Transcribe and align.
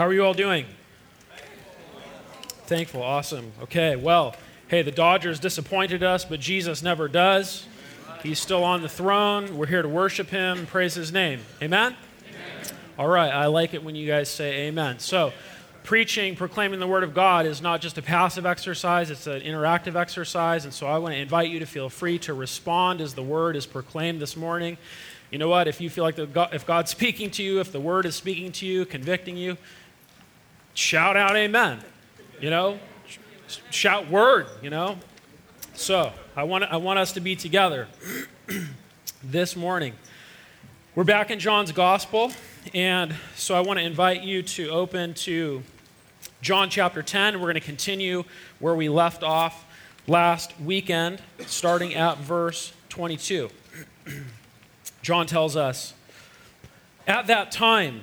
How 0.00 0.06
are 0.06 0.14
you 0.14 0.24
all 0.24 0.32
doing? 0.32 0.64
Thankful, 2.64 3.02
awesome. 3.02 3.52
Okay, 3.64 3.96
well, 3.96 4.34
hey, 4.68 4.80
the 4.80 4.90
Dodgers 4.90 5.38
disappointed 5.38 6.02
us, 6.02 6.24
but 6.24 6.40
Jesus 6.40 6.82
never 6.82 7.06
does. 7.06 7.66
He's 8.22 8.38
still 8.38 8.64
on 8.64 8.80
the 8.80 8.88
throne. 8.88 9.58
We're 9.58 9.66
here 9.66 9.82
to 9.82 9.88
worship 9.90 10.30
him 10.30 10.64
praise 10.64 10.94
his 10.94 11.12
name. 11.12 11.40
Amen? 11.60 11.94
All 12.98 13.08
right, 13.08 13.30
I 13.30 13.44
like 13.48 13.74
it 13.74 13.84
when 13.84 13.94
you 13.94 14.06
guys 14.06 14.30
say 14.30 14.68
amen. 14.68 15.00
So, 15.00 15.34
preaching, 15.84 16.34
proclaiming 16.34 16.80
the 16.80 16.86
word 16.86 17.04
of 17.04 17.12
God 17.12 17.44
is 17.44 17.60
not 17.60 17.82
just 17.82 17.98
a 17.98 18.02
passive 18.02 18.46
exercise, 18.46 19.10
it's 19.10 19.26
an 19.26 19.42
interactive 19.42 19.96
exercise. 19.96 20.64
And 20.64 20.72
so 20.72 20.86
I 20.86 20.96
want 20.96 21.12
to 21.12 21.20
invite 21.20 21.50
you 21.50 21.58
to 21.58 21.66
feel 21.66 21.90
free 21.90 22.18
to 22.20 22.32
respond 22.32 23.02
as 23.02 23.12
the 23.12 23.22
word 23.22 23.54
is 23.54 23.66
proclaimed 23.66 24.22
this 24.22 24.34
morning. 24.34 24.78
You 25.30 25.36
know 25.38 25.50
what? 25.50 25.68
If 25.68 25.78
you 25.78 25.90
feel 25.90 26.04
like 26.04 26.16
the 26.16 26.48
if 26.52 26.66
God's 26.66 26.90
speaking 26.90 27.30
to 27.32 27.42
you, 27.42 27.60
if 27.60 27.70
the 27.70 27.80
word 27.80 28.06
is 28.06 28.16
speaking 28.16 28.50
to 28.52 28.66
you, 28.66 28.86
convicting 28.86 29.36
you, 29.36 29.58
shout 30.74 31.16
out 31.16 31.36
amen 31.36 31.82
you 32.40 32.48
know? 32.48 32.78
Shout 33.70 34.08
word, 34.08 34.46
you 34.62 34.70
know? 34.70 34.96
So, 35.74 36.12
I 36.34 36.44
want, 36.44 36.64
I 36.64 36.76
want 36.78 36.98
us 36.98 37.12
to 37.12 37.20
be 37.20 37.36
together 37.36 37.88
this 39.22 39.56
morning. 39.56 39.94
We're 40.94 41.04
back 41.04 41.30
in 41.30 41.38
John's 41.38 41.72
Gospel, 41.72 42.32
and 42.74 43.14
so 43.36 43.54
I 43.54 43.60
want 43.60 43.78
to 43.78 43.84
invite 43.84 44.22
you 44.22 44.42
to 44.42 44.70
open 44.70 45.14
to 45.14 45.62
John 46.40 46.70
chapter 46.70 47.02
10. 47.02 47.34
We're 47.34 47.46
going 47.46 47.54
to 47.54 47.60
continue 47.60 48.24
where 48.58 48.74
we 48.74 48.88
left 48.88 49.22
off 49.22 49.66
last 50.06 50.58
weekend, 50.60 51.20
starting 51.46 51.94
at 51.94 52.18
verse 52.18 52.72
22. 52.88 53.50
John 55.02 55.26
tells 55.26 55.56
us 55.56 55.94
At 57.06 57.26
that 57.26 57.52
time, 57.52 58.02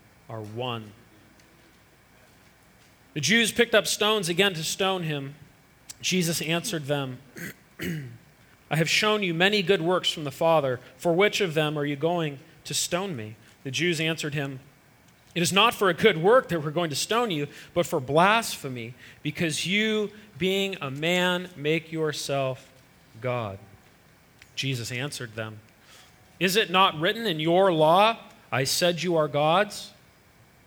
are 0.31 0.39
one. 0.39 0.93
The 3.13 3.19
Jews 3.19 3.51
picked 3.51 3.75
up 3.75 3.85
stones 3.85 4.29
again 4.29 4.53
to 4.53 4.63
stone 4.63 5.03
him. 5.03 5.35
Jesus 6.01 6.41
answered 6.41 6.85
them, 6.85 7.19
I 8.71 8.77
have 8.77 8.89
shown 8.89 9.21
you 9.21 9.33
many 9.33 9.61
good 9.61 9.81
works 9.81 10.09
from 10.09 10.23
the 10.23 10.31
Father. 10.31 10.79
For 10.97 11.11
which 11.11 11.41
of 11.41 11.53
them 11.53 11.77
are 11.77 11.85
you 11.85 11.97
going 11.97 12.39
to 12.63 12.73
stone 12.73 13.17
me? 13.17 13.35
The 13.65 13.71
Jews 13.71 13.99
answered 13.99 14.33
him, 14.33 14.61
It 15.35 15.43
is 15.43 15.51
not 15.51 15.73
for 15.73 15.89
a 15.89 15.93
good 15.93 16.17
work 16.17 16.47
that 16.47 16.63
we're 16.63 16.71
going 16.71 16.89
to 16.91 16.95
stone 16.95 17.29
you, 17.29 17.47
but 17.73 17.85
for 17.85 17.99
blasphemy, 17.99 18.93
because 19.23 19.67
you, 19.67 20.09
being 20.37 20.77
a 20.79 20.89
man, 20.89 21.49
make 21.57 21.91
yourself 21.91 22.71
God. 23.19 23.59
Jesus 24.55 24.91
answered 24.91 25.35
them, 25.35 25.59
Is 26.39 26.55
it 26.55 26.69
not 26.69 26.97
written 26.97 27.25
in 27.25 27.41
your 27.41 27.73
law, 27.73 28.17
I 28.53 28.63
said 28.63 29.03
you 29.03 29.17
are 29.17 29.27
gods? 29.27 29.91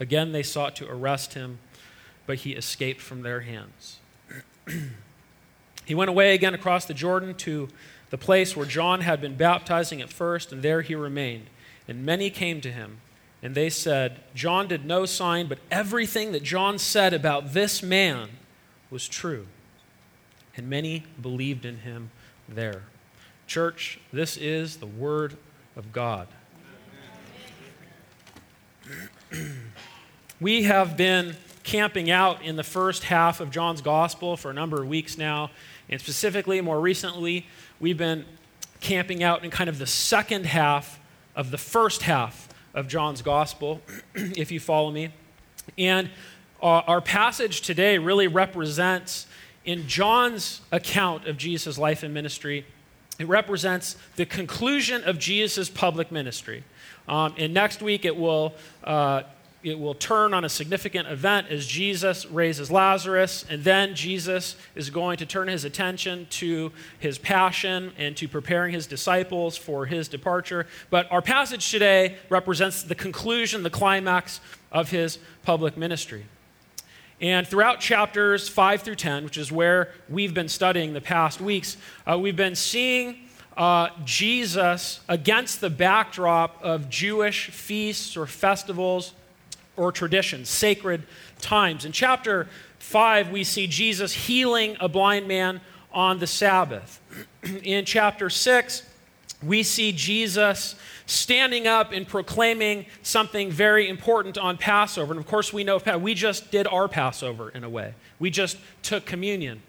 Again, 0.00 0.32
they 0.32 0.42
sought 0.42 0.76
to 0.76 0.90
arrest 0.90 1.34
him, 1.34 1.58
but 2.26 2.38
he 2.38 2.52
escaped 2.52 3.00
from 3.00 3.22
their 3.22 3.40
hands. 3.40 3.98
he 5.84 5.94
went 5.94 6.10
away 6.10 6.34
again 6.34 6.54
across 6.54 6.84
the 6.84 6.94
Jordan 6.94 7.34
to 7.36 7.68
the 8.10 8.18
place 8.18 8.56
where 8.56 8.66
John 8.66 9.00
had 9.00 9.20
been 9.20 9.36
baptizing 9.36 10.00
at 10.00 10.08
first, 10.12 10.52
and 10.52 10.62
there 10.62 10.82
he 10.82 10.94
remained. 10.94 11.46
And 11.86 12.04
many 12.04 12.30
came 12.30 12.60
to 12.62 12.70
him, 12.70 12.98
and 13.42 13.54
they 13.54 13.70
said, 13.70 14.20
John 14.34 14.68
did 14.68 14.84
no 14.84 15.04
sign, 15.04 15.46
but 15.48 15.58
everything 15.70 16.32
that 16.32 16.42
John 16.42 16.78
said 16.78 17.12
about 17.12 17.52
this 17.52 17.82
man 17.82 18.30
was 18.90 19.08
true. 19.08 19.46
And 20.56 20.70
many 20.70 21.04
believed 21.20 21.64
in 21.64 21.78
him 21.78 22.10
there. 22.48 22.84
Church, 23.46 24.00
this 24.12 24.36
is 24.36 24.76
the 24.76 24.86
word 24.86 25.36
of 25.76 25.92
God. 25.92 26.28
we 30.44 30.64
have 30.64 30.94
been 30.94 31.34
camping 31.62 32.10
out 32.10 32.42
in 32.42 32.56
the 32.56 32.62
first 32.62 33.04
half 33.04 33.40
of 33.40 33.50
John's 33.50 33.80
gospel 33.80 34.36
for 34.36 34.50
a 34.50 34.52
number 34.52 34.82
of 34.82 34.86
weeks 34.86 35.16
now. 35.16 35.50
And 35.88 35.98
specifically, 35.98 36.60
more 36.60 36.78
recently, 36.78 37.46
we've 37.80 37.96
been 37.96 38.26
camping 38.80 39.22
out 39.22 39.42
in 39.42 39.50
kind 39.50 39.70
of 39.70 39.78
the 39.78 39.86
second 39.86 40.44
half 40.44 41.00
of 41.34 41.50
the 41.50 41.56
first 41.56 42.02
half 42.02 42.46
of 42.74 42.88
John's 42.88 43.22
gospel, 43.22 43.80
if 44.14 44.52
you 44.52 44.60
follow 44.60 44.90
me. 44.90 45.14
And 45.78 46.10
uh, 46.62 46.82
our 46.86 47.00
passage 47.00 47.62
today 47.62 47.96
really 47.96 48.26
represents, 48.26 49.26
in 49.64 49.88
John's 49.88 50.60
account 50.70 51.26
of 51.26 51.38
Jesus' 51.38 51.78
life 51.78 52.02
and 52.02 52.12
ministry, 52.12 52.66
it 53.18 53.26
represents 53.28 53.96
the 54.16 54.26
conclusion 54.26 55.04
of 55.04 55.18
Jesus' 55.18 55.70
public 55.70 56.12
ministry. 56.12 56.64
Um, 57.08 57.34
and 57.38 57.54
next 57.54 57.80
week 57.80 58.04
it 58.04 58.14
will 58.14 58.52
uh, 58.82 59.22
it 59.64 59.80
will 59.80 59.94
turn 59.94 60.34
on 60.34 60.44
a 60.44 60.48
significant 60.48 61.08
event 61.08 61.48
as 61.48 61.66
Jesus 61.66 62.26
raises 62.26 62.70
Lazarus, 62.70 63.46
and 63.48 63.64
then 63.64 63.94
Jesus 63.94 64.56
is 64.74 64.90
going 64.90 65.16
to 65.16 65.26
turn 65.26 65.48
his 65.48 65.64
attention 65.64 66.26
to 66.30 66.70
his 66.98 67.16
passion 67.16 67.90
and 67.96 68.14
to 68.18 68.28
preparing 68.28 68.74
his 68.74 68.86
disciples 68.86 69.56
for 69.56 69.86
his 69.86 70.06
departure. 70.06 70.66
But 70.90 71.10
our 71.10 71.22
passage 71.22 71.70
today 71.70 72.16
represents 72.28 72.82
the 72.82 72.94
conclusion, 72.94 73.62
the 73.62 73.70
climax 73.70 74.42
of 74.70 74.90
his 74.90 75.18
public 75.42 75.78
ministry. 75.78 76.26
And 77.18 77.46
throughout 77.46 77.80
chapters 77.80 78.50
5 78.50 78.82
through 78.82 78.96
10, 78.96 79.24
which 79.24 79.38
is 79.38 79.50
where 79.50 79.92
we've 80.10 80.34
been 80.34 80.50
studying 80.50 80.92
the 80.92 81.00
past 81.00 81.40
weeks, 81.40 81.78
uh, 82.06 82.18
we've 82.18 82.36
been 82.36 82.54
seeing 82.54 83.16
uh, 83.56 83.88
Jesus 84.04 85.00
against 85.08 85.62
the 85.62 85.70
backdrop 85.70 86.62
of 86.62 86.90
Jewish 86.90 87.48
feasts 87.48 88.14
or 88.14 88.26
festivals 88.26 89.14
or 89.76 89.92
traditions, 89.92 90.48
sacred 90.48 91.02
times. 91.40 91.84
In 91.84 91.92
chapter 91.92 92.48
5, 92.78 93.30
we 93.30 93.44
see 93.44 93.66
Jesus 93.66 94.12
healing 94.12 94.76
a 94.80 94.88
blind 94.88 95.26
man 95.26 95.60
on 95.92 96.18
the 96.18 96.26
Sabbath. 96.26 97.00
In 97.62 97.84
chapter 97.84 98.28
6, 98.28 98.82
we 99.42 99.62
see 99.62 99.92
Jesus 99.92 100.74
standing 101.06 101.66
up 101.66 101.92
and 101.92 102.08
proclaiming 102.08 102.86
something 103.02 103.50
very 103.50 103.88
important 103.88 104.38
on 104.38 104.56
Passover. 104.56 105.12
And 105.12 105.20
of 105.20 105.26
course, 105.26 105.52
we 105.52 105.64
know 105.64 105.78
we 106.00 106.14
just 106.14 106.50
did 106.50 106.66
our 106.66 106.88
Passover 106.88 107.50
in 107.50 107.64
a 107.64 107.68
way, 107.68 107.94
we 108.18 108.30
just 108.30 108.58
took 108.82 109.04
communion. 109.04 109.62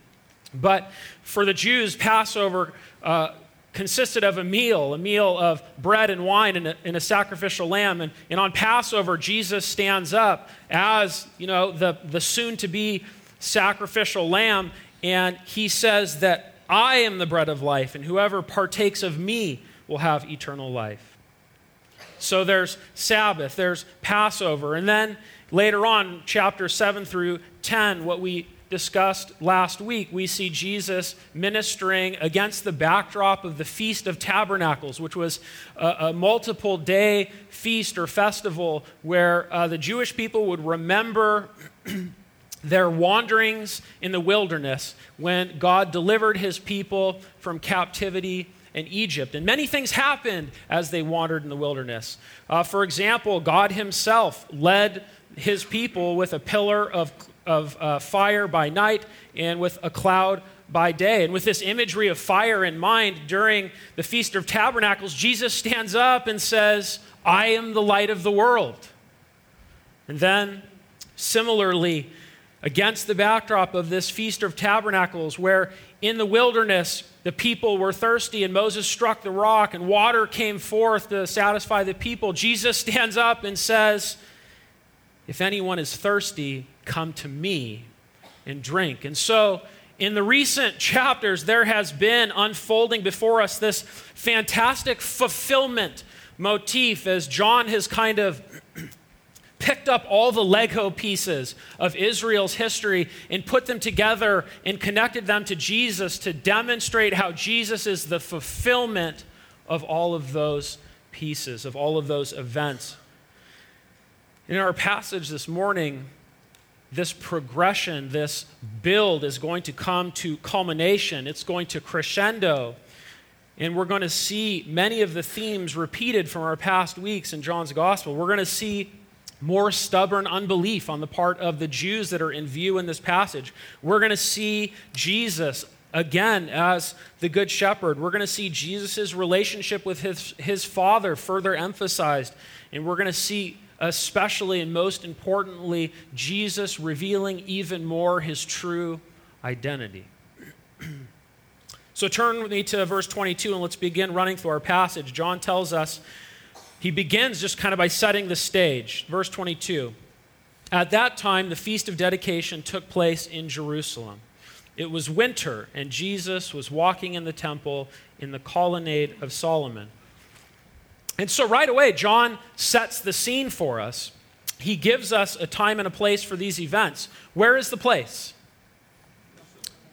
But 0.53 0.91
for 1.21 1.43
the 1.45 1.53
Jews, 1.53 1.95
Passover 1.95 2.73
uh, 3.03 3.29
consisted 3.75 4.23
of 4.23 4.39
a 4.39 4.43
meal, 4.43 4.93
a 4.93 4.97
meal 4.97 5.37
of 5.37 5.61
bread 5.77 6.09
and 6.09 6.25
wine 6.25 6.55
and 6.55 6.69
a, 6.69 6.75
and 6.83 6.95
a, 6.95 6.99
sacrificial 6.99 7.67
lamb. 7.67 8.01
And, 8.01 8.11
and 8.29 8.39
on 8.39 8.53
Passover, 8.53 9.17
Jesus 9.17 9.65
stands 9.65 10.13
up 10.13 10.49
as, 10.71 11.27
you 11.37 11.45
know, 11.45 11.71
the, 11.71 11.97
the 12.05 12.21
soon-to-be 12.21 13.03
sacrificial 13.39 14.29
lamb, 14.29 14.71
and 15.03 15.37
he 15.45 15.67
says 15.67 16.21
that 16.21 16.55
I 16.69 16.95
am 16.97 17.19
the 17.19 17.25
bread 17.25 17.49
of 17.49 17.61
life, 17.61 17.93
and 17.93 18.05
whoever 18.05 18.41
partakes 18.41 19.03
of 19.03 19.19
me 19.19 19.61
will 19.87 19.99
have 19.99 20.29
eternal 20.31 20.71
life. 20.71 21.17
So 22.17 22.43
there's 22.43 22.77
Sabbath, 22.95 23.55
there's 23.55 23.85
Passover, 24.01 24.73
and 24.75 24.87
then 24.87 25.17
later 25.51 25.85
on, 25.85 26.23
chapter 26.25 26.69
7 26.69 27.05
through 27.05 27.39
10, 27.61 28.05
what 28.05 28.21
we 28.21 28.47
discussed 28.75 29.31
last 29.41 29.79
week, 29.79 30.09
we 30.11 30.27
see 30.27 30.49
Jesus 30.49 31.15
ministering 31.33 32.17
against 32.19 32.65
the 32.65 32.73
backdrop 32.73 33.45
of 33.45 33.57
the 33.57 33.63
Feast 33.63 34.05
of 34.05 34.19
Tabernacles, 34.19 34.99
which 34.99 35.15
was 35.15 35.39
a, 35.77 35.95
a 36.07 36.13
multiple 36.13 36.77
day 36.77 37.31
feast 37.47 37.97
or 37.97 38.05
festival 38.05 38.83
where 39.01 39.47
uh, 39.53 39.69
the 39.69 39.77
Jewish 39.77 40.13
people 40.13 40.47
would 40.47 40.65
remember. 40.65 41.47
their 42.65 42.89
wanderings 42.89 43.83
in 44.01 44.11
the 44.11 44.19
wilderness 44.19 44.95
when 45.17 45.59
God 45.59 45.91
delivered 45.91 46.35
his 46.37 46.57
people 46.57 47.21
from 47.37 47.59
captivity 47.59 48.49
in 48.73 48.87
Egypt. 48.87 49.35
And 49.35 49.45
many 49.45 49.67
things 49.67 49.91
happened 49.91 50.49
as 50.67 50.89
they 50.89 51.03
wandered 51.03 51.43
in 51.43 51.49
the 51.49 51.55
wilderness. 51.55 52.17
Uh, 52.49 52.63
for 52.63 52.83
example, 52.83 53.39
God 53.39 53.71
himself 53.71 54.47
led 54.51 55.03
his 55.35 55.63
people 55.63 56.15
with 56.15 56.33
a 56.33 56.39
pillar 56.39 56.91
of 56.91 57.13
of 57.45 57.77
uh, 57.79 57.99
fire 57.99 58.47
by 58.47 58.69
night 58.69 59.05
and 59.35 59.59
with 59.59 59.77
a 59.83 59.89
cloud 59.89 60.41
by 60.69 60.91
day. 60.91 61.23
And 61.23 61.33
with 61.33 61.45
this 61.45 61.61
imagery 61.61 62.07
of 62.07 62.17
fire 62.17 62.63
in 62.63 62.77
mind, 62.77 63.21
during 63.27 63.71
the 63.95 64.03
Feast 64.03 64.35
of 64.35 64.45
Tabernacles, 64.45 65.13
Jesus 65.13 65.53
stands 65.53 65.95
up 65.95 66.27
and 66.27 66.41
says, 66.41 66.99
I 67.25 67.47
am 67.47 67.73
the 67.73 67.81
light 67.81 68.09
of 68.09 68.23
the 68.23 68.31
world. 68.31 68.87
And 70.07 70.19
then, 70.19 70.63
similarly, 71.15 72.09
against 72.61 73.07
the 73.07 73.15
backdrop 73.15 73.73
of 73.73 73.89
this 73.89 74.09
Feast 74.09 74.43
of 74.43 74.55
Tabernacles, 74.55 75.37
where 75.37 75.71
in 76.01 76.17
the 76.17 76.25
wilderness 76.25 77.03
the 77.23 77.31
people 77.31 77.77
were 77.77 77.93
thirsty 77.93 78.43
and 78.43 78.53
Moses 78.53 78.85
struck 78.85 79.21
the 79.21 79.31
rock 79.31 79.73
and 79.73 79.87
water 79.87 80.27
came 80.27 80.59
forth 80.59 81.09
to 81.09 81.25
satisfy 81.25 81.83
the 81.83 81.93
people, 81.93 82.33
Jesus 82.33 82.77
stands 82.77 83.17
up 83.17 83.43
and 83.43 83.57
says, 83.57 84.17
If 85.27 85.41
anyone 85.41 85.79
is 85.79 85.95
thirsty, 85.95 86.67
Come 86.85 87.13
to 87.13 87.27
me 87.27 87.85
and 88.45 88.61
drink. 88.61 89.05
And 89.05 89.17
so, 89.17 89.61
in 89.97 90.13
the 90.13 90.23
recent 90.23 90.77
chapters, 90.79 91.45
there 91.45 91.65
has 91.65 91.91
been 91.91 92.31
unfolding 92.35 93.01
before 93.01 93.41
us 93.41 93.57
this 93.59 93.81
fantastic 93.81 95.01
fulfillment 95.01 96.03
motif 96.37 97.07
as 97.07 97.27
John 97.27 97.67
has 97.67 97.87
kind 97.87 98.19
of 98.19 98.41
picked 99.59 99.89
up 99.89 100.05
all 100.09 100.31
the 100.31 100.43
Lego 100.43 100.89
pieces 100.89 101.55
of 101.79 101.95
Israel's 101.95 102.55
history 102.55 103.09
and 103.29 103.45
put 103.45 103.65
them 103.65 103.79
together 103.79 104.45
and 104.65 104.79
connected 104.79 105.25
them 105.25 105.45
to 105.45 105.55
Jesus 105.55 106.19
to 106.19 106.33
demonstrate 106.33 107.13
how 107.13 107.31
Jesus 107.31 107.87
is 107.87 108.05
the 108.05 108.19
fulfillment 108.19 109.23
of 109.67 109.83
all 109.83 110.13
of 110.13 110.33
those 110.33 110.77
pieces, 111.11 111.65
of 111.65 111.75
all 111.75 111.97
of 111.97 112.07
those 112.07 112.33
events. 112.33 112.97
In 114.47 114.57
our 114.57 114.73
passage 114.73 115.29
this 115.29 115.47
morning, 115.47 116.05
this 116.91 117.13
progression, 117.13 118.09
this 118.09 118.45
build 118.81 119.23
is 119.23 119.37
going 119.37 119.63
to 119.63 119.71
come 119.71 120.11
to 120.13 120.37
culmination. 120.37 121.27
It's 121.27 121.43
going 121.43 121.67
to 121.67 121.81
crescendo. 121.81 122.75
And 123.57 123.75
we're 123.75 123.85
going 123.85 124.01
to 124.01 124.09
see 124.09 124.65
many 124.67 125.01
of 125.01 125.13
the 125.13 125.23
themes 125.23 125.75
repeated 125.75 126.29
from 126.29 126.41
our 126.43 126.57
past 126.57 126.97
weeks 126.97 127.33
in 127.33 127.41
John's 127.41 127.71
gospel. 127.73 128.15
We're 128.15 128.27
going 128.27 128.39
to 128.39 128.45
see 128.45 128.91
more 129.41 129.71
stubborn 129.71 130.27
unbelief 130.27 130.89
on 130.89 131.01
the 131.01 131.07
part 131.07 131.39
of 131.39 131.59
the 131.59 131.67
Jews 131.67 132.09
that 132.09 132.21
are 132.21 132.31
in 132.31 132.45
view 132.45 132.77
in 132.77 132.85
this 132.85 132.99
passage. 132.99 133.53
We're 133.81 133.99
going 133.99 134.11
to 134.11 134.17
see 134.17 134.73
Jesus 134.93 135.65
again 135.93 136.49
as 136.49 136.95
the 137.19 137.29
good 137.29 137.49
shepherd. 137.49 137.99
We're 137.99 138.11
going 138.11 138.21
to 138.21 138.27
see 138.27 138.49
Jesus' 138.49 139.13
relationship 139.13 139.85
with 139.85 140.01
his, 140.01 140.33
his 140.37 140.65
father 140.65 141.15
further 141.15 141.55
emphasized. 141.55 142.33
And 142.71 142.85
we're 142.85 142.97
going 142.97 143.05
to 143.05 143.13
see 143.13 143.57
especially 143.79 144.61
and 144.61 144.73
most 144.73 145.03
importantly, 145.03 145.93
Jesus 146.13 146.79
revealing 146.79 147.43
even 147.45 147.83
more 147.85 148.21
his 148.21 148.43
true 148.43 148.99
identity. 149.43 150.05
so 151.93 152.07
turn 152.07 152.41
with 152.41 152.51
me 152.51 152.63
to 152.63 152.85
verse 152.85 153.07
22 153.07 153.53
and 153.53 153.61
let's 153.61 153.75
begin 153.75 154.13
running 154.13 154.37
through 154.37 154.51
our 154.51 154.59
passage. 154.59 155.13
John 155.13 155.39
tells 155.39 155.73
us, 155.73 155.99
he 156.79 156.91
begins 156.91 157.41
just 157.41 157.57
kind 157.57 157.73
of 157.73 157.77
by 157.77 157.87
setting 157.87 158.27
the 158.27 158.35
stage. 158.35 159.05
Verse 159.07 159.29
22. 159.29 159.93
At 160.71 160.91
that 160.91 161.17
time, 161.17 161.49
the 161.49 161.55
feast 161.55 161.87
of 161.87 161.97
dedication 161.97 162.61
took 162.61 162.89
place 162.89 163.27
in 163.27 163.49
Jerusalem. 163.49 164.19
It 164.77 164.91
was 164.91 165.09
winter, 165.09 165.69
and 165.73 165.89
Jesus 165.89 166.53
was 166.53 166.69
walking 166.69 167.13
in 167.13 167.23
the 167.23 167.33
temple 167.33 167.87
in 168.19 168.31
the 168.31 168.39
colonnade 168.39 169.15
of 169.21 169.31
Solomon. 169.31 169.89
And 171.17 171.31
so, 171.31 171.47
right 171.47 171.69
away, 171.69 171.91
John 171.93 172.37
sets 172.55 172.99
the 172.99 173.13
scene 173.13 173.49
for 173.49 173.79
us. 173.79 174.11
He 174.59 174.75
gives 174.75 175.13
us 175.13 175.35
a 175.35 175.47
time 175.47 175.79
and 175.79 175.87
a 175.87 175.91
place 175.91 176.23
for 176.23 176.35
these 176.35 176.59
events. 176.59 177.07
Where 177.33 177.55
is 177.57 177.69
the 177.69 177.77
place? 177.77 178.33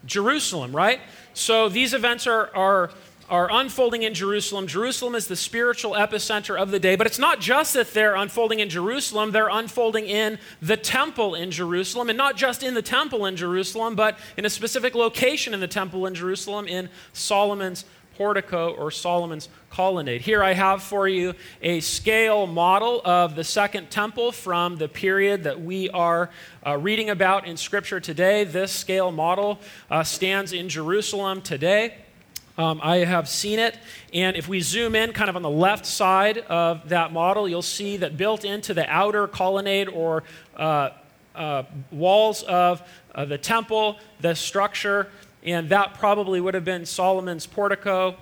Jerusalem, 0.05 0.75
right? 0.75 1.01
So, 1.35 1.69
these 1.69 1.95
events 1.95 2.27
are, 2.27 2.51
are, 2.57 2.91
are 3.31 3.49
unfolding 3.53 4.03
in 4.03 4.15
Jerusalem. 4.15 4.67
Jerusalem 4.67 5.15
is 5.15 5.29
the 5.29 5.37
spiritual 5.37 5.93
epicenter 5.93 6.61
of 6.61 6.73
the 6.73 6.81
day, 6.81 6.97
but 6.97 7.07
it's 7.07 7.21
not 7.21 7.41
just 7.41 7.75
that 7.75 7.95
they're 7.95 8.17
unfolding 8.17 8.59
in 8.59 8.69
Jerusalem, 8.69 9.31
they're 9.31 9.49
unfolding 9.49 10.07
in 10.07 10.41
the 10.61 10.77
temple 10.77 11.37
in 11.37 11.53
Jerusalem, 11.53 12.09
and 12.09 12.19
not 12.19 12.37
just 12.37 12.65
in 12.65 12.75
the 12.75 12.83
temple 12.83 13.27
in 13.27 13.37
Jerusalem, 13.37 13.95
but 13.95 14.19
in 14.37 14.45
a 14.45 14.51
specific 14.51 14.97
location 14.97 15.55
in 15.55 15.61
the 15.61 15.69
temple 15.69 16.05
in 16.07 16.17
Jerusalem, 16.17 16.67
in 16.67 16.89
Solomon's 17.13 17.85
portico 18.17 18.73
or 18.75 18.91
Solomon's 18.91 19.49
colonnade. 19.71 20.21
Here 20.21 20.43
I 20.43 20.53
have 20.53 20.83
for 20.83 21.09
you 21.09 21.35
a 21.63 21.81
scale 21.81 22.47
model 22.47 23.01
of 23.05 23.35
the 23.35 23.45
Second 23.45 23.91
Temple 23.91 24.33
from 24.33 24.77
the 24.77 24.89
period 24.89 25.45
that 25.45 25.63
we 25.63 25.89
are 25.91 26.31
uh, 26.67 26.77
reading 26.77 27.11
about 27.11 27.47
in 27.47 27.57
Scripture 27.57 28.01
today. 28.01 28.45
This 28.45 28.71
scale 28.71 29.11
model 29.11 29.59
uh, 29.91 30.03
stands 30.05 30.53
in 30.53 30.69
Jerusalem 30.69 31.43
today. 31.43 31.97
Um, 32.59 32.81
I 32.83 32.99
have 32.99 33.29
seen 33.29 33.59
it. 33.59 33.79
And 34.13 34.37
if 34.37 34.47
we 34.47 34.61
zoom 34.61 34.95
in 34.95 35.13
kind 35.13 35.31
of 35.31 35.37
on 35.37 35.43
the 35.43 35.51
left 35.51 35.87
side 35.87 36.39
of 36.39 36.91
that 36.91 37.13
model, 37.13 37.49
you'll 37.49 37.63
see 37.63 37.97
that 37.99 38.17
built 38.17 38.45
into 38.45 38.75
the 38.75 38.89
outer 38.89 39.27
colonnade 39.27 39.89
or 39.89 40.25
uh, 40.57 40.91
uh 41.35 41.63
walls 41.91 42.43
of 42.43 42.83
uh, 43.15 43.25
the 43.25 43.39
temple, 43.39 43.99
the 44.21 44.35
structure, 44.35 45.09
and 45.43 45.69
that 45.71 45.95
probably 45.95 46.41
would 46.41 46.55
have 46.55 46.65
been 46.65 46.87
Solomon's 46.87 47.47
portico 47.47 48.17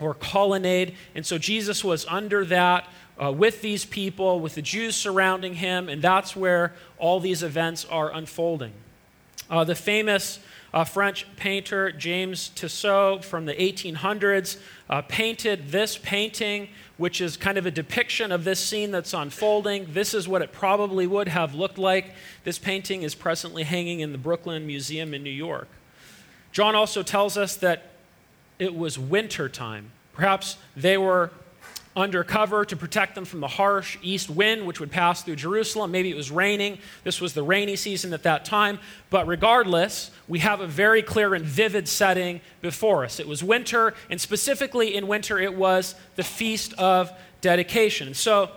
or 0.00 0.14
colonnade. 0.14 0.94
And 1.14 1.24
so 1.24 1.38
Jesus 1.38 1.84
was 1.84 2.06
under 2.06 2.44
that 2.46 2.88
uh, 3.22 3.30
with 3.30 3.60
these 3.60 3.84
people, 3.84 4.40
with 4.40 4.54
the 4.54 4.62
Jews 4.62 4.96
surrounding 4.96 5.54
him, 5.54 5.88
and 5.88 6.00
that's 6.00 6.34
where 6.34 6.74
all 6.98 7.20
these 7.20 7.42
events 7.42 7.84
are 7.84 8.12
unfolding. 8.12 8.72
Uh, 9.50 9.64
the 9.64 9.74
famous 9.74 10.38
uh, 10.72 10.84
French 10.84 11.26
painter 11.36 11.92
James 11.92 12.48
Tissot 12.50 13.24
from 13.24 13.44
the 13.44 13.54
1800s 13.54 14.56
uh, 14.88 15.02
painted 15.02 15.68
this 15.68 15.98
painting, 15.98 16.68
which 16.96 17.20
is 17.20 17.36
kind 17.36 17.58
of 17.58 17.66
a 17.66 17.70
depiction 17.70 18.32
of 18.32 18.44
this 18.44 18.58
scene 18.58 18.90
that's 18.90 19.12
unfolding. 19.12 19.86
This 19.92 20.14
is 20.14 20.26
what 20.26 20.40
it 20.40 20.52
probably 20.52 21.06
would 21.06 21.28
have 21.28 21.54
looked 21.54 21.78
like. 21.78 22.14
This 22.44 22.58
painting 22.58 23.02
is 23.02 23.14
presently 23.14 23.64
hanging 23.64 24.00
in 24.00 24.12
the 24.12 24.18
Brooklyn 24.18 24.66
Museum 24.66 25.12
in 25.12 25.22
New 25.22 25.30
York. 25.30 25.68
John 26.52 26.74
also 26.74 27.02
tells 27.02 27.36
us 27.36 27.56
that 27.56 27.90
it 28.58 28.74
was 28.74 28.98
winter 28.98 29.48
time. 29.48 29.90
Perhaps 30.12 30.58
they 30.76 30.98
were 30.98 31.30
under 31.94 32.24
cover 32.24 32.64
to 32.64 32.76
protect 32.76 33.14
them 33.14 33.24
from 33.24 33.40
the 33.40 33.48
harsh 33.48 33.98
east 34.02 34.30
wind 34.30 34.66
which 34.66 34.80
would 34.80 34.90
pass 34.90 35.22
through 35.22 35.36
Jerusalem. 35.36 35.90
Maybe 35.90 36.10
it 36.10 36.16
was 36.16 36.30
raining. 36.30 36.78
This 37.04 37.20
was 37.20 37.34
the 37.34 37.42
rainy 37.42 37.76
season 37.76 38.14
at 38.14 38.22
that 38.22 38.44
time. 38.44 38.78
But 39.10 39.26
regardless, 39.26 40.10
we 40.26 40.38
have 40.38 40.60
a 40.60 40.66
very 40.66 41.02
clear 41.02 41.34
and 41.34 41.44
vivid 41.44 41.88
setting 41.88 42.40
before 42.62 43.04
us. 43.04 43.20
It 43.20 43.28
was 43.28 43.44
winter, 43.44 43.94
and 44.08 44.20
specifically 44.20 44.94
in 44.94 45.06
winter, 45.06 45.38
it 45.38 45.54
was 45.54 45.94
the 46.16 46.24
Feast 46.24 46.72
of 46.74 47.12
Dedication. 47.42 48.14
So, 48.14 48.50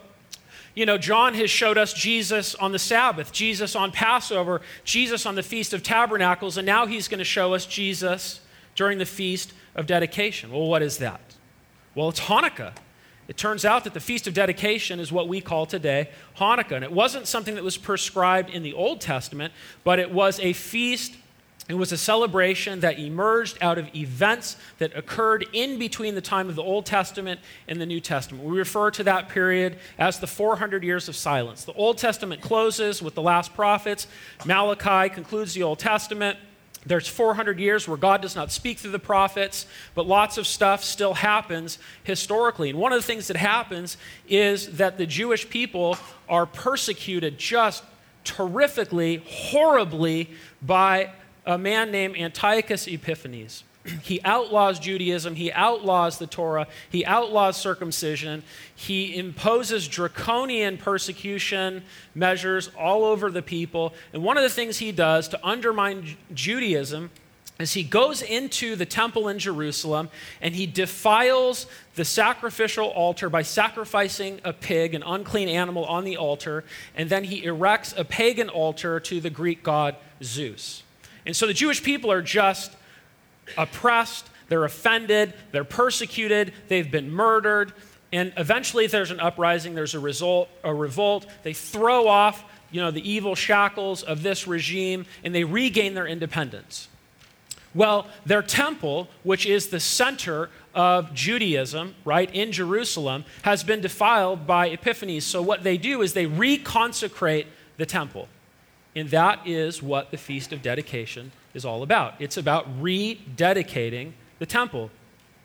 you 0.75 0.85
know, 0.85 0.97
John 0.97 1.33
has 1.35 1.49
showed 1.49 1.77
us 1.77 1.93
Jesus 1.93 2.53
on 2.55 2.73
the 2.73 2.79
Sabbath, 2.79 3.31
Jesus 3.31 3.75
on 3.75 3.91
Passover, 3.91 4.61
Jesus 4.83 5.25
on 5.25 5.35
the 5.35 5.43
Feast 5.43 5.73
of 5.73 5.81
Tabernacles, 5.81 6.57
and 6.57 6.65
now 6.65 6.85
he's 6.85 7.07
going 7.07 7.19
to 7.19 7.23
show 7.23 7.53
us 7.53 7.65
Jesus 7.65 8.41
during 8.75 8.97
the 8.97 9.05
Feast 9.05 9.53
of 9.73 9.87
Dedication. 9.87 10.51
Well, 10.51 10.67
what 10.67 10.81
is 10.81 10.97
that? 10.97 11.21
Well, 11.95 12.09
it's 12.09 12.19
Hanukkah. 12.19 12.73
It 13.27 13.37
turns 13.37 13.65
out 13.65 13.85
that 13.85 13.93
the 13.93 13.99
Feast 13.99 14.27
of 14.27 14.33
Dedication 14.33 14.99
is 14.99 15.11
what 15.11 15.27
we 15.27 15.41
call 15.41 15.65
today 15.65 16.09
Hanukkah. 16.37 16.73
And 16.73 16.83
it 16.83 16.91
wasn't 16.91 17.25
something 17.25 17.55
that 17.55 17.63
was 17.63 17.77
prescribed 17.77 18.49
in 18.49 18.61
the 18.61 18.73
Old 18.73 19.01
Testament, 19.01 19.53
but 19.83 19.97
it 19.97 20.11
was 20.11 20.39
a 20.41 20.53
feast 20.53 21.15
It 21.67 21.73
was 21.73 21.91
a 21.91 21.97
celebration 21.97 22.81
that 22.81 22.99
emerged 22.99 23.57
out 23.59 23.79
of 23.79 23.93
events 23.95 24.55
that 24.77 24.95
occurred 24.95 25.47
in 25.51 25.79
between 25.79 26.13
the 26.13 26.21
time 26.21 26.47
of 26.47 26.55
the 26.55 26.61
Old 26.61 26.85
Testament 26.85 27.39
and 27.67 27.81
the 27.81 27.87
New 27.87 27.99
Testament. 27.99 28.43
We 28.43 28.55
refer 28.55 28.91
to 28.91 29.03
that 29.05 29.29
period 29.29 29.79
as 29.97 30.19
the 30.19 30.27
400 30.27 30.83
years 30.83 31.09
of 31.09 31.15
silence. 31.15 31.63
The 31.63 31.73
Old 31.73 31.97
Testament 31.97 32.41
closes 32.41 33.01
with 33.01 33.15
the 33.15 33.23
last 33.23 33.55
prophets, 33.55 34.05
Malachi 34.45 35.09
concludes 35.11 35.55
the 35.55 35.63
Old 35.63 35.79
Testament. 35.79 36.37
There's 36.85 37.07
400 37.07 37.59
years 37.59 37.87
where 37.87 37.97
God 37.97 38.21
does 38.21 38.35
not 38.35 38.51
speak 38.51 38.77
through 38.77 38.91
the 38.91 38.99
prophets, 38.99 39.65
but 39.95 40.05
lots 40.05 40.37
of 40.37 40.45
stuff 40.45 40.83
still 40.83 41.15
happens 41.15 41.79
historically. 42.03 42.69
And 42.69 42.77
one 42.77 42.93
of 42.93 43.01
the 43.01 43.07
things 43.07 43.27
that 43.27 43.37
happens 43.37 43.97
is 44.27 44.77
that 44.77 44.99
the 44.99 45.07
Jewish 45.07 45.49
people 45.49 45.97
are 46.29 46.45
persecuted 46.45 47.39
just 47.39 47.83
terrifically, 48.23 49.23
horribly 49.25 50.29
by 50.61 51.09
a 51.45 51.57
man 51.57 51.91
named 51.91 52.17
Antiochus 52.17 52.87
Epiphanes. 52.87 53.63
he 54.01 54.19
outlaws 54.23 54.79
Judaism, 54.79 55.35
he 55.35 55.51
outlaws 55.51 56.17
the 56.17 56.27
Torah, 56.27 56.67
he 56.89 57.05
outlaws 57.05 57.57
circumcision, 57.57 58.43
he 58.73 59.15
imposes 59.15 59.87
draconian 59.87 60.77
persecution 60.77 61.83
measures 62.13 62.69
all 62.77 63.03
over 63.03 63.29
the 63.29 63.41
people. 63.41 63.93
And 64.13 64.23
one 64.23 64.37
of 64.37 64.43
the 64.43 64.49
things 64.49 64.77
he 64.77 64.91
does 64.91 65.27
to 65.29 65.45
undermine 65.45 66.17
Judaism 66.33 67.11
is 67.57 67.73
he 67.73 67.83
goes 67.83 68.21
into 68.21 68.75
the 68.75 68.85
temple 68.85 69.29
in 69.29 69.39
Jerusalem 69.39 70.09
and 70.41 70.53
he 70.53 70.65
defiles 70.65 71.67
the 71.95 72.03
sacrificial 72.03 72.87
altar 72.87 73.29
by 73.29 73.43
sacrificing 73.43 74.41
a 74.43 74.51
pig, 74.51 74.93
an 74.93 75.03
unclean 75.03 75.47
animal, 75.47 75.85
on 75.85 76.03
the 76.03 76.17
altar, 76.17 76.65
and 76.95 77.09
then 77.09 77.23
he 77.23 77.45
erects 77.45 77.97
a 77.97 78.03
pagan 78.03 78.49
altar 78.49 78.99
to 78.99 79.21
the 79.21 79.29
Greek 79.29 79.63
god 79.63 79.95
Zeus. 80.21 80.83
And 81.25 81.35
so 81.35 81.47
the 81.47 81.53
Jewish 81.53 81.81
people 81.81 82.11
are 82.11 82.21
just 82.21 82.71
oppressed, 83.57 84.27
they're 84.47 84.63
offended, 84.63 85.33
they're 85.51 85.63
persecuted, 85.63 86.53
they've 86.67 86.89
been 86.89 87.11
murdered, 87.11 87.73
and 88.11 88.31
eventually 88.37 88.87
there's 88.87 89.11
an 89.11 89.19
uprising, 89.19 89.75
there's 89.75 89.93
a, 89.93 89.99
result, 89.99 90.49
a 90.63 90.73
revolt. 90.73 91.25
They 91.43 91.53
throw 91.53 92.07
off 92.07 92.43
you 92.71 92.81
know, 92.81 92.91
the 92.91 93.09
evil 93.09 93.35
shackles 93.35 94.03
of 94.03 94.23
this 94.23 94.47
regime 94.47 95.05
and 95.23 95.33
they 95.33 95.43
regain 95.43 95.93
their 95.93 96.07
independence. 96.07 96.87
Well, 97.73 98.07
their 98.25 98.41
temple, 98.41 99.09
which 99.23 99.45
is 99.45 99.67
the 99.67 99.81
center 99.81 100.49
of 100.73 101.13
Judaism, 101.13 101.95
right, 102.05 102.33
in 102.33 102.53
Jerusalem, 102.53 103.25
has 103.41 103.63
been 103.63 103.81
defiled 103.81 104.47
by 104.47 104.67
Epiphanes. 104.67 105.25
So 105.25 105.41
what 105.41 105.63
they 105.63 105.77
do 105.77 106.01
is 106.01 106.13
they 106.13 106.25
reconsecrate 106.25 107.47
the 107.77 107.85
temple. 107.85 108.29
And 108.95 109.09
that 109.09 109.45
is 109.45 109.83
what 109.83 110.11
the 110.11 110.17
Feast 110.17 110.53
of 110.53 110.61
Dedication 110.61 111.31
is 111.53 111.65
all 111.65 111.83
about. 111.83 112.15
It's 112.19 112.37
about 112.37 112.81
rededicating 112.81 114.13
the 114.39 114.45
temple, 114.45 114.89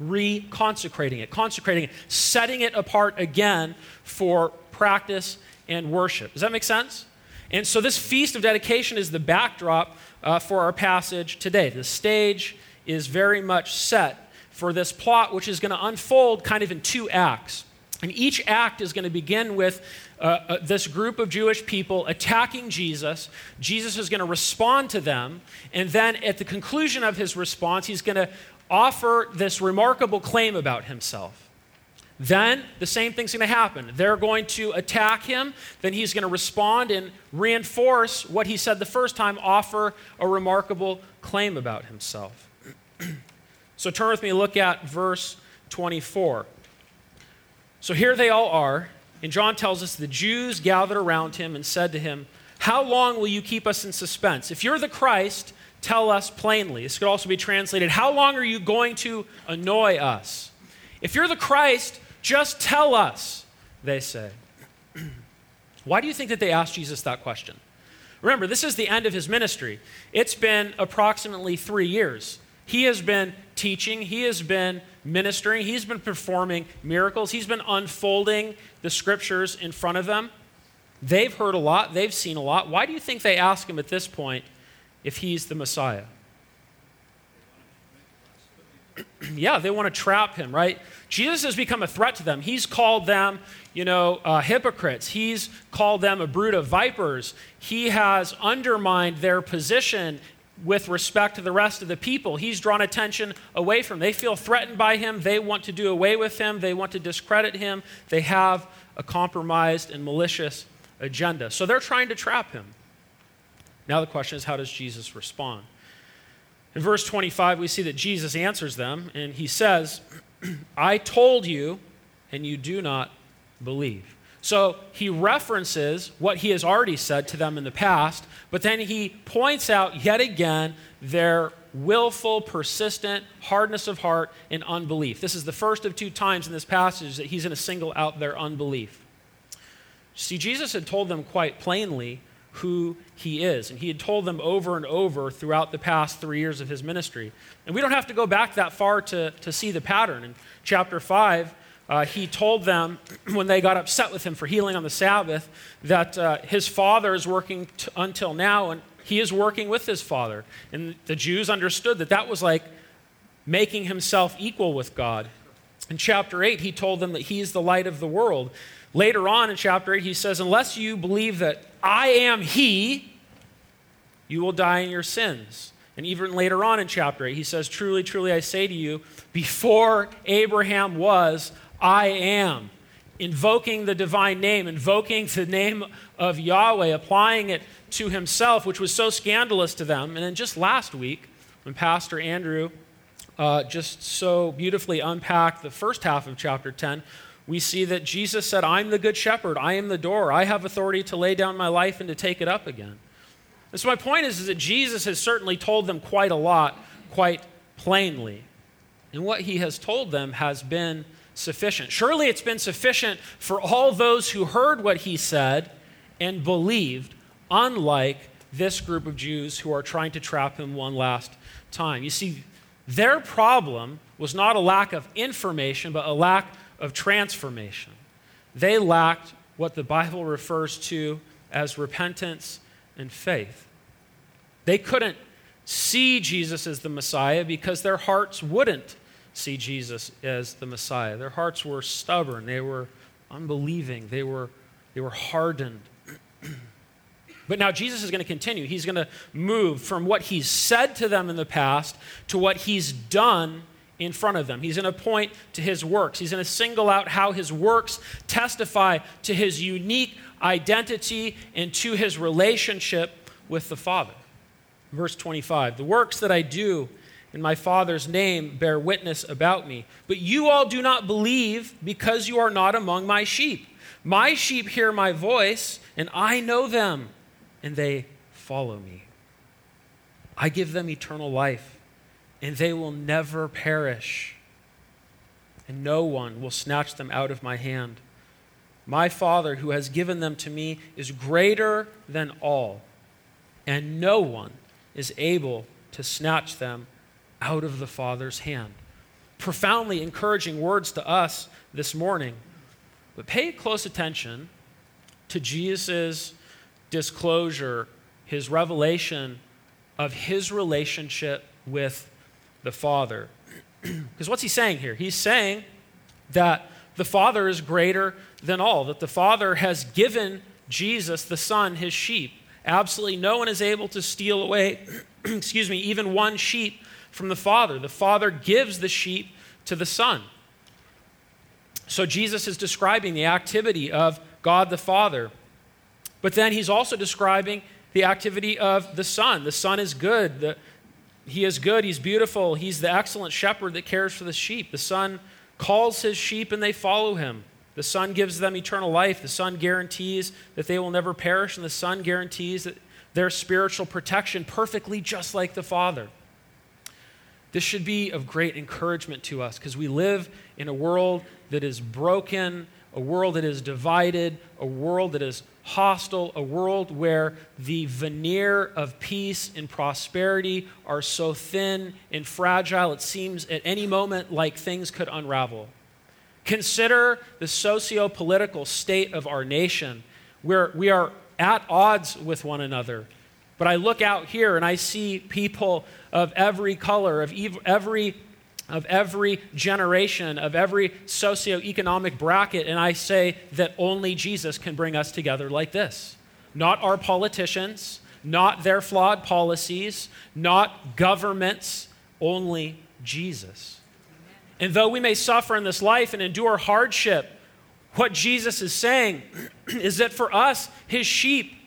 reconsecrating 0.03 1.19
it, 1.19 1.31
consecrating 1.31 1.85
it, 1.85 1.91
setting 2.09 2.61
it 2.61 2.75
apart 2.75 3.15
again 3.19 3.75
for 4.05 4.51
practice 4.71 5.39
and 5.69 5.91
worship. 5.91 6.33
Does 6.33 6.43
that 6.43 6.53
make 6.53 6.63
sense? 6.63 7.07
And 7.51 7.67
so, 7.67 7.81
this 7.81 7.99
Feast 7.99 8.37
of 8.37 8.43
Dedication 8.43 8.97
is 8.97 9.11
the 9.11 9.19
backdrop 9.19 9.97
uh, 10.23 10.39
for 10.39 10.61
our 10.61 10.73
passage 10.73 11.39
today. 11.39 11.71
The 11.71 11.83
stage 11.83 12.57
is 12.87 13.09
very 13.09 13.43
much 13.43 13.75
set 13.75 14.31
for 14.51 14.73
this 14.73 14.93
plot, 14.93 15.35
which 15.35 15.49
is 15.49 15.59
going 15.59 15.71
to 15.71 15.87
unfold 15.87 16.45
kind 16.45 16.63
of 16.63 16.71
in 16.71 16.81
two 16.81 17.11
acts. 17.11 17.65
And 18.03 18.11
each 18.17 18.43
act 18.47 18.81
is 18.81 18.93
going 18.93 19.05
to 19.05 19.11
begin 19.11 19.57
with 19.57 19.83
uh, 20.19 20.39
uh, 20.49 20.59
this 20.63 20.87
group 20.87 21.19
of 21.19 21.29
Jewish 21.29 21.67
people 21.67 22.07
attacking 22.07 22.71
Jesus. 22.71 23.29
Jesus 23.61 23.99
is 23.99 24.09
going 24.09 24.21
to 24.21 24.25
respond 24.25 24.91
to 24.91 25.01
them. 25.01 25.43
And 25.73 25.91
then 25.91 26.17
at 26.17 26.39
the 26.39 26.45
conclusion 26.45 27.05
of 27.05 27.17
his 27.17 27.37
response, 27.37 27.87
he's 27.87 28.03
going 28.03 28.17
to 28.17 28.29
offer 28.71 29.29
this 29.35 29.61
remarkable 29.61 30.21
claim 30.21 30.57
about 30.57 30.85
himself. 30.85 31.49
Then 32.19 32.65
the 32.79 32.87
same 32.87 33.15
thing's 33.15 33.33
going 33.33 33.41
to 33.41 33.55
happen. 33.55 33.93
They're 33.95 34.17
going 34.17 34.47
to 34.49 34.73
attack 34.73 35.23
him. 35.23 35.55
Then 35.81 35.95
he's 35.95 36.13
going 36.13 36.23
to 36.23 36.29
respond 36.29 36.91
and 36.91 37.11
reinforce 37.33 38.29
what 38.29 38.47
he 38.47 38.59
said 38.59 38.79
the 38.79 38.85
first 38.85 39.17
time, 39.17 39.39
offer 39.43 39.95
a 40.19 40.29
remarkable 40.29 41.01
claim 41.23 41.57
about 41.57 41.87
himself. 41.87 42.49
so 43.79 43.91
turn 43.91 44.11
with 44.11 44.23
me, 44.23 44.35
look 44.35 44.59
at 44.59 44.87
verse 44.87 45.39
24. 45.71 46.45
So 47.81 47.95
here 47.95 48.15
they 48.15 48.29
all 48.29 48.49
are, 48.49 48.91
and 49.23 49.33
John 49.33 49.57
tells 49.57 49.83
us 49.83 49.97
the 49.97 50.07
Jews 50.07 50.61
gathered 50.61 50.99
around 50.99 51.37
him 51.37 51.55
and 51.55 51.65
said 51.65 51.93
to 51.93 51.99
him, 51.99 52.27
How 52.61 52.83
long 52.83 53.17
will 53.17 53.27
you 53.27 53.43
keep 53.43 53.67
us 53.67 53.85
in 53.85 53.93
suspense? 53.93 54.51
If 54.51 54.63
you're 54.63 54.79
the 54.79 54.89
Christ, 54.89 55.53
tell 55.81 56.11
us 56.11 56.31
plainly. 56.31 56.83
This 56.83 56.99
could 56.99 57.09
also 57.09 57.29
be 57.29 57.37
translated, 57.37 57.91
How 57.91 58.13
long 58.13 58.37
are 58.37 58.45
you 58.45 58.61
going 58.61 58.97
to 58.97 59.27
annoy 59.49 59.97
us? 59.97 60.51
If 61.01 61.15
you're 61.15 61.29
the 61.29 61.37
Christ, 61.37 62.01
just 62.23 62.61
tell 62.61 62.95
us, 62.95 63.47
they 63.83 64.01
say. 64.01 64.31
Why 65.85 66.01
do 66.01 66.07
you 66.07 66.15
think 66.15 66.29
that 66.29 66.41
they 66.41 66.53
asked 66.53 66.75
Jesus 66.75 67.03
that 67.03 67.23
question? 67.23 67.59
Remember, 68.23 68.47
this 68.47 68.65
is 68.65 68.77
the 68.77 68.89
end 68.89 69.07
of 69.07 69.15
his 69.15 69.29
ministry. 69.29 69.81
It's 70.13 70.35
been 70.35 70.75
approximately 70.79 71.57
three 71.57 71.87
years. 71.87 72.39
He 72.67 72.85
has 72.85 73.01
been 73.01 73.33
teaching, 73.57 74.03
he 74.03 74.23
has 74.25 74.43
been 74.43 74.83
ministering, 75.05 75.65
he's 75.65 75.85
been 75.85 76.01
performing 76.01 76.67
miracles, 76.83 77.31
he's 77.31 77.47
been 77.47 77.63
unfolding 77.67 78.55
the 78.83 78.91
scriptures 78.91 79.57
in 79.57 79.73
front 79.73 79.99
of 79.99 80.07
them. 80.07 80.31
They've 81.03 81.33
heard 81.33 81.55
a 81.55 81.59
lot, 81.59 81.95
they've 81.95 82.13
seen 82.13 82.37
a 82.37 82.43
lot. 82.43 82.69
Why 82.69 82.87
do 82.87 82.93
you 82.93 83.01
think 83.01 83.23
they 83.23 83.37
ask 83.37 83.69
him 83.69 83.79
at 83.79 83.89
this 83.89 84.07
point 84.07 84.45
if 85.03 85.19
he's 85.19 85.47
the 85.47 85.55
Messiah? 85.55 86.05
yeah, 89.35 89.59
they 89.59 89.71
want 89.71 89.93
to 89.93 90.01
trap 90.01 90.35
him, 90.35 90.55
right? 90.55 90.79
Jesus 91.09 91.45
has 91.45 91.57
become 91.57 91.83
a 91.83 91.87
threat 91.87 92.17
to 92.17 92.23
them. 92.23 92.41
He's 92.41 92.67
called 92.67 93.07
them, 93.07 93.41
you 93.73 93.85
know, 93.85 94.21
uh, 94.25 94.41
hypocrites. 94.41 95.09
He's 95.09 95.49
called 95.71 96.01
them 96.01 96.21
a 96.21 96.27
brood 96.27 96.55
of 96.55 96.67
vipers. 96.67 97.35
He 97.59 97.91
has 97.91 98.35
undermined 98.41 99.19
their 99.19 99.41
position 99.43 100.21
with 100.65 100.89
respect 100.89 101.37
to 101.37 101.41
the 101.41 101.53
rest 101.53 101.83
of 101.83 101.89
the 101.89 101.97
people. 101.97 102.37
He's 102.37 102.61
drawn 102.61 102.81
attention 102.81 103.35
away 103.55 103.83
from. 103.83 103.99
Them. 103.99 104.07
They 104.07 104.13
feel 104.13 104.37
threatened 104.37 104.79
by 104.79 104.97
him. 104.97 105.23
They 105.23 105.39
want 105.39 105.65
to 105.65 105.73
do 105.73 105.91
away 105.91 106.17
with 106.17 106.39
him. 106.39 106.61
They 106.61 106.75
want 106.75 106.93
to 106.93 106.99
discredit 106.99 107.57
him. 107.57 107.83
They 108.09 108.21
have 108.21 108.67
a 108.97 109.03
compromised 109.03 109.91
and 109.91 110.05
malicious 110.05 110.67
agenda. 111.01 111.51
So 111.51 111.67
they're 111.67 111.81
trying 111.81 112.09
to 112.09 112.15
trap 112.15 112.53
him. 112.53 112.67
Now 113.89 114.01
the 114.01 114.07
question 114.07 114.37
is 114.37 114.45
how 114.45 114.57
does 114.57 114.71
Jesus 114.71 115.17
respond? 115.17 115.65
In 116.75 116.83
verse 116.83 117.05
25, 117.05 117.59
we 117.59 117.67
see 117.67 117.83
that 117.83 117.97
Jesus 117.97 118.37
answers 118.37 118.77
them, 118.77 119.11
and 119.13 119.33
he 119.33 119.49
says, 119.49 120.01
I 120.77 120.99
told 120.99 121.47
you, 121.47 121.81
and 122.31 122.47
you 122.47 122.57
do 122.57 122.81
not 122.81 123.11
believe. 123.63 124.15
So 124.43 124.77
he 124.93 125.09
references 125.09 126.13
what 126.19 126.39
he 126.39 126.51
has 126.51 126.65
already 126.65 126.97
said 126.97 127.29
to 127.29 127.37
them 127.37 127.59
in 127.59 127.65
the 127.65 127.71
past, 127.71 128.25
but 128.51 128.63
then 128.63 128.81
he 128.81 129.11
points 129.25 129.69
out 129.69 130.05
yet 130.05 130.21
again 130.21 130.75
their 131.03 131.53
willful, 131.75 132.41
persistent 132.41 133.25
hardness 133.43 133.87
of 133.87 133.99
heart 133.99 134.33
and 134.51 134.65
unbelief. 134.65 135.21
This 135.21 135.35
is 135.35 135.45
the 135.45 135.53
first 135.53 135.85
of 135.85 135.95
two 135.95 136.11
times 136.11 136.47
in 136.47 136.53
this 136.53 136.65
passage 136.65 137.17
that 137.19 137.27
he's 137.27 137.45
going 137.45 137.51
to 137.51 137.57
single 137.57 137.93
out 137.95 138.19
their 138.19 138.39
unbelief. 138.39 139.05
See, 140.15 140.39
Jesus 140.39 140.73
had 140.73 140.87
told 140.87 141.09
them 141.09 141.23
quite 141.23 141.61
plainly 141.61 142.21
who 142.53 142.97
he 143.15 143.45
is, 143.45 143.71
and 143.71 143.79
he 143.79 143.89
had 143.89 144.01
told 144.01 144.25
them 144.25 144.41
over 144.43 144.77
and 144.77 144.85
over 144.87 145.31
throughout 145.31 145.71
the 145.71 145.79
past 145.79 146.21
three 146.21 146.41
years 146.41 146.61
of 146.61 146.69
his 146.69 146.83
ministry. 146.83 147.31
And 147.65 147.75
we 147.75 147.81
don't 147.81 147.93
have 147.93 148.09
to 148.09 148.15
go 148.15 148.27
back 148.27 148.55
that 148.55 148.73
far 148.73 149.01
to, 149.03 149.31
to 149.31 149.53
see 149.53 149.71
the 149.71 149.81
pattern. 149.81 150.25
In 150.25 150.35
chapter 150.65 150.99
5, 150.99 151.55
uh, 151.91 152.05
he 152.05 152.29
told 152.29 152.65
them 152.65 152.99
when 153.33 153.49
they 153.49 153.61
got 153.61 153.77
upset 153.77 154.13
with 154.13 154.25
him 154.25 154.35
for 154.35 154.47
healing 154.47 154.77
on 154.77 154.85
the 154.85 154.91
Sabbath 154.91 155.51
that 155.83 156.17
uh, 156.17 156.39
his 156.43 156.69
father 156.69 157.15
is 157.15 157.27
working 157.27 157.67
t- 157.77 157.91
until 157.97 158.33
now 158.33 158.71
and 158.71 158.81
he 159.03 159.19
is 159.19 159.33
working 159.33 159.69
with 159.69 159.87
his 159.87 160.01
father. 160.01 160.45
And 160.73 160.95
the 161.07 161.17
Jews 161.17 161.51
understood 161.51 161.99
that 161.99 162.11
that 162.11 162.29
was 162.29 162.43
like 162.43 162.63
making 163.45 163.85
himself 163.85 164.37
equal 164.39 164.73
with 164.73 164.95
God. 164.95 165.29
In 165.89 165.97
chapter 165.97 166.45
8, 166.45 166.61
he 166.61 166.71
told 166.71 167.01
them 167.01 167.13
that 167.13 167.23
he 167.23 167.41
is 167.41 167.51
the 167.51 167.61
light 167.61 167.89
of 167.89 167.99
the 167.99 168.07
world. 168.07 168.53
Later 168.95 169.29
on 169.29 169.51
in 169.51 169.57
chapter 169.57 169.93
8, 169.93 170.05
he 170.05 170.15
says, 170.15 170.39
Unless 170.39 170.77
you 170.77 170.97
believe 170.97 171.41
that 171.41 171.65
I 171.83 172.09
am 172.09 172.43
he, 172.43 173.13
you 174.29 174.43
will 174.43 174.53
die 174.53 174.81
in 174.81 174.91
your 174.91 175.03
sins. 175.03 175.73
And 175.97 176.07
even 176.07 176.33
later 176.33 176.63
on 176.65 176.79
in 176.79 176.87
chapter 176.87 177.27
8, 177.27 177.35
he 177.35 177.43
says, 177.43 177.69
Truly, 177.69 178.05
truly, 178.05 178.33
I 178.33 178.39
say 178.41 178.69
to 178.69 178.73
you, 178.73 179.01
before 179.33 180.09
Abraham 180.27 180.97
was, 180.97 181.51
I 181.81 182.07
am. 182.07 182.71
Invoking 183.19 183.85
the 183.85 183.95
divine 183.95 184.41
name, 184.41 184.67
invoking 184.67 185.27
the 185.27 185.45
name 185.45 185.85
of 186.19 186.39
Yahweh, 186.39 186.87
applying 186.87 187.51
it 187.51 187.63
to 187.91 188.09
himself, 188.09 188.65
which 188.65 188.81
was 188.81 188.95
so 188.95 189.11
scandalous 189.11 189.75
to 189.75 189.85
them. 189.85 190.17
And 190.17 190.25
then 190.25 190.35
just 190.35 190.57
last 190.57 190.95
week, 190.95 191.29
when 191.65 191.75
Pastor 191.75 192.19
Andrew 192.19 192.71
uh, 193.39 193.63
just 193.65 194.03
so 194.03 194.53
beautifully 194.53 195.01
unpacked 195.01 195.63
the 195.63 195.71
first 195.71 196.05
half 196.05 196.27
of 196.27 196.37
chapter 196.37 196.73
10, 196.73 197.03
we 197.47 197.59
see 197.59 197.85
that 197.87 198.05
Jesus 198.05 198.49
said, 198.49 198.65
I'm 198.65 198.91
the 198.91 198.99
good 198.99 199.17
shepherd. 199.17 199.59
I 199.59 199.73
am 199.73 199.89
the 199.89 199.99
door. 199.99 200.31
I 200.33 200.45
have 200.45 200.65
authority 200.65 201.03
to 201.05 201.17
lay 201.17 201.35
down 201.35 201.57
my 201.57 201.69
life 201.69 202.01
and 202.01 202.09
to 202.09 202.15
take 202.15 202.41
it 202.41 202.49
up 202.49 202.67
again. 202.67 202.99
And 203.73 203.81
so, 203.81 203.89
my 203.89 203.97
point 203.97 204.27
is, 204.27 204.41
is 204.41 204.47
that 204.47 204.57
Jesus 204.57 205.05
has 205.05 205.19
certainly 205.19 205.57
told 205.57 205.87
them 205.87 206.01
quite 206.01 206.31
a 206.31 206.37
lot, 206.37 206.79
quite 207.11 207.43
plainly. 207.77 208.45
And 209.13 209.25
what 209.25 209.43
he 209.43 209.59
has 209.59 209.79
told 209.79 210.11
them 210.11 210.35
has 210.35 210.63
been 210.63 211.05
sufficient. 211.41 211.91
Surely 211.91 212.29
it's 212.29 212.43
been 212.43 212.59
sufficient 212.59 213.19
for 213.39 213.61
all 213.61 213.93
those 213.93 214.31
who 214.31 214.45
heard 214.45 214.83
what 214.83 214.99
he 214.99 215.17
said 215.17 215.71
and 216.21 216.45
believed, 216.45 217.15
unlike 217.51 218.19
this 218.53 218.81
group 218.81 219.07
of 219.07 219.17
Jews 219.17 219.61
who 219.61 219.73
are 219.73 219.83
trying 219.83 220.13
to 220.13 220.21
trap 220.21 220.59
him 220.59 220.75
one 220.75 220.95
last 220.95 221.33
time. 221.71 222.03
You 222.03 222.11
see, 222.11 222.45
their 222.87 223.21
problem 223.21 224.01
was 224.19 224.35
not 224.35 224.57
a 224.57 224.61
lack 224.61 224.93
of 224.93 225.09
information, 225.15 225.93
but 225.93 226.07
a 226.07 226.13
lack 226.13 226.47
of 226.79 226.93
transformation. 226.93 227.93
They 228.55 228.79
lacked 228.79 229.33
what 229.57 229.75
the 229.75 229.85
Bible 229.85 230.25
refers 230.25 230.79
to 230.89 231.21
as 231.53 231.79
repentance 231.79 232.61
and 232.97 233.11
faith. 233.13 233.67
They 234.65 234.79
couldn't 234.79 235.17
see 235.65 236.21
Jesus 236.21 236.67
as 236.67 236.81
the 236.81 236.89
Messiah 236.89 237.45
because 237.45 237.83
their 237.83 237.97
hearts 237.97 238.43
wouldn't 238.43 238.97
see 239.41 239.57
Jesus 239.57 240.13
as 240.23 240.55
the 240.55 240.67
Messiah. 240.67 241.17
Their 241.17 241.31
hearts 241.31 241.65
were 241.65 241.83
stubborn, 241.83 242.47
they 242.47 242.61
were 242.61 242.89
unbelieving, 243.31 244.09
they 244.09 244.23
were, 244.23 244.51
they 244.95 245.01
were 245.01 245.11
hardened. 245.11 245.81
But 247.49 247.59
now 247.59 247.73
Jesus 247.73 248.05
is 248.05 248.13
going 248.13 248.21
to 248.21 248.25
continue. 248.25 248.65
He's 248.65 248.85
going 248.85 248.95
to 248.95 249.09
move 249.33 249.83
from 249.83 250.07
what 250.07 250.23
he's 250.23 250.49
said 250.49 250.95
to 250.95 251.09
them 251.09 251.29
in 251.29 251.35
the 251.35 251.45
past 251.45 251.97
to 252.29 252.39
what 252.39 252.59
he's 252.59 252.93
done 252.93 253.65
in 253.99 254.13
front 254.13 254.37
of 254.37 254.47
them. 254.47 254.63
He's 254.63 254.77
going 254.77 254.93
to 254.93 254.99
point 254.99 255.33
to 255.55 255.61
his 255.61 255.85
works. 255.85 256.21
He's 256.21 256.31
going 256.31 256.45
to 256.45 256.49
single 256.49 256.89
out 256.89 257.09
how 257.09 257.33
his 257.33 257.53
works 257.53 257.99
testify 258.29 258.99
to 259.25 259.35
his 259.35 259.61
unique 259.61 260.17
identity 260.41 261.37
and 261.53 261.75
to 261.75 261.95
his 261.95 262.19
relationship 262.19 263.11
with 263.49 263.69
the 263.69 263.77
Father. 263.77 264.15
Verse 264.93 265.17
25 265.17 265.77
The 265.77 265.83
works 265.83 266.21
that 266.21 266.31
I 266.31 266.43
do 266.43 266.89
in 267.33 267.41
my 267.41 267.55
Father's 267.55 268.09
name 268.09 268.57
bear 268.59 268.79
witness 268.79 269.29
about 269.29 269.69
me, 269.69 269.87
but 270.07 270.19
you 270.19 270.49
all 270.49 270.67
do 270.67 270.83
not 270.83 271.07
believe 271.07 271.75
because 271.85 272.29
you 272.29 272.39
are 272.39 272.51
not 272.51 272.75
among 272.75 273.07
my 273.07 273.25
sheep. 273.25 273.67
My 274.03 274.35
sheep 274.35 274.69
hear 274.69 274.93
my 274.93 275.13
voice, 275.13 275.79
and 275.97 276.09
I 276.13 276.41
know 276.41 276.67
them 276.67 277.11
and 277.63 277.77
they 277.77 278.07
follow 278.33 278.79
me. 278.79 279.05
I 280.37 280.49
give 280.49 280.73
them 280.73 280.89
eternal 280.89 281.31
life, 281.31 281.77
and 282.41 282.57
they 282.57 282.73
will 282.73 282.93
never 282.93 283.47
perish, 283.49 284.37
and 285.69 285.85
no 285.85 286.03
one 286.03 286.41
will 286.41 286.51
snatch 286.51 286.95
them 286.95 287.11
out 287.13 287.31
of 287.31 287.43
my 287.43 287.57
hand. 287.57 288.01
My 288.87 289.09
Father, 289.09 289.57
who 289.57 289.71
has 289.71 289.89
given 289.89 290.21
them 290.21 290.35
to 290.37 290.51
me, 290.51 290.79
is 290.97 291.13
greater 291.13 291.89
than 292.09 292.33
all, 292.41 292.81
and 293.67 294.01
no 294.01 294.21
one 294.21 294.53
is 294.95 295.13
able 295.19 295.67
to 295.93 296.03
snatch 296.03 296.57
them 296.57 296.87
out 297.41 297.65
of 297.65 297.79
the 297.79 297.87
Father's 297.87 298.41
hand. 298.41 298.75
Profoundly 299.39 300.03
encouraging 300.03 300.61
words 300.61 300.93
to 300.93 301.07
us 301.09 301.49
this 301.73 301.95
morning. 301.95 302.35
But 303.17 303.27
pay 303.27 303.53
close 303.53 303.87
attention 303.87 304.49
to 305.29 305.41
Jesus' 305.41 306.35
disclosure, 306.91 307.89
his 308.25 308.49
revelation 308.49 309.39
of 309.99 310.13
his 310.13 310.51
relationship 310.51 311.45
with 311.67 312.11
the 312.63 312.73
Father. 312.73 313.29
Because 313.83 314.29
what's 314.29 314.43
he 314.43 314.49
saying 314.49 314.79
here? 314.79 314.95
He's 314.95 315.15
saying 315.15 315.65
that 316.33 316.71
the 316.97 317.05
Father 317.05 317.49
is 317.49 317.63
greater 317.63 318.15
than 318.43 318.61
all, 318.61 318.85
that 318.85 319.01
the 319.01 319.09
Father 319.09 319.55
has 319.55 319.85
given 319.85 320.43
Jesus, 320.69 321.25
the 321.25 321.37
Son, 321.37 321.77
his 321.77 321.95
sheep. 321.95 322.33
Absolutely 322.67 323.17
no 323.17 323.39
one 323.39 323.49
is 323.49 323.63
able 323.63 323.89
to 323.89 324.03
steal 324.03 324.43
away, 324.43 324.87
excuse 325.25 325.71
me, 325.71 325.79
even 325.79 326.13
one 326.13 326.37
sheep 326.37 326.81
from 327.11 327.29
the 327.29 327.37
Father. 327.37 327.79
The 327.79 327.89
Father 327.89 328.31
gives 328.31 328.81
the 328.81 328.89
sheep 328.89 329.29
to 329.65 329.77
the 329.77 329.87
Son. 329.87 330.23
So 331.87 332.07
Jesus 332.07 332.47
is 332.47 332.57
describing 332.57 333.15
the 333.15 333.25
activity 333.25 333.91
of 333.91 334.21
God 334.43 334.71
the 334.71 334.79
Father 334.79 335.31
but 336.23 336.35
then 336.35 336.53
he's 336.53 336.69
also 336.69 336.97
describing 336.97 337.63
the 337.93 338.05
activity 338.05 338.59
of 338.59 338.97
the 338.97 339.05
Son. 339.05 339.45
The 339.45 339.53
Son 339.53 339.81
is 339.81 339.95
good. 339.95 340.41
The, 340.41 340.57
he 341.27 341.45
is 341.45 341.59
good. 341.59 341.85
He's 341.85 341.99
beautiful. 341.99 342.55
He's 342.55 342.81
the 342.81 342.93
excellent 342.93 343.33
shepherd 343.33 343.75
that 343.75 343.85
cares 343.85 344.13
for 344.13 344.25
the 344.25 344.33
sheep. 344.33 344.71
The 344.71 344.79
Son 344.79 345.21
calls 345.59 346.03
his 346.03 346.17
sheep 346.17 346.53
and 346.53 346.63
they 346.63 346.73
follow 346.73 347.15
him. 347.15 347.45
The 347.75 347.83
Son 347.83 348.13
gives 348.13 348.39
them 348.39 348.57
eternal 348.57 348.91
life. 348.91 349.23
The 349.23 349.29
Son 349.29 349.57
guarantees 349.57 350.33
that 350.55 350.67
they 350.67 350.79
will 350.79 350.91
never 350.91 351.15
perish, 351.15 351.57
and 351.57 351.65
the 351.65 351.71
Son 351.71 352.03
guarantees 352.03 352.65
that 352.65 352.77
their 353.15 353.31
spiritual 353.31 353.87
protection 353.87 354.45
perfectly 354.45 355.01
just 355.01 355.35
like 355.35 355.55
the 355.55 355.63
Father. 355.63 356.09
This 357.53 357.65
should 357.65 357.85
be 357.85 358.11
of 358.11 358.27
great 358.27 358.57
encouragement 358.57 359.23
to 359.25 359.43
us 359.43 359.59
because 359.59 359.77
we 359.77 359.89
live 359.89 360.29
in 360.57 360.69
a 360.69 360.75
world 360.75 361.23
that 361.51 361.65
is 361.65 361.81
broken, 361.81 362.67
a 362.95 363.01
world 363.01 363.35
that 363.35 363.45
is 363.45 363.61
divided, 363.61 364.39
a 364.59 364.67
world 364.67 365.13
that 365.13 365.23
is 365.23 365.43
hostile, 365.63 366.33
a 366.35 366.43
world 366.43 366.97
where 366.97 367.37
the 367.59 367.87
veneer 367.87 368.65
of 368.65 368.99
peace 368.99 369.51
and 369.55 369.69
prosperity 369.69 370.69
are 370.87 371.03
so 371.03 371.35
thin 371.35 371.95
and 372.11 372.27
fragile, 372.27 372.93
it 372.93 373.03
seems 373.03 373.47
at 373.47 373.63
any 373.65 373.87
moment 373.87 374.33
like 374.33 374.57
things 374.57 374.91
could 374.91 375.09
unravel. 375.11 375.69
Consider 376.45 377.19
the 377.39 377.47
socio 377.47 378.09
political 378.09 378.65
state 378.65 379.13
of 379.13 379.27
our 379.27 379.45
nation, 379.45 380.03
where 380.43 380.73
we 380.75 380.89
are 380.89 381.13
at 381.39 381.63
odds 381.69 382.17
with 382.17 382.45
one 382.45 382.61
another. 382.61 383.07
But 383.61 383.69
I 383.69 383.77
look 383.77 384.01
out 384.01 384.25
here 384.25 384.57
and 384.57 384.65
I 384.65 384.77
see 384.77 385.19
people 385.19 385.85
of 386.15 386.33
every 386.33 386.77
color, 386.77 387.21
of 387.21 387.31
every 387.67 388.17
of 388.71 388.87
every 388.87 389.39
generation, 389.55 390.39
of 390.39 390.55
every 390.55 390.89
socioeconomic 391.05 392.17
bracket, 392.17 392.67
and 392.67 392.79
I 392.79 392.95
say 392.95 393.37
that 393.53 393.75
only 393.77 394.15
Jesus 394.15 394.57
can 394.57 394.77
bring 394.77 394.97
us 394.97 395.13
together 395.13 395.51
like 395.51 395.73
this. 395.73 396.17
Not 396.55 396.83
our 396.83 396.97
politicians, 396.97 398.01
not 398.25 398.63
their 398.63 398.81
flawed 398.81 399.25
policies, 399.25 400.09
not 400.35 400.97
governments, 400.97 401.89
only 402.19 402.79
Jesus. 403.05 403.81
And 404.59 404.73
though 404.73 404.89
we 404.89 405.01
may 405.01 405.15
suffer 405.15 405.55
in 405.55 405.65
this 405.65 405.83
life 405.83 406.15
and 406.15 406.23
endure 406.23 406.57
hardship, 406.57 407.31
what 407.97 408.15
Jesus 408.15 408.63
is 408.63 408.73
saying 408.73 409.21
is 409.69 409.99
that 409.99 410.15
for 410.15 410.35
us, 410.35 410.71
his 410.87 411.07
sheep, 411.07 411.60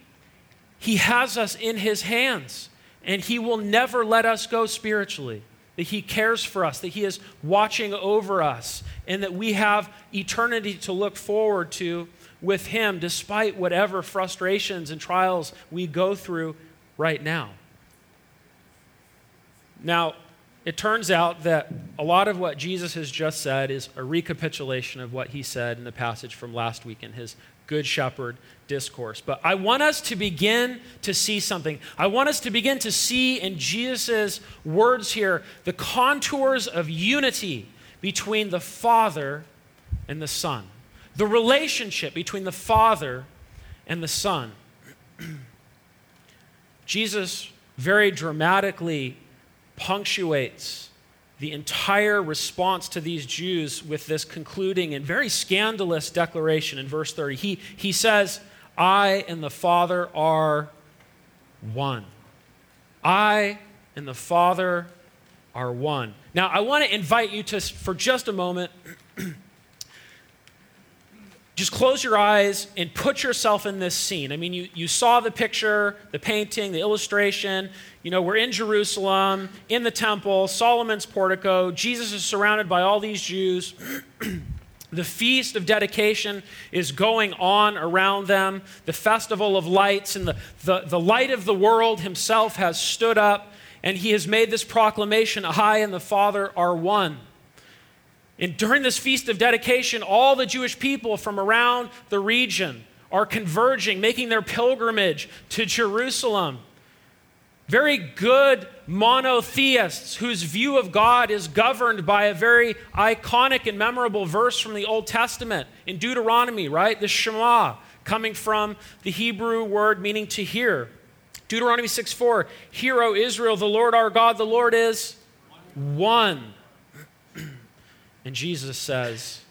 he 0.84 0.98
has 0.98 1.38
us 1.38 1.56
in 1.56 1.78
his 1.78 2.04
hands, 2.04 2.70
and 3.04 3.22
he 3.22 3.40
will 3.40 3.58
never 3.58 4.06
let 4.06 4.26
us 4.26 4.48
go 4.48 4.66
spiritually 4.66 5.44
that 5.76 5.84
He 5.84 6.02
cares 6.02 6.44
for 6.44 6.66
us, 6.66 6.80
that 6.80 6.90
He 6.90 7.04
is 7.04 7.20
watching 7.42 7.94
over 7.94 8.42
us, 8.42 8.84
and 9.08 9.24
that 9.24 9.34
we 9.34 9.54
have 9.54 9.92
eternity 10.14 10.76
to 10.76 10.92
look 10.92 11.16
forward 11.16 11.72
to 11.74 12.08
with 12.42 12.68
Him 12.68 13.00
despite 13.00 13.58
whatever 13.58 14.02
frustrations 14.02 14.92
and 14.92 15.02
trials 15.02 15.54
we 15.72 15.88
go 15.88 16.14
through 16.14 16.56
right 16.98 17.24
now. 17.24 17.52
Now, 19.82 20.14
it 20.64 20.78
turns 20.78 21.12
out 21.12 21.44
that 21.44 21.74
a 22.00 22.04
lot 22.04 22.30
of 22.30 22.40
what 22.40 22.58
Jesus 22.58 22.94
has 22.94 23.12
just 23.12 23.42
said 23.42 23.70
is 23.70 23.90
a 23.98 24.04
recapitulation 24.04 25.02
of 25.02 25.12
what 25.12 25.30
he 25.30 25.44
said 25.44 25.78
in 25.78 25.84
the 25.84 25.92
passage 25.92 26.36
from 26.36 26.54
last 26.54 26.86
week 26.86 27.00
in 27.02 27.14
his 27.14 27.36
Good 27.74 27.88
Shepherd 27.88 28.38
discourse. 28.68 29.20
But 29.20 29.42
I 29.44 29.56
want 29.56 29.82
us 29.82 30.00
to 30.02 30.16
begin 30.16 30.80
to 31.02 31.12
see 31.12 31.40
something. 31.40 31.80
I 31.98 32.06
want 32.06 32.30
us 32.30 32.40
to 32.42 32.52
begin 32.52 32.78
to 32.78 32.92
see 32.92 33.42
in 33.42 33.58
Jesus' 33.58 34.42
words 34.64 35.14
here 35.14 35.42
the 35.64 35.74
contours 35.74 36.68
of 36.68 36.88
unity 36.88 37.66
between 38.00 38.52
the 38.52 38.60
Father 38.60 39.44
and 40.08 40.22
the 40.22 40.28
Son, 40.28 40.66
the 41.16 41.26
relationship 41.26 42.14
between 42.14 42.44
the 42.44 42.52
Father 42.52 43.26
and 43.88 44.04
the 44.04 44.08
Son. 44.08 44.52
Jesus 46.86 47.52
very 47.80 48.12
dramatically 48.12 49.18
punctuates 49.78 50.92
the 51.44 51.52
entire 51.52 52.24
response 52.24 52.88
to 52.88 53.02
these 53.02 53.26
Jews 53.26 53.84
with 53.84 54.08
this 54.08 54.24
concluding 54.24 54.94
and 54.94 55.06
very 55.06 55.28
scandalous 55.28 56.10
declaration 56.10 56.80
in 56.80 56.88
verse 56.88 57.14
30. 57.14 57.36
He, 57.36 57.60
he 57.76 57.92
says, 57.92 58.40
I 58.78 59.26
and 59.28 59.44
the 59.44 59.50
Father 59.50 60.08
are 60.16 60.70
one. 61.74 62.06
I 63.04 63.60
and 63.94 64.08
the 64.08 64.14
Father 64.14 64.88
are 65.54 65.70
one. 65.70 66.14
Now, 66.34 66.48
I 66.48 66.62
want 66.62 66.86
to 66.86 66.96
invite 66.96 67.32
you 67.32 67.44
to, 67.44 67.60
for 67.60 67.94
just 67.94 68.30
a 68.30 68.34
moment, 68.34 68.72
just 71.56 71.72
close 71.72 72.04
your 72.04 72.18
eyes 72.18 72.68
and 72.78 72.92
put 72.94 73.22
yourself 73.22 73.66
in 73.68 73.80
this 73.80 73.94
scene. 73.94 74.32
I 74.32 74.38
mean, 74.38 74.54
you, 74.54 74.70
you 74.74 74.88
saw 74.88 75.20
the 75.20 75.30
picture, 75.30 75.96
the 76.12 76.18
painting, 76.18 76.72
the 76.72 76.80
illustration. 76.80 77.70
You 78.02 78.10
know, 78.10 78.24
we're 78.24 78.38
in 78.38 78.52
Jerusalem, 78.52 79.50
in 79.70 79.84
the 79.84 79.92
temple, 79.92 80.48
Solomon's 80.48 81.06
portico. 81.06 81.70
Jesus 81.70 82.12
is 82.12 82.24
surrounded 82.24 82.68
by 82.68 82.82
all 82.82 83.00
these 83.00 83.22
Jews. 83.22 83.76
The 84.94 85.04
feast 85.04 85.56
of 85.56 85.66
dedication 85.66 86.44
is 86.72 86.92
going 86.92 87.34
on 87.34 87.80
around 87.80 88.28
them, 88.28 88.62
the 88.86 88.94
festival 88.94 89.58
of 89.58 89.66
lights, 89.66 90.16
and 90.16 90.28
the, 90.28 90.36
the, 90.66 90.82
the 90.82 91.00
light 91.00 91.32
of 91.32 91.46
the 91.46 91.54
world 91.54 92.02
himself 92.02 92.58
has 92.58 92.80
stood 92.80 93.18
up, 93.18 93.52
and 93.82 93.98
he 93.98 94.12
has 94.12 94.28
made 94.28 94.52
this 94.52 94.64
proclamation 94.64 95.46
I 95.46 95.78
and 95.78 95.92
the 95.92 96.00
Father 96.00 96.52
are 96.56 96.76
one. 96.76 97.18
And 98.40 98.58
during 98.58 98.82
this 98.82 98.98
feast 98.98 99.30
of 99.30 99.38
dedication, 99.38 100.02
all 100.02 100.36
the 100.36 100.46
Jewish 100.46 100.78
people 100.80 101.18
from 101.18 101.40
around 101.40 101.90
the 102.10 102.20
region 102.20 102.86
are 103.12 103.26
converging, 103.26 104.02
making 104.02 104.30
their 104.30 104.42
pilgrimage 104.42 105.30
to 105.50 105.66
Jerusalem. 105.66 106.60
Very 107.68 107.98
good 107.98 108.68
monotheists 108.88 110.16
whose 110.16 110.44
view 110.44 110.78
of 110.78 110.92
God 110.92 111.32
is 111.32 111.48
governed 111.48 112.06
by 112.06 112.26
a 112.26 112.34
very 112.34 112.74
iconic 112.94 113.68
and 113.68 113.78
memorable 113.78 114.26
verse 114.26 114.60
from 114.60 114.74
the 114.74 114.86
Old 114.86 115.08
Testament 115.08 115.68
in 115.86 115.98
Deuteronomy, 115.98 116.68
right? 116.68 117.00
The 117.00 117.08
Shema, 117.08 117.76
coming 118.04 118.34
from 118.34 118.76
the 119.04 119.12
Hebrew 119.12 119.64
word 119.64 120.02
meaning 120.02 120.28
to 120.28 120.44
hear. 120.44 120.90
Deuteronomy 121.48 121.88
6 121.88 122.12
4, 122.12 122.48
Hear, 122.72 123.02
O 123.02 123.16
Israel, 123.16 123.56
the 123.56 123.68
Lord 123.68 123.94
our 123.94 124.10
God, 124.10 124.38
the 124.38 124.46
Lord 124.46 124.74
is 124.74 125.16
one. 125.76 126.54
And 128.26 128.36
Jesus 128.36 128.78
says, 128.78 129.42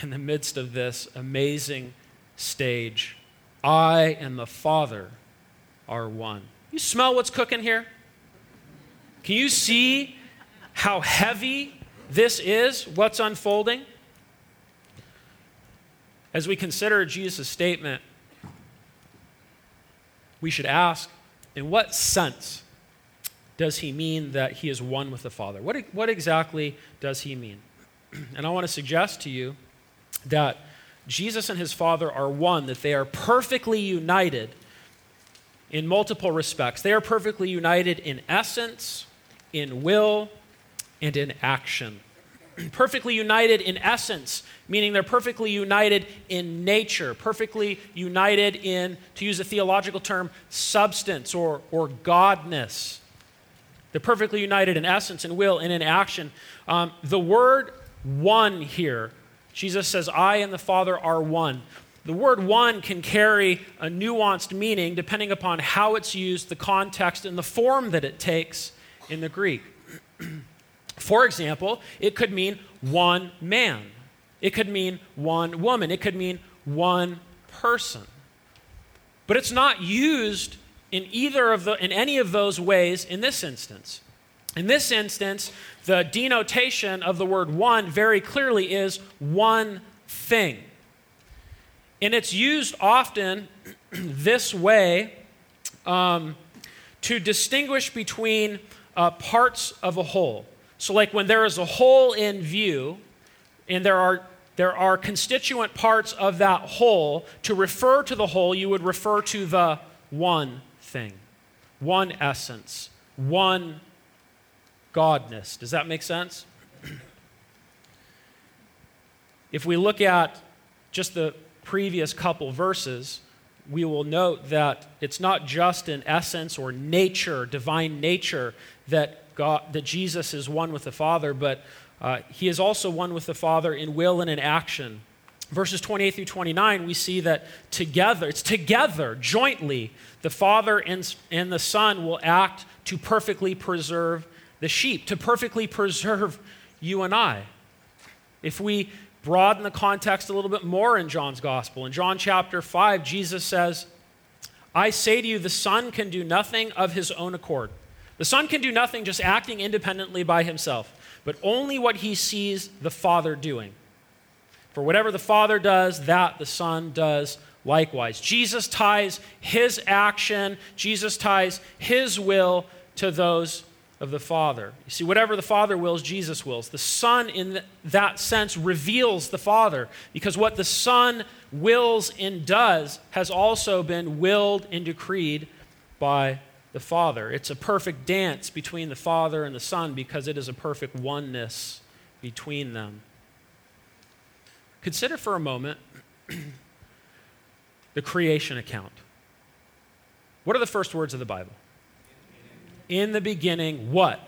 in 0.00 0.10
the 0.10 0.18
midst 0.18 0.56
of 0.56 0.72
this 0.72 1.08
amazing 1.14 1.92
stage, 2.36 3.16
I 3.62 4.16
and 4.18 4.38
the 4.38 4.46
Father 4.46 5.10
are 5.88 6.08
one. 6.08 6.42
You 6.70 6.78
smell 6.78 7.14
what's 7.14 7.30
cooking 7.30 7.60
here? 7.60 7.86
Can 9.22 9.36
you 9.36 9.48
see 9.48 10.16
how 10.72 11.00
heavy 11.00 11.74
this 12.10 12.40
is, 12.40 12.88
what's 12.88 13.20
unfolding? 13.20 13.82
As 16.34 16.48
we 16.48 16.56
consider 16.56 17.04
Jesus' 17.04 17.48
statement, 17.48 18.02
we 20.40 20.50
should 20.50 20.66
ask 20.66 21.10
in 21.54 21.70
what 21.70 21.94
sense 21.94 22.62
does 23.58 23.78
he 23.78 23.92
mean 23.92 24.32
that 24.32 24.52
he 24.54 24.70
is 24.70 24.80
one 24.80 25.10
with 25.10 25.22
the 25.22 25.30
Father? 25.30 25.60
What, 25.60 25.76
what 25.92 26.08
exactly 26.08 26.76
does 27.00 27.20
he 27.20 27.34
mean? 27.34 27.58
And 28.36 28.46
I 28.46 28.50
want 28.50 28.64
to 28.64 28.72
suggest 28.72 29.22
to 29.22 29.30
you 29.30 29.56
that 30.26 30.58
Jesus 31.06 31.48
and 31.48 31.58
his 31.58 31.72
Father 31.72 32.10
are 32.10 32.28
one, 32.28 32.66
that 32.66 32.82
they 32.82 32.94
are 32.94 33.04
perfectly 33.04 33.80
united 33.80 34.50
in 35.70 35.86
multiple 35.86 36.30
respects. 36.30 36.82
They 36.82 36.92
are 36.92 37.00
perfectly 37.00 37.48
united 37.48 37.98
in 37.98 38.20
essence, 38.28 39.06
in 39.52 39.82
will, 39.82 40.28
and 41.00 41.16
in 41.16 41.32
action. 41.42 42.00
perfectly 42.72 43.14
united 43.14 43.60
in 43.60 43.78
essence, 43.78 44.42
meaning 44.68 44.92
they're 44.92 45.02
perfectly 45.02 45.50
united 45.50 46.06
in 46.28 46.64
nature, 46.64 47.14
perfectly 47.14 47.80
united 47.94 48.56
in, 48.56 48.96
to 49.16 49.24
use 49.24 49.40
a 49.40 49.44
theological 49.44 50.00
term, 50.00 50.30
substance 50.50 51.34
or, 51.34 51.62
or 51.70 51.88
godness. 51.88 52.98
They're 53.90 54.00
perfectly 54.00 54.40
united 54.40 54.76
in 54.76 54.84
essence, 54.84 55.24
in 55.24 55.36
will, 55.36 55.58
and 55.58 55.72
in 55.72 55.82
action. 55.82 56.32
Um, 56.66 56.92
the 57.02 57.18
word 57.18 57.72
one 58.04 58.62
here, 58.62 59.12
Jesus 59.52 59.86
says, 59.86 60.08
I 60.08 60.36
and 60.36 60.52
the 60.52 60.58
Father 60.58 60.98
are 60.98 61.22
one. 61.22 61.62
The 62.04 62.12
word 62.12 62.42
one 62.42 62.80
can 62.80 63.00
carry 63.00 63.60
a 63.78 63.86
nuanced 63.86 64.52
meaning 64.52 64.94
depending 64.94 65.30
upon 65.30 65.60
how 65.60 65.94
it's 65.94 66.14
used, 66.14 66.48
the 66.48 66.56
context, 66.56 67.24
and 67.24 67.38
the 67.38 67.42
form 67.42 67.90
that 67.90 68.04
it 68.04 68.18
takes 68.18 68.72
in 69.08 69.20
the 69.20 69.28
Greek. 69.28 69.62
For 70.96 71.24
example, 71.24 71.80
it 72.00 72.14
could 72.14 72.32
mean 72.32 72.58
one 72.80 73.32
man, 73.40 73.82
it 74.40 74.50
could 74.50 74.68
mean 74.68 74.98
one 75.14 75.60
woman, 75.60 75.90
it 75.90 76.00
could 76.00 76.16
mean 76.16 76.40
one 76.64 77.20
person. 77.48 78.02
But 79.26 79.36
it's 79.36 79.52
not 79.52 79.80
used 79.80 80.56
in 80.90 81.06
either 81.10 81.52
of 81.52 81.64
the 81.64 81.82
in 81.82 81.92
any 81.92 82.18
of 82.18 82.32
those 82.32 82.58
ways 82.60 83.04
in 83.04 83.20
this 83.20 83.44
instance. 83.44 84.00
In 84.56 84.66
this 84.66 84.90
instance, 84.92 85.50
the 85.86 86.02
denotation 86.02 87.02
of 87.02 87.16
the 87.16 87.24
word 87.24 87.50
one 87.54 87.90
very 87.90 88.20
clearly 88.20 88.74
is 88.74 88.98
one 89.18 89.80
thing. 90.06 90.58
And 92.02 92.14
it's 92.14 92.34
used 92.34 92.74
often 92.80 93.48
this 93.90 94.52
way 94.52 95.14
um, 95.86 96.36
to 97.02 97.18
distinguish 97.18 97.94
between 97.94 98.58
uh, 98.96 99.12
parts 99.12 99.72
of 99.82 99.96
a 99.96 100.02
whole. 100.02 100.44
So, 100.76 100.92
like 100.92 101.14
when 101.14 101.28
there 101.28 101.44
is 101.44 101.58
a 101.58 101.64
whole 101.64 102.12
in 102.12 102.42
view, 102.42 102.98
and 103.68 103.84
there 103.84 103.98
are 103.98 104.26
there 104.56 104.76
are 104.76 104.98
constituent 104.98 105.72
parts 105.72 106.12
of 106.12 106.38
that 106.38 106.60
whole, 106.62 107.24
to 107.42 107.54
refer 107.54 108.02
to 108.02 108.14
the 108.14 108.26
whole, 108.26 108.54
you 108.54 108.68
would 108.68 108.82
refer 108.82 109.22
to 109.22 109.46
the 109.46 109.78
one 110.10 110.60
thing, 110.82 111.14
one 111.80 112.12
essence, 112.20 112.90
one 113.16 113.80
godness. 114.92 115.58
Does 115.58 115.70
that 115.70 115.86
make 115.86 116.02
sense? 116.02 116.44
if 119.52 119.64
we 119.64 119.76
look 119.76 120.00
at 120.00 120.40
just 120.90 121.14
the 121.14 121.34
previous 121.64 122.12
couple 122.12 122.52
verses, 122.52 123.20
we 123.70 123.84
will 123.84 124.04
note 124.04 124.48
that 124.48 124.86
it's 125.00 125.20
not 125.20 125.46
just 125.46 125.88
in 125.88 126.02
essence 126.06 126.58
or 126.58 126.72
nature, 126.72 127.46
divine 127.46 128.00
nature, 128.00 128.54
that, 128.88 129.34
God, 129.34 129.72
that 129.72 129.84
Jesus 129.84 130.34
is 130.34 130.48
one 130.48 130.72
with 130.72 130.84
the 130.84 130.92
Father, 130.92 131.32
but 131.32 131.62
uh, 132.00 132.18
he 132.30 132.48
is 132.48 132.58
also 132.58 132.90
one 132.90 133.14
with 133.14 133.26
the 133.26 133.34
Father 133.34 133.72
in 133.72 133.94
will 133.94 134.20
and 134.20 134.28
in 134.28 134.38
action. 134.38 135.00
Verses 135.50 135.80
28 135.80 136.14
through 136.14 136.24
29, 136.24 136.86
we 136.86 136.94
see 136.94 137.20
that 137.20 137.46
together, 137.70 138.28
it's 138.28 138.42
together, 138.42 139.14
jointly, 139.14 139.92
the 140.22 140.30
Father 140.30 140.78
and, 140.78 141.14
and 141.30 141.52
the 141.52 141.58
Son 141.58 142.04
will 142.04 142.18
act 142.22 142.64
to 142.86 142.98
perfectly 142.98 143.54
preserve 143.54 144.26
the 144.62 144.68
sheep, 144.68 145.06
to 145.06 145.16
perfectly 145.16 145.66
preserve 145.66 146.38
you 146.80 147.02
and 147.02 147.12
I. 147.12 147.42
If 148.44 148.60
we 148.60 148.90
broaden 149.24 149.64
the 149.64 149.72
context 149.72 150.30
a 150.30 150.32
little 150.32 150.48
bit 150.48 150.62
more 150.62 150.96
in 150.96 151.08
John's 151.08 151.40
gospel. 151.40 151.84
In 151.84 151.90
John 151.90 152.16
chapter 152.16 152.62
5, 152.62 153.02
Jesus 153.02 153.44
says, 153.44 153.86
I 154.72 154.90
say 154.90 155.20
to 155.20 155.26
you, 155.26 155.40
the 155.40 155.50
Son 155.50 155.90
can 155.90 156.10
do 156.10 156.22
nothing 156.22 156.70
of 156.72 156.92
his 156.92 157.10
own 157.10 157.34
accord. 157.34 157.70
The 158.18 158.24
Son 158.24 158.46
can 158.46 158.60
do 158.60 158.70
nothing 158.70 159.04
just 159.04 159.20
acting 159.20 159.58
independently 159.58 160.22
by 160.22 160.44
himself, 160.44 160.92
but 161.24 161.36
only 161.42 161.76
what 161.76 161.96
he 161.96 162.14
sees 162.14 162.68
the 162.80 162.90
Father 162.90 163.34
doing. 163.34 163.72
For 164.74 164.84
whatever 164.84 165.10
the 165.10 165.18
Father 165.18 165.58
does, 165.58 166.06
that 166.06 166.38
the 166.38 166.46
Son 166.46 166.92
does 166.92 167.36
likewise. 167.64 168.20
Jesus 168.20 168.68
ties 168.68 169.18
his 169.40 169.80
action, 169.88 170.56
Jesus 170.76 171.16
ties 171.16 171.60
his 171.78 172.20
will 172.20 172.66
to 172.94 173.10
those 173.10 173.64
of 174.02 174.10
the 174.10 174.18
Father. 174.18 174.72
You 174.84 174.90
see, 174.90 175.04
whatever 175.04 175.36
the 175.36 175.42
Father 175.42 175.78
wills, 175.78 176.02
Jesus 176.02 176.44
wills. 176.44 176.70
The 176.70 176.76
Son, 176.76 177.28
in 177.28 177.62
that 177.84 178.18
sense, 178.18 178.56
reveals 178.56 179.30
the 179.30 179.38
Father 179.38 179.88
because 180.12 180.36
what 180.36 180.56
the 180.56 180.64
Son 180.64 181.22
wills 181.52 182.12
and 182.18 182.44
does 182.44 182.98
has 183.12 183.30
also 183.30 183.84
been 183.84 184.18
willed 184.18 184.66
and 184.72 184.84
decreed 184.84 185.46
by 186.00 186.40
the 186.72 186.80
Father. 186.80 187.30
It's 187.30 187.48
a 187.48 187.54
perfect 187.54 188.04
dance 188.04 188.50
between 188.50 188.88
the 188.88 188.96
Father 188.96 189.44
and 189.44 189.54
the 189.54 189.60
Son 189.60 189.94
because 189.94 190.26
it 190.26 190.36
is 190.36 190.48
a 190.48 190.52
perfect 190.52 190.96
oneness 190.96 191.80
between 192.20 192.72
them. 192.72 193.02
Consider 194.80 195.16
for 195.16 195.36
a 195.36 195.40
moment 195.40 195.78
the 197.94 198.02
creation 198.02 198.58
account. 198.58 198.92
What 200.42 200.56
are 200.56 200.60
the 200.60 200.66
first 200.66 200.92
words 200.92 201.14
of 201.14 201.20
the 201.20 201.26
Bible? 201.26 201.52
In 202.92 203.12
the 203.12 203.22
beginning, 203.22 203.90
what? 203.90 204.20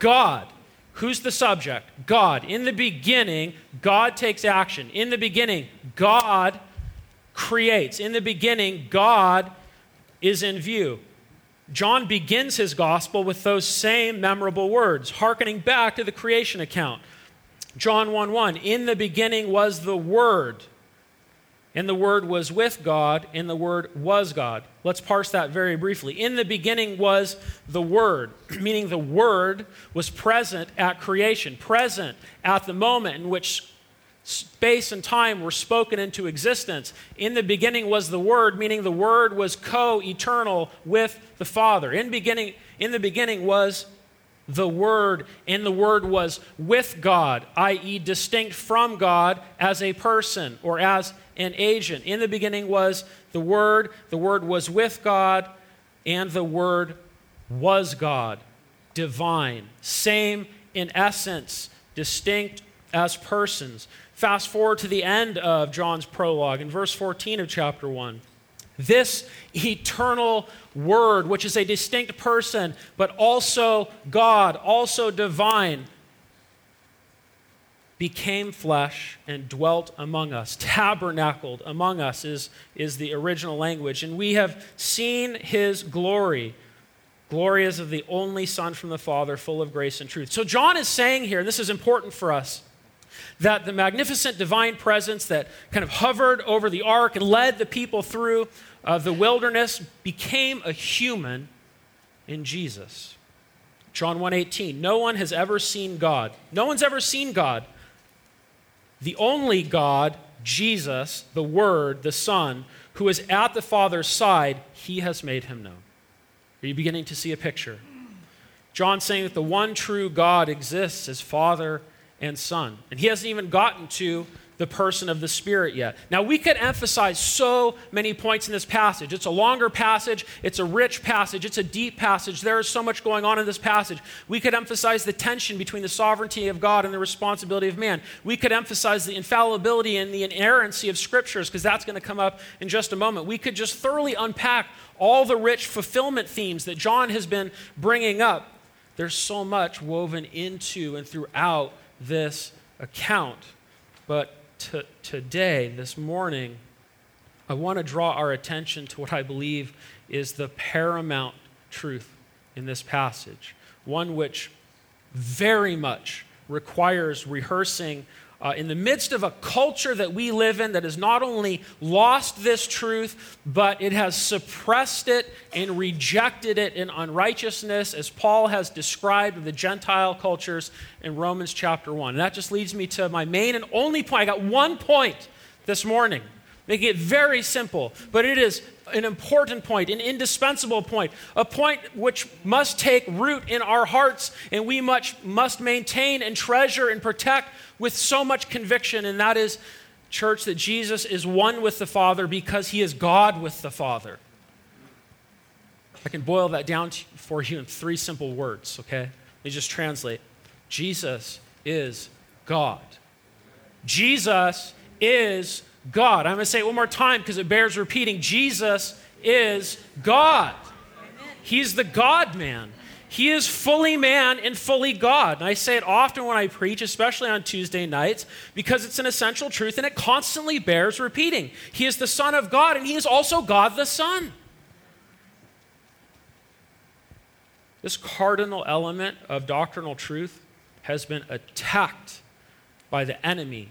God. 0.00 0.48
Who's 0.92 1.20
the 1.20 1.32
subject? 1.32 1.86
God. 2.06 2.44
In 2.44 2.66
the 2.66 2.72
beginning, 2.72 3.54
God 3.80 4.18
takes 4.18 4.44
action. 4.44 4.90
In 4.90 5.08
the 5.08 5.16
beginning, 5.16 5.68
God 5.96 6.60
creates. 7.32 8.00
In 8.00 8.12
the 8.12 8.20
beginning, 8.20 8.88
God 8.90 9.50
is 10.20 10.42
in 10.42 10.58
view. 10.58 10.98
John 11.72 12.06
begins 12.06 12.58
his 12.58 12.74
gospel 12.74 13.24
with 13.24 13.44
those 13.44 13.66
same 13.66 14.20
memorable 14.20 14.68
words, 14.68 15.12
hearkening 15.12 15.60
back 15.60 15.96
to 15.96 16.04
the 16.04 16.12
creation 16.12 16.60
account. 16.60 17.00
John 17.78 18.12
1 18.12 18.30
1, 18.30 18.56
in 18.58 18.84
the 18.84 18.96
beginning 18.96 19.50
was 19.50 19.84
the 19.84 19.96
Word 19.96 20.64
and 21.74 21.88
the 21.88 21.94
Word 21.94 22.26
was 22.26 22.50
with 22.50 22.82
God, 22.82 23.26
and 23.34 23.48
the 23.48 23.56
Word 23.56 23.90
was 23.94 24.32
God. 24.32 24.64
Let's 24.84 25.00
parse 25.00 25.30
that 25.30 25.50
very 25.50 25.76
briefly. 25.76 26.20
In 26.20 26.36
the 26.36 26.44
beginning 26.44 26.98
was 26.98 27.36
the 27.68 27.82
Word, 27.82 28.32
meaning 28.60 28.88
the 28.88 28.98
Word 28.98 29.66
was 29.94 30.10
present 30.10 30.70
at 30.78 31.00
creation, 31.00 31.56
present 31.56 32.16
at 32.42 32.64
the 32.64 32.72
moment 32.72 33.16
in 33.16 33.28
which 33.28 33.72
space 34.24 34.92
and 34.92 35.02
time 35.02 35.42
were 35.42 35.50
spoken 35.50 35.98
into 35.98 36.26
existence. 36.26 36.92
In 37.16 37.34
the 37.34 37.42
beginning 37.42 37.88
was 37.88 38.10
the 38.10 38.20
Word, 38.20 38.58
meaning 38.58 38.82
the 38.82 38.92
Word 38.92 39.36
was 39.36 39.56
co 39.56 40.02
eternal 40.02 40.70
with 40.84 41.18
the 41.38 41.44
Father. 41.44 41.92
In, 41.92 42.10
beginning, 42.10 42.54
in 42.78 42.92
the 42.92 43.00
beginning 43.00 43.46
was 43.46 43.86
the 44.48 44.68
Word, 44.68 45.26
and 45.46 45.64
the 45.64 45.70
Word 45.70 46.04
was 46.04 46.40
with 46.58 46.98
God, 47.00 47.46
i.e., 47.56 47.98
distinct 47.98 48.54
from 48.54 48.96
God 48.96 49.40
as 49.60 49.82
a 49.82 49.92
person 49.92 50.58
or 50.62 50.80
as 50.80 51.12
an 51.36 51.52
agent. 51.56 52.04
In 52.04 52.18
the 52.18 52.28
beginning 52.28 52.66
was 52.66 53.04
the 53.32 53.40
Word, 53.40 53.90
the 54.08 54.16
Word 54.16 54.42
was 54.44 54.70
with 54.70 55.02
God, 55.04 55.48
and 56.06 56.30
the 56.30 56.44
Word 56.44 56.96
was 57.50 57.94
God, 57.94 58.40
divine, 58.94 59.68
same 59.82 60.46
in 60.74 60.90
essence, 60.94 61.68
distinct 61.94 62.62
as 62.92 63.16
persons. 63.16 63.86
Fast 64.14 64.48
forward 64.48 64.78
to 64.78 64.88
the 64.88 65.04
end 65.04 65.38
of 65.38 65.70
John's 65.70 66.06
prologue 66.06 66.60
in 66.60 66.70
verse 66.70 66.92
14 66.92 67.40
of 67.40 67.48
chapter 67.48 67.88
1. 67.88 68.20
This 68.78 69.28
eternal 69.54 70.48
Word, 70.74 71.26
which 71.26 71.44
is 71.44 71.56
a 71.56 71.64
distinct 71.64 72.16
person, 72.16 72.74
but 72.96 73.14
also 73.16 73.88
God, 74.10 74.54
also 74.56 75.10
divine, 75.10 75.86
became 77.98 78.52
flesh 78.52 79.18
and 79.26 79.48
dwelt 79.48 79.92
among 79.98 80.32
us. 80.32 80.56
Tabernacled 80.60 81.62
among 81.66 82.00
us 82.00 82.24
is, 82.24 82.48
is 82.76 82.96
the 82.96 83.12
original 83.12 83.56
language. 83.56 84.04
And 84.04 84.16
we 84.16 84.34
have 84.34 84.64
seen 84.76 85.34
his 85.34 85.82
glory. 85.82 86.54
Glory 87.28 87.66
as 87.66 87.80
of 87.80 87.90
the 87.90 88.04
only 88.08 88.46
Son 88.46 88.72
from 88.72 88.90
the 88.90 88.98
Father, 88.98 89.36
full 89.36 89.60
of 89.60 89.72
grace 89.72 90.00
and 90.00 90.08
truth. 90.08 90.32
So, 90.32 90.44
John 90.44 90.76
is 90.76 90.88
saying 90.88 91.24
here, 91.24 91.40
and 91.40 91.48
this 91.48 91.58
is 91.58 91.68
important 91.68 92.14
for 92.14 92.32
us, 92.32 92.62
that 93.40 93.64
the 93.64 93.72
magnificent 93.72 94.38
divine 94.38 94.76
presence 94.76 95.26
that 95.26 95.48
kind 95.70 95.82
of 95.82 95.90
hovered 95.90 96.40
over 96.42 96.70
the 96.70 96.82
ark 96.82 97.16
and 97.16 97.24
led 97.24 97.58
the 97.58 97.66
people 97.66 98.02
through 98.02 98.48
uh, 98.88 98.96
the 98.96 99.12
wilderness 99.12 99.80
became 100.02 100.62
a 100.64 100.72
human 100.72 101.48
in 102.26 102.42
Jesus. 102.42 103.16
John 103.92 104.18
1:18 104.18 104.76
No 104.76 104.98
one 104.98 105.16
has 105.16 105.30
ever 105.30 105.58
seen 105.58 105.98
God. 105.98 106.32
No 106.50 106.64
one's 106.64 106.82
ever 106.82 106.98
seen 106.98 107.32
God. 107.32 107.64
The 109.00 109.14
only 109.16 109.62
God, 109.62 110.16
Jesus, 110.42 111.24
the 111.34 111.42
Word, 111.42 112.02
the 112.02 112.10
Son, 112.10 112.64
who 112.94 113.08
is 113.08 113.20
at 113.28 113.52
the 113.52 113.62
Father's 113.62 114.08
side, 114.08 114.62
he 114.72 115.00
has 115.00 115.22
made 115.22 115.44
him 115.44 115.62
known. 115.62 115.82
Are 116.62 116.66
you 116.66 116.74
beginning 116.74 117.04
to 117.04 117.14
see 117.14 117.30
a 117.30 117.36
picture? 117.36 117.78
John 118.72 119.00
saying 119.00 119.24
that 119.24 119.34
the 119.34 119.42
one 119.42 119.74
true 119.74 120.08
God 120.08 120.48
exists 120.48 121.08
as 121.08 121.20
Father 121.20 121.82
and 122.20 122.38
Son. 122.38 122.78
And 122.90 122.98
he 122.98 123.06
hasn't 123.08 123.28
even 123.28 123.50
gotten 123.50 123.86
to 123.88 124.26
the 124.58 124.66
person 124.66 125.08
of 125.08 125.20
the 125.20 125.28
Spirit 125.28 125.74
yet. 125.74 125.96
Now, 126.10 126.22
we 126.22 126.36
could 126.36 126.56
emphasize 126.56 127.18
so 127.18 127.76
many 127.92 128.12
points 128.12 128.48
in 128.48 128.52
this 128.52 128.64
passage. 128.64 129.12
It's 129.12 129.24
a 129.24 129.30
longer 129.30 129.70
passage, 129.70 130.26
it's 130.42 130.58
a 130.58 130.64
rich 130.64 131.02
passage, 131.02 131.44
it's 131.44 131.58
a 131.58 131.62
deep 131.62 131.96
passage. 131.96 132.40
There 132.40 132.58
is 132.58 132.68
so 132.68 132.82
much 132.82 133.04
going 133.04 133.24
on 133.24 133.38
in 133.38 133.46
this 133.46 133.56
passage. 133.56 134.00
We 134.26 134.40
could 134.40 134.54
emphasize 134.54 135.04
the 135.04 135.12
tension 135.12 135.58
between 135.58 135.82
the 135.82 135.88
sovereignty 135.88 136.48
of 136.48 136.60
God 136.60 136.84
and 136.84 136.92
the 136.92 136.98
responsibility 136.98 137.68
of 137.68 137.78
man. 137.78 138.02
We 138.24 138.36
could 138.36 138.52
emphasize 138.52 139.06
the 139.06 139.14
infallibility 139.14 139.96
and 139.96 140.12
the 140.12 140.24
inerrancy 140.24 140.88
of 140.88 140.98
scriptures, 140.98 141.48
because 141.48 141.62
that's 141.62 141.84
going 141.84 141.94
to 141.94 142.00
come 142.00 142.18
up 142.18 142.40
in 142.60 142.68
just 142.68 142.92
a 142.92 142.96
moment. 142.96 143.26
We 143.26 143.38
could 143.38 143.54
just 143.54 143.76
thoroughly 143.76 144.14
unpack 144.14 144.66
all 144.98 145.24
the 145.24 145.36
rich 145.36 145.66
fulfillment 145.66 146.28
themes 146.28 146.64
that 146.64 146.76
John 146.76 147.10
has 147.10 147.26
been 147.26 147.52
bringing 147.76 148.20
up. 148.20 148.52
There's 148.96 149.14
so 149.14 149.44
much 149.44 149.80
woven 149.80 150.24
into 150.24 150.96
and 150.96 151.06
throughout 151.06 151.72
this 152.00 152.50
account. 152.80 153.38
But 154.08 154.34
to, 154.58 154.84
today, 155.02 155.68
this 155.68 155.96
morning, 155.96 156.56
I 157.48 157.54
want 157.54 157.78
to 157.78 157.82
draw 157.82 158.12
our 158.12 158.32
attention 158.32 158.86
to 158.88 159.00
what 159.00 159.12
I 159.12 159.22
believe 159.22 159.74
is 160.08 160.32
the 160.32 160.48
paramount 160.48 161.34
truth 161.70 162.14
in 162.56 162.66
this 162.66 162.82
passage, 162.82 163.54
one 163.84 164.16
which 164.16 164.50
very 165.12 165.76
much 165.76 166.26
requires 166.48 167.26
rehearsing 167.26 168.06
uh, 168.40 168.54
in 168.56 168.68
the 168.68 168.74
midst 168.74 169.12
of 169.12 169.24
a 169.24 169.32
culture 169.40 169.94
that 169.94 170.14
we 170.14 170.30
live 170.30 170.60
in 170.60 170.72
that 170.72 170.84
has 170.84 170.96
not 170.96 171.22
only 171.22 171.62
lost 171.80 172.42
this 172.42 172.68
truth, 172.68 173.38
but 173.44 173.82
it 173.82 173.92
has 173.92 174.16
suppressed 174.16 175.08
it 175.08 175.26
and 175.52 175.76
rejected 175.76 176.56
it 176.56 176.74
in 176.74 176.88
unrighteousness, 176.88 177.94
as 177.94 178.08
Paul 178.08 178.46
has 178.46 178.70
described 178.70 179.44
the 179.44 179.50
Gentile 179.50 180.14
cultures 180.14 180.70
in 181.02 181.16
Romans 181.16 181.52
chapter 181.52 181.92
1. 181.92 182.10
And 182.10 182.20
that 182.20 182.32
just 182.32 182.52
leads 182.52 182.74
me 182.74 182.86
to 182.88 183.08
my 183.08 183.24
main 183.24 183.56
and 183.56 183.64
only 183.72 184.04
point. 184.04 184.22
I 184.22 184.24
got 184.26 184.42
one 184.42 184.78
point 184.78 185.28
this 185.66 185.84
morning, 185.84 186.22
making 186.68 186.88
it 186.88 186.96
very 186.96 187.42
simple, 187.42 187.92
but 188.12 188.24
it 188.24 188.38
is 188.38 188.62
an 188.92 189.04
important 189.04 189.64
point, 189.64 189.90
an 189.90 190.00
indispensable 190.00 190.82
point, 190.82 191.10
a 191.34 191.44
point 191.44 191.80
which 191.96 192.28
must 192.44 192.78
take 192.78 193.04
root 193.08 193.42
in 193.48 193.62
our 193.62 193.86
hearts 193.86 194.30
and 194.52 194.66
we 194.66 194.80
much 194.80 195.16
must 195.24 195.60
maintain 195.60 196.22
and 196.22 196.36
treasure 196.36 196.88
and 196.88 197.02
protect 197.02 197.48
with 197.78 197.96
so 197.96 198.24
much 198.24 198.48
conviction, 198.48 199.04
and 199.04 199.18
that 199.18 199.36
is, 199.36 199.58
church, 200.10 200.44
that 200.44 200.56
Jesus 200.56 201.04
is 201.04 201.26
one 201.26 201.62
with 201.62 201.78
the 201.78 201.86
Father 201.86 202.26
because 202.26 202.68
he 202.68 202.82
is 202.82 202.94
God 202.94 203.40
with 203.40 203.62
the 203.62 203.70
Father. 203.70 204.18
I 206.04 206.10
can 206.10 206.20
boil 206.20 206.48
that 206.50 206.66
down 206.66 206.90
for 207.16 207.42
you 207.42 207.58
in 207.58 207.64
three 207.64 207.96
simple 207.96 208.32
words, 208.32 208.78
okay? 208.80 209.00
Let 209.00 209.44
me 209.44 209.50
just 209.50 209.70
translate. 209.70 210.20
Jesus 210.68 211.40
is 211.64 212.08
God. 212.46 212.80
Jesus 213.84 214.74
is 215.00 215.62
God. 215.90 216.26
I'm 216.26 216.34
going 216.34 216.40
to 216.40 216.46
say 216.46 216.58
it 216.58 216.66
one 216.66 216.74
more 216.74 216.86
time 216.86 217.20
because 217.20 217.38
it 217.38 217.48
bears 217.48 217.76
repeating. 217.76 218.20
Jesus 218.20 219.00
is 219.22 219.78
God. 220.02 220.54
He's 221.42 221.74
the 221.74 221.84
God 221.84 222.34
man. 222.34 222.72
He 223.08 223.30
is 223.30 223.46
fully 223.46 223.96
man 223.96 224.38
and 224.38 224.56
fully 224.56 224.92
God. 224.92 225.38
And 225.38 225.48
I 225.48 225.54
say 225.54 225.78
it 225.78 225.82
often 225.82 226.26
when 226.26 226.36
I 226.36 226.46
preach, 226.46 226.82
especially 226.82 227.30
on 227.30 227.42
Tuesday 227.42 227.86
nights, 227.86 228.26
because 228.54 228.84
it's 228.84 228.98
an 228.98 229.06
essential 229.06 229.48
truth 229.48 229.78
and 229.78 229.86
it 229.86 229.94
constantly 229.94 230.58
bears 230.58 231.00
repeating. 231.00 231.50
He 231.72 231.86
is 231.86 231.96
the 231.96 232.06
Son 232.06 232.34
of 232.34 232.50
God 232.50 232.76
and 232.76 232.86
He 232.86 232.94
is 232.94 233.06
also 233.06 233.40
God 233.40 233.76
the 233.76 233.86
Son. 233.86 234.32
This 237.80 237.96
cardinal 237.96 238.64
element 238.66 239.16
of 239.28 239.46
doctrinal 239.46 239.94
truth 239.94 240.44
has 240.82 241.06
been 241.06 241.24
attacked 241.30 242.20
by 242.90 243.04
the 243.04 243.24
enemy, 243.26 243.70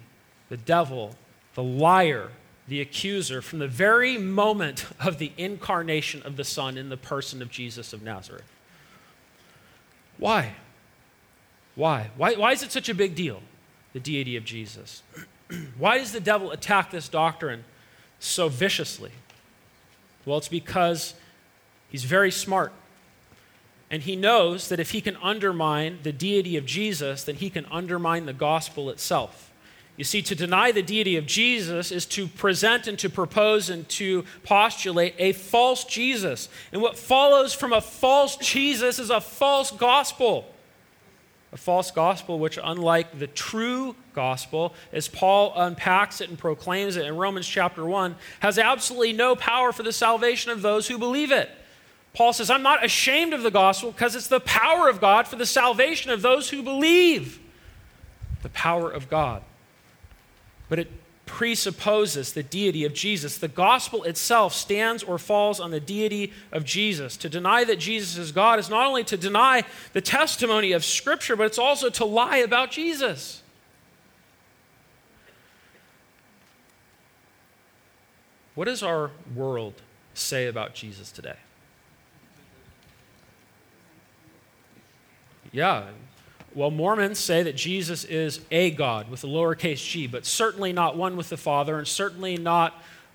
the 0.49 0.57
devil, 0.57 1.15
the 1.57 1.63
liar, 1.63 2.29
the 2.67 2.79
accuser, 2.79 3.41
from 3.41 3.57
the 3.57 3.67
very 3.67 4.15
moment 4.15 4.85
of 4.99 5.17
the 5.17 5.31
incarnation 5.39 6.21
of 6.21 6.37
the 6.37 6.43
Son 6.43 6.77
in 6.77 6.89
the 6.89 6.95
person 6.95 7.41
of 7.41 7.49
Jesus 7.49 7.93
of 7.93 8.03
Nazareth. 8.03 8.45
Why? 10.19 10.53
Why? 11.73 12.11
Why, 12.15 12.35
why 12.35 12.51
is 12.51 12.61
it 12.61 12.71
such 12.71 12.89
a 12.89 12.93
big 12.93 13.15
deal, 13.15 13.41
the 13.93 13.99
deity 13.99 14.35
of 14.35 14.45
Jesus? 14.45 15.01
why 15.79 15.97
does 15.97 16.11
the 16.11 16.19
devil 16.19 16.51
attack 16.51 16.91
this 16.91 17.09
doctrine 17.09 17.63
so 18.19 18.49
viciously? 18.49 19.13
Well, 20.27 20.37
it's 20.37 20.47
because 20.47 21.15
he's 21.89 22.03
very 22.03 22.29
smart. 22.29 22.71
And 23.89 24.03
he 24.03 24.15
knows 24.15 24.69
that 24.69 24.79
if 24.79 24.91
he 24.91 25.01
can 25.01 25.15
undermine 25.23 26.01
the 26.03 26.11
deity 26.11 26.55
of 26.55 26.67
Jesus, 26.67 27.23
then 27.23 27.33
he 27.33 27.49
can 27.49 27.65
undermine 27.71 28.27
the 28.27 28.33
gospel 28.33 28.91
itself. 28.91 29.51
You 29.97 30.03
see, 30.03 30.21
to 30.21 30.35
deny 30.35 30.71
the 30.71 30.83
deity 30.83 31.17
of 31.17 31.25
Jesus 31.25 31.91
is 31.91 32.05
to 32.05 32.27
present 32.27 32.87
and 32.87 32.99
to 32.99 33.09
propose 33.09 33.71
and 33.71 33.89
to 33.89 34.25
postulate 34.43 35.15
a 35.17 35.33
false 35.33 35.83
Jesus. 35.83 36.49
And 36.71 36.83
what 36.83 36.97
follows 36.97 37.55
from 37.55 37.73
a 37.73 37.81
false 37.81 38.37
Jesus 38.37 38.99
is 38.99 39.09
a 39.09 39.19
false 39.19 39.71
gospel. 39.71 40.53
A 41.51 41.57
false 41.57 41.89
gospel, 41.89 42.37
which, 42.37 42.59
unlike 42.63 43.17
the 43.17 43.25
true 43.25 43.95
gospel, 44.13 44.75
as 44.93 45.07
Paul 45.07 45.53
unpacks 45.55 46.21
it 46.21 46.29
and 46.29 46.37
proclaims 46.37 46.95
it 46.95 47.05
in 47.05 47.17
Romans 47.17 47.47
chapter 47.47 47.83
1, 47.83 48.15
has 48.41 48.59
absolutely 48.59 49.13
no 49.13 49.35
power 49.35 49.71
for 49.71 49.81
the 49.81 49.93
salvation 49.93 50.51
of 50.51 50.61
those 50.61 50.87
who 50.87 50.99
believe 50.99 51.31
it. 51.31 51.49
Paul 52.13 52.33
says, 52.33 52.51
I'm 52.51 52.63
not 52.63 52.85
ashamed 52.85 53.33
of 53.33 53.41
the 53.41 53.49
gospel 53.49 53.91
because 53.91 54.15
it's 54.15 54.27
the 54.27 54.41
power 54.41 54.89
of 54.89 55.01
God 55.01 55.27
for 55.27 55.37
the 55.37 55.45
salvation 55.45 56.11
of 56.11 56.21
those 56.21 56.49
who 56.51 56.61
believe. 56.61 57.39
The 58.43 58.49
power 58.49 58.91
of 58.91 59.09
God 59.09 59.41
but 60.69 60.79
it 60.79 60.91
presupposes 61.25 62.33
the 62.33 62.41
deity 62.41 62.85
of 62.85 62.93
Jesus. 62.93 63.37
The 63.37 63.47
gospel 63.47 64.03
itself 64.03 64.53
stands 64.53 65.03
or 65.03 65.17
falls 65.17 65.59
on 65.59 65.71
the 65.71 65.79
deity 65.79 66.31
of 66.51 66.63
Jesus. 66.63 67.17
To 67.17 67.29
deny 67.29 67.63
that 67.65 67.77
Jesus 67.77 68.17
is 68.17 68.31
God 68.31 68.59
is 68.59 68.69
not 68.69 68.87
only 68.87 69.03
to 69.03 69.17
deny 69.17 69.63
the 69.93 70.01
testimony 70.01 70.71
of 70.71 70.83
Scripture, 70.83 71.35
but 71.35 71.45
it's 71.45 71.59
also 71.59 71.89
to 71.91 72.05
lie 72.05 72.37
about 72.37 72.71
Jesus. 72.71 73.43
What 78.55 78.65
does 78.65 78.81
our 78.81 79.11
world 79.35 79.75
say 80.15 80.47
about 80.47 80.73
Jesus 80.73 81.11
today? 81.11 81.35
Yeah, 85.51 85.83
well, 86.57 86.71
Mormons 86.71 87.19
say 87.19 87.43
that 87.43 87.55
Jesus 87.55 88.03
is 88.03 88.39
a 88.49 88.71
God 88.71 89.11
with 89.11 89.23
a 89.23 89.27
lowercase 89.27 89.87
g, 89.87 90.07
but 90.07 90.25
certainly 90.25 90.73
not 90.73 90.97
one 90.97 91.15
with 91.15 91.29
the 91.29 91.37
Father, 91.37 91.77
and 91.77 91.87
certainly 91.87 92.35
not 92.35 92.73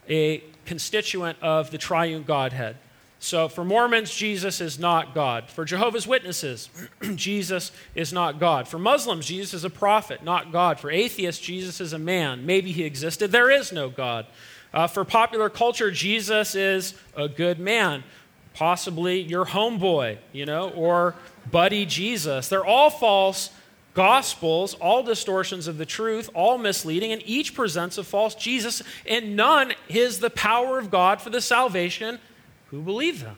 a 0.09 0.45
constituent 0.65 1.37
of 1.43 1.73
the 1.73 1.77
triune 1.77 2.23
Godhead. 2.23 2.77
So 3.19 3.49
for 3.49 3.65
Mormons, 3.65 4.15
Jesus 4.15 4.61
is 4.61 4.79
not 4.79 5.13
God. 5.13 5.51
For 5.51 5.65
Jehovah's 5.65 6.07
Witnesses, 6.07 6.69
Jesus 7.17 7.73
is 7.97 8.13
not 8.13 8.39
God. 8.39 8.69
For 8.69 8.79
Muslims, 8.79 9.27
Jesus 9.27 9.55
is 9.55 9.65
a 9.65 9.71
prophet, 9.71 10.23
not 10.23 10.53
God. 10.53 10.79
For 10.79 10.89
atheists, 10.89 11.45
Jesus 11.45 11.81
is 11.81 11.93
a 11.93 11.99
man. 11.99 12.47
Maybe 12.47 12.71
he 12.71 12.85
existed. 12.85 13.33
There 13.33 13.51
is 13.51 13.73
no 13.73 13.91
God. 13.91 14.27
Uh, 14.73 14.87
for 14.87 15.05
popular 15.05 15.51
culture, 15.51 15.91
Jesus 15.91 16.55
is 16.55 16.95
a 17.17 17.29
good 17.29 17.59
man. 17.59 18.05
Possibly 18.55 19.21
your 19.21 19.47
homeboy, 19.47 20.19
you 20.33 20.45
know, 20.47 20.71
or 20.71 21.15
buddy 21.51 21.87
Jesus. 21.87 22.49
They're 22.49 22.65
all 22.65 22.91
false 22.91 23.51
gospels, 23.95 24.75
all 24.75 25.03
distortions 25.03 25.67
of 25.67 25.79
the 25.79 25.87
truth, 25.87 26.31
all 26.35 26.59
misleading, 26.59 27.13
and 27.13 27.23
each 27.25 27.55
presents 27.55 27.99
a 27.99 28.05
false 28.05 28.35
Jesus, 28.35 28.83
and 29.07 29.37
none 29.37 29.75
is 29.89 30.21
the 30.21 30.31
power 30.31 30.79
of 30.79 30.91
God 30.91 31.21
for 31.21 31.31
the 31.31 31.41
salvation 31.41 32.19
who 32.69 32.81
believe 32.81 33.23
them. 33.23 33.37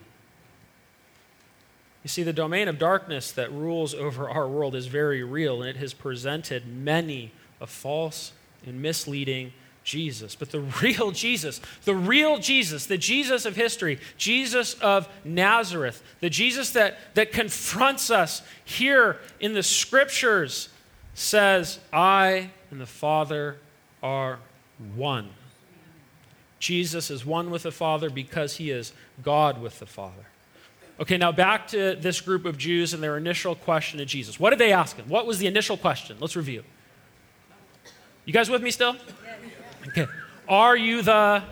You 2.03 2.09
see, 2.09 2.23
the 2.23 2.33
domain 2.33 2.67
of 2.67 2.77
darkness 2.77 3.31
that 3.31 3.51
rules 3.51 3.93
over 3.93 4.29
our 4.29 4.47
world 4.47 4.75
is 4.75 4.87
very 4.87 5.23
real, 5.23 5.61
and 5.61 5.69
it 5.69 5.77
has 5.77 5.93
presented 5.93 6.67
many 6.67 7.31
a 7.59 7.67
false 7.67 8.31
and 8.65 8.81
misleading 8.81 9.53
Jesus. 9.85 10.35
But 10.35 10.51
the 10.51 10.59
real 10.81 11.11
Jesus, 11.11 11.61
the 11.85 11.95
real 11.95 12.39
Jesus, 12.39 12.87
the 12.87 12.97
Jesus 12.97 13.45
of 13.45 13.55
history, 13.55 13.99
Jesus 14.17 14.73
of 14.75 15.07
Nazareth, 15.23 16.03
the 16.19 16.29
Jesus 16.29 16.71
that, 16.71 16.97
that 17.13 17.31
confronts 17.31 18.11
us 18.11 18.41
here 18.65 19.19
in 19.39 19.53
the 19.53 19.63
scriptures, 19.63 20.67
says, 21.13 21.79
I 21.93 22.49
and 22.71 22.81
the 22.81 22.85
Father 22.85 23.57
are 24.03 24.39
one. 24.95 25.29
Jesus 26.59 27.11
is 27.11 27.25
one 27.25 27.51
with 27.51 27.63
the 27.63 27.71
Father 27.71 28.09
because 28.09 28.57
he 28.57 28.71
is 28.71 28.91
God 29.23 29.61
with 29.61 29.79
the 29.79 29.85
Father. 29.85 30.25
Okay, 30.99 31.17
now 31.17 31.31
back 31.31 31.67
to 31.67 31.95
this 31.95 32.21
group 32.21 32.45
of 32.45 32.57
Jews 32.57 32.93
and 32.93 33.03
their 33.03 33.17
initial 33.17 33.53
question 33.53 33.99
to 33.99 34.05
Jesus. 34.05 34.39
What 34.39 34.49
did 34.49 34.59
they 34.59 34.71
ask 34.71 34.95
him? 34.95 35.07
What 35.07 35.27
was 35.27 35.39
the 35.39 35.47
initial 35.47 35.77
question? 35.77 36.17
Let's 36.19 36.35
review. 36.35 36.63
You 38.23 38.33
guys 38.33 38.49
with 38.49 38.63
me 38.63 38.71
still? 38.71 38.95
Okay. 39.87 40.07
Are 40.47 40.75
you 40.75 41.01
the 41.01 41.43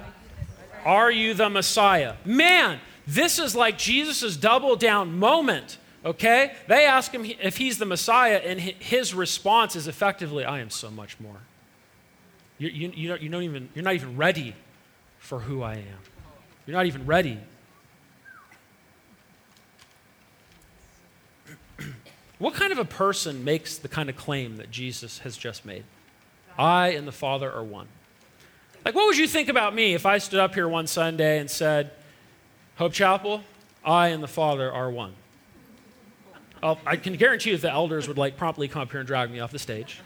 are 0.85 1.11
you 1.11 1.33
the 1.33 1.49
Messiah? 1.49 2.15
Man, 2.25 2.79
this 3.07 3.39
is 3.39 3.55
like 3.55 3.77
Jesus' 3.77 4.35
double 4.37 4.75
down 4.75 5.17
moment. 5.17 5.77
Okay? 6.05 6.53
They 6.67 6.85
ask 6.85 7.11
him 7.11 7.25
if 7.25 7.57
he's 7.57 7.77
the 7.77 7.85
Messiah, 7.85 8.41
and 8.43 8.59
his 8.59 9.13
response 9.13 9.75
is 9.75 9.87
effectively, 9.87 10.43
I 10.43 10.59
am 10.59 10.69
so 10.69 10.91
much 10.91 11.19
more. 11.19 11.37
You, 12.57 12.69
you, 12.69 12.91
you, 12.93 13.07
don't, 13.09 13.21
you 13.21 13.29
don't 13.29 13.43
even, 13.43 13.69
you're 13.73 13.83
not 13.83 13.95
even 13.95 14.17
ready 14.17 14.55
for 15.17 15.39
who 15.39 15.63
I 15.63 15.75
am. 15.75 15.99
You're 16.65 16.75
not 16.75 16.85
even 16.85 17.05
ready. 17.05 17.39
what 22.39 22.53
kind 22.53 22.71
of 22.71 22.77
a 22.77 22.85
person 22.85 23.43
makes 23.43 23.77
the 23.77 23.87
kind 23.87 24.09
of 24.09 24.17
claim 24.17 24.57
that 24.57 24.71
Jesus 24.71 25.19
has 25.19 25.37
just 25.37 25.65
made? 25.65 25.85
I 26.57 26.89
and 26.89 27.07
the 27.07 27.13
Father 27.13 27.51
are 27.51 27.63
one. 27.63 27.87
Like, 28.85 28.95
what 28.95 29.05
would 29.05 29.17
you 29.17 29.27
think 29.27 29.47
about 29.47 29.73
me 29.73 29.93
if 29.93 30.05
I 30.05 30.17
stood 30.17 30.39
up 30.39 30.53
here 30.53 30.67
one 30.67 30.87
Sunday 30.87 31.39
and 31.39 31.49
said, 31.49 31.91
Hope 32.75 32.91
Chapel, 32.91 33.41
I 33.83 34.09
and 34.09 34.21
the 34.21 34.27
Father 34.27 34.71
are 34.71 34.91
one? 34.91 35.13
I'll, 36.61 36.79
i 36.85 36.95
can 36.95 37.15
guarantee 37.15 37.51
you 37.51 37.57
that 37.57 37.61
the 37.61 37.71
elders 37.71 38.07
would 38.07 38.17
like 38.17 38.37
promptly 38.37 38.67
come 38.67 38.81
up 38.81 38.91
here 38.91 38.99
and 38.99 39.07
drag 39.07 39.31
me 39.31 39.39
off 39.39 39.51
the 39.51 39.59
stage, 39.59 40.01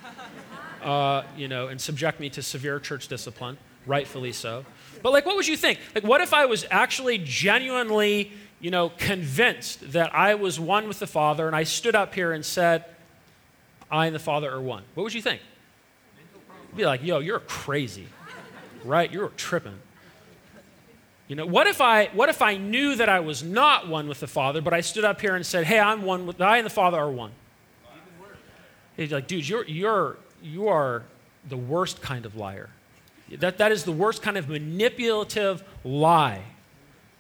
uh, 0.84 1.24
you 1.36 1.48
know, 1.48 1.68
and 1.68 1.80
subject 1.82 2.20
me 2.20 2.30
to 2.32 2.44
severe 2.44 2.80
church 2.80 3.08
discipline, 3.08 3.58
rightfully 3.88 4.32
so. 4.32 4.64
But 5.02 5.12
like, 5.12 5.26
what 5.26 5.36
would 5.36 5.48
you 5.48 5.58
think? 5.58 5.80
Like, 5.96 6.04
what 6.04 6.22
if 6.22 6.34
I 6.34 6.46
was 6.46 6.66
actually 6.70 7.20
genuinely, 7.20 8.32
you 8.60 8.70
know, 8.70 8.90
convinced 8.90 9.92
that 9.94 10.14
I 10.14 10.36
was 10.36 10.60
one 10.60 10.88
with 10.88 11.00
the 11.00 11.08
Father, 11.08 11.48
and 11.48 11.56
I 11.56 11.64
stood 11.64 11.96
up 11.96 12.14
here 12.14 12.32
and 12.32 12.46
said, 12.46 12.86
I 13.90 14.06
and 14.06 14.14
the 14.14 14.20
Father 14.20 14.52
are 14.52 14.62
one? 14.62 14.84
What 14.94 15.04
would 15.04 15.14
you 15.16 15.22
think? 15.22 15.42
You'd 16.70 16.78
be 16.78 16.86
like, 16.86 17.04
yo, 17.04 17.20
you're 17.20 17.40
crazy 17.40 18.08
right? 18.84 19.12
You're 19.12 19.30
tripping. 19.30 19.80
You 21.28 21.36
know, 21.36 21.46
what 21.46 21.68
if 21.68 21.82
I 21.82 22.06
what 22.14 22.30
if 22.30 22.42
I 22.42 22.56
knew 22.56 22.96
that 22.96 23.10
I 23.10 23.20
was 23.20 23.44
not 23.44 23.88
one 23.88 24.08
with 24.08 24.22
the 24.22 24.28
Father, 24.28 24.62
but 24.62 24.74
I 24.74 24.82
stood 24.82 25.04
up 25.04 25.20
here 25.20 25.36
and 25.36 25.46
said, 25.46 25.66
"Hey, 25.66 25.80
I'm 25.80 26.04
one 26.04 26.26
with 26.26 26.40
I 26.40 26.58
and 26.58 26.66
the 26.66 26.70
Father 26.70 26.98
are 26.98 27.12
one." 27.12 27.32
He's 28.96 29.12
like, 29.12 29.28
"Dude, 29.28 29.48
you're 29.48 29.66
you're 29.66 30.18
you 30.42 30.70
are 30.70 31.04
the 31.50 31.58
worst 31.58 32.02
kind 32.02 32.26
of 32.26 32.36
liar. 32.36 32.70
That 33.40 33.58
that 33.58 33.74
is 33.74 33.84
the 33.84 33.92
worst 33.92 34.22
kind 34.22 34.38
of 34.38 34.48
manipulative 34.48 35.64
lie. 35.84 36.42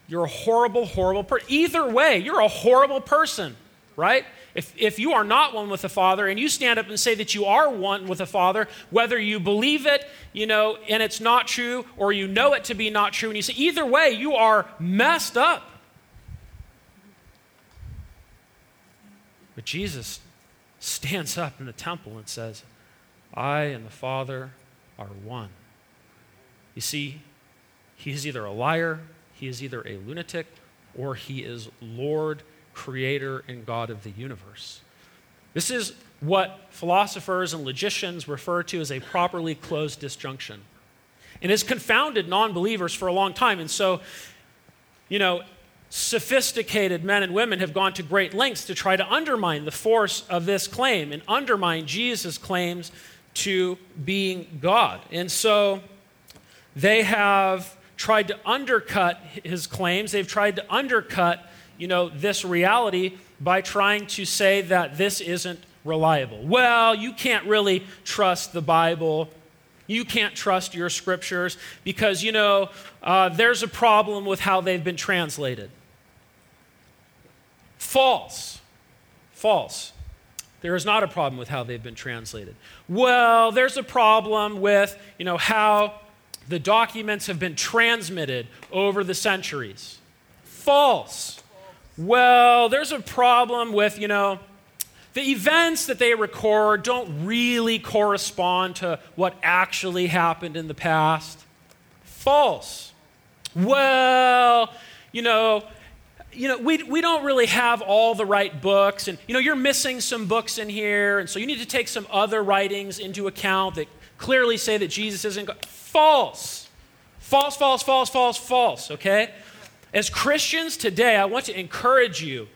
You're 0.08 0.24
a 0.24 0.30
horrible, 0.30 0.86
horrible 0.86 1.26
person. 1.26 1.48
Either 1.50 1.90
way, 1.90 2.18
you're 2.18 2.40
a 2.40 2.48
horrible 2.48 3.02
person, 3.02 3.58
right? 3.98 4.26
If, 4.56 4.74
if 4.78 4.98
you 4.98 5.14
are 5.14 5.24
not 5.24 5.54
one 5.54 5.70
with 5.70 5.82
the 5.82 5.90
Father 5.90 6.28
and 6.28 6.40
you 6.40 6.50
stand 6.50 6.80
up 6.80 6.88
and 6.88 7.00
say 7.00 7.14
that 7.16 7.36
you 7.36 7.46
are 7.46 7.70
one 7.70 8.08
with 8.08 8.18
the 8.18 8.26
Father, 8.26 8.68
whether 8.90 9.20
you 9.20 9.40
believe 9.40 9.86
it, 9.86 10.06
you 10.34 10.48
know, 10.48 10.78
and 10.90 11.04
it's 11.04 11.22
not 11.22 11.48
true, 11.48 11.86
or 11.96 12.12
you 12.12 12.28
know 12.28 12.54
it 12.54 12.64
to 12.66 12.74
be 12.74 12.90
not 12.90 13.14
true, 13.14 13.30
and 13.30 13.36
you 13.36 13.42
say, 13.42 13.54
either 13.56 13.86
way, 13.86 14.10
you 14.10 14.34
are 14.34 14.66
messed 14.80 15.38
up. 15.38 15.70
But 19.56 19.66
Jesus 19.66 20.20
stands 20.80 21.38
up 21.38 21.60
in 21.60 21.66
the 21.66 21.74
temple 21.74 22.18
and 22.18 22.28
says, 22.28 22.64
I 23.34 23.64
and 23.64 23.86
the 23.86 23.92
Father 23.92 24.52
are 24.98 25.08
one. 25.08 25.50
You 26.74 26.82
see, 26.82 27.22
he 27.96 28.12
is 28.12 28.26
either 28.26 28.46
a 28.46 28.52
liar, 28.52 29.00
he 29.34 29.48
is 29.48 29.64
either 29.64 29.82
a 29.88 29.98
lunatic, 29.98 30.48
or 30.96 31.16
he 31.16 31.44
is 31.44 31.70
Lord 31.82 32.44
creator 32.78 33.44
and 33.48 33.66
God 33.66 33.90
of 33.90 34.04
the 34.04 34.12
universe. 34.12 34.82
This 35.56 35.72
is 35.72 35.94
what 36.20 36.60
philosophers 36.70 37.52
and 37.54 37.66
logicians 37.66 38.28
refer 38.28 38.62
to 38.64 38.80
as 38.80 38.92
a 38.92 39.00
properly 39.00 39.56
closed 39.56 40.00
disjunction. 40.00 40.62
And 41.42 41.50
has 41.50 41.64
confounded 41.64 42.30
non 42.30 42.54
believers 42.54 42.94
for 42.94 43.08
a 43.08 43.14
long 43.14 43.34
time. 43.34 43.60
And 43.60 43.70
so, 43.70 44.02
you 45.10 45.18
know, 45.18 45.42
sophisticated 45.90 47.04
men 47.04 47.24
and 47.24 47.34
women 47.34 47.60
have 47.60 47.74
gone 47.74 47.94
to 47.94 48.04
great 48.04 48.36
lengths 48.36 48.66
to 48.66 48.76
try 48.76 48.96
to 48.96 49.12
undermine 49.12 49.66
the 49.66 49.72
force 49.72 50.24
of 50.30 50.46
this 50.46 50.68
claim 50.68 51.12
and 51.12 51.24
undermine 51.28 51.88
Jesus' 51.88 52.38
claims 52.38 52.92
to 53.34 53.78
being 54.04 54.60
God. 54.62 55.02
And 55.12 55.32
so 55.32 55.82
they 56.76 57.02
have 57.04 57.76
tried 57.96 58.28
to 58.28 58.40
undercut 58.46 59.20
his 59.44 59.66
claims, 59.66 60.12
they've 60.12 60.28
tried 60.28 60.56
to 60.58 60.74
undercut 60.74 61.47
you 61.78 61.88
know, 61.88 62.10
this 62.10 62.44
reality 62.44 63.18
by 63.40 63.62
trying 63.62 64.08
to 64.08 64.26
say 64.26 64.62
that 64.64 64.98
this 64.98 65.22
isn't 65.22 65.60
reliable. 65.86 66.42
Well, 66.44 66.96
you 66.96 67.14
can't 67.14 67.46
really 67.46 67.84
trust 68.04 68.54
the 68.54 68.62
Bible. 68.62 69.30
You 69.88 70.04
can't 70.04 70.36
trust 70.36 70.76
your 70.76 70.90
scriptures 70.90 71.58
because, 71.84 72.24
you 72.24 72.32
know, 72.32 72.70
uh, 73.02 73.30
there's 73.30 73.64
a 73.64 73.68
problem 73.68 74.26
with 74.26 74.42
how 74.42 74.62
they've 74.62 74.84
been 74.84 74.98
translated. 74.98 75.70
False. 77.78 78.60
False. 79.32 79.94
There 80.62 80.76
is 80.76 80.86
not 80.86 81.04
a 81.04 81.08
problem 81.08 81.38
with 81.38 81.48
how 81.48 81.64
they've 81.64 81.82
been 81.82 81.96
translated. 81.96 82.56
Well, 82.90 83.52
there's 83.52 83.78
a 83.78 83.84
problem 83.84 84.60
with, 84.60 84.98
you 85.18 85.26
know, 85.26 85.38
how 85.38 86.02
the 86.50 86.60
documents 86.60 87.28
have 87.28 87.40
been 87.40 87.56
transmitted 87.56 88.48
over 88.72 89.04
the 89.04 89.14
centuries. 89.14 90.00
False 90.44 91.42
well, 91.98 92.70
there's 92.70 92.92
a 92.92 93.00
problem 93.00 93.74
with, 93.74 94.00
you 94.00 94.08
know, 94.08 94.40
the 95.14 95.32
events 95.32 95.88
that 95.88 95.98
they 95.98 96.14
record 96.14 96.84
don't 96.84 97.26
really 97.26 97.80
correspond 97.80 98.76
to 98.78 99.00
what 99.16 99.34
actually 99.42 100.08
happened 100.08 100.56
in 100.56 100.68
the 100.68 100.76
past. 100.76 101.44
False. 102.04 102.94
Well, 103.56 104.72
you 105.12 105.24
know, 105.24 105.64
you 106.32 106.48
know, 106.48 106.60
we, 106.60 106.84
we 106.84 107.02
don't 107.02 107.24
really 107.24 107.48
have 107.48 107.82
all 107.82 108.14
the 108.14 108.26
right 108.26 108.62
books, 108.62 109.08
and 109.08 109.18
you 109.28 109.34
know, 109.34 109.40
you're 109.40 109.56
missing 109.56 110.02
some 110.02 110.28
books 110.28 110.60
in 110.60 110.70
here, 110.70 111.18
and 111.18 111.28
so 111.28 111.40
you 111.40 111.48
need 111.48 111.60
to 111.60 111.66
take 111.66 111.88
some 111.88 112.06
other 112.12 112.44
writings 112.44 113.00
into 113.00 113.26
account 113.26 113.76
that 113.76 113.88
clearly 114.20 114.58
say 114.58 114.78
that 114.78 114.90
Jesus 114.90 115.26
isn't 115.26 115.46
God. 115.46 115.66
False. 115.66 116.70
False, 117.20 117.58
false, 117.58 117.82
false, 117.82 118.10
false, 118.10 118.38
false, 118.38 118.92
okay? 118.92 119.34
As 119.94 120.10
Christians 120.10 120.78
today, 120.78 121.16
I 121.16 121.26
want 121.26 121.46
to 121.46 121.60
encourage 121.60 122.22
you 122.22 122.48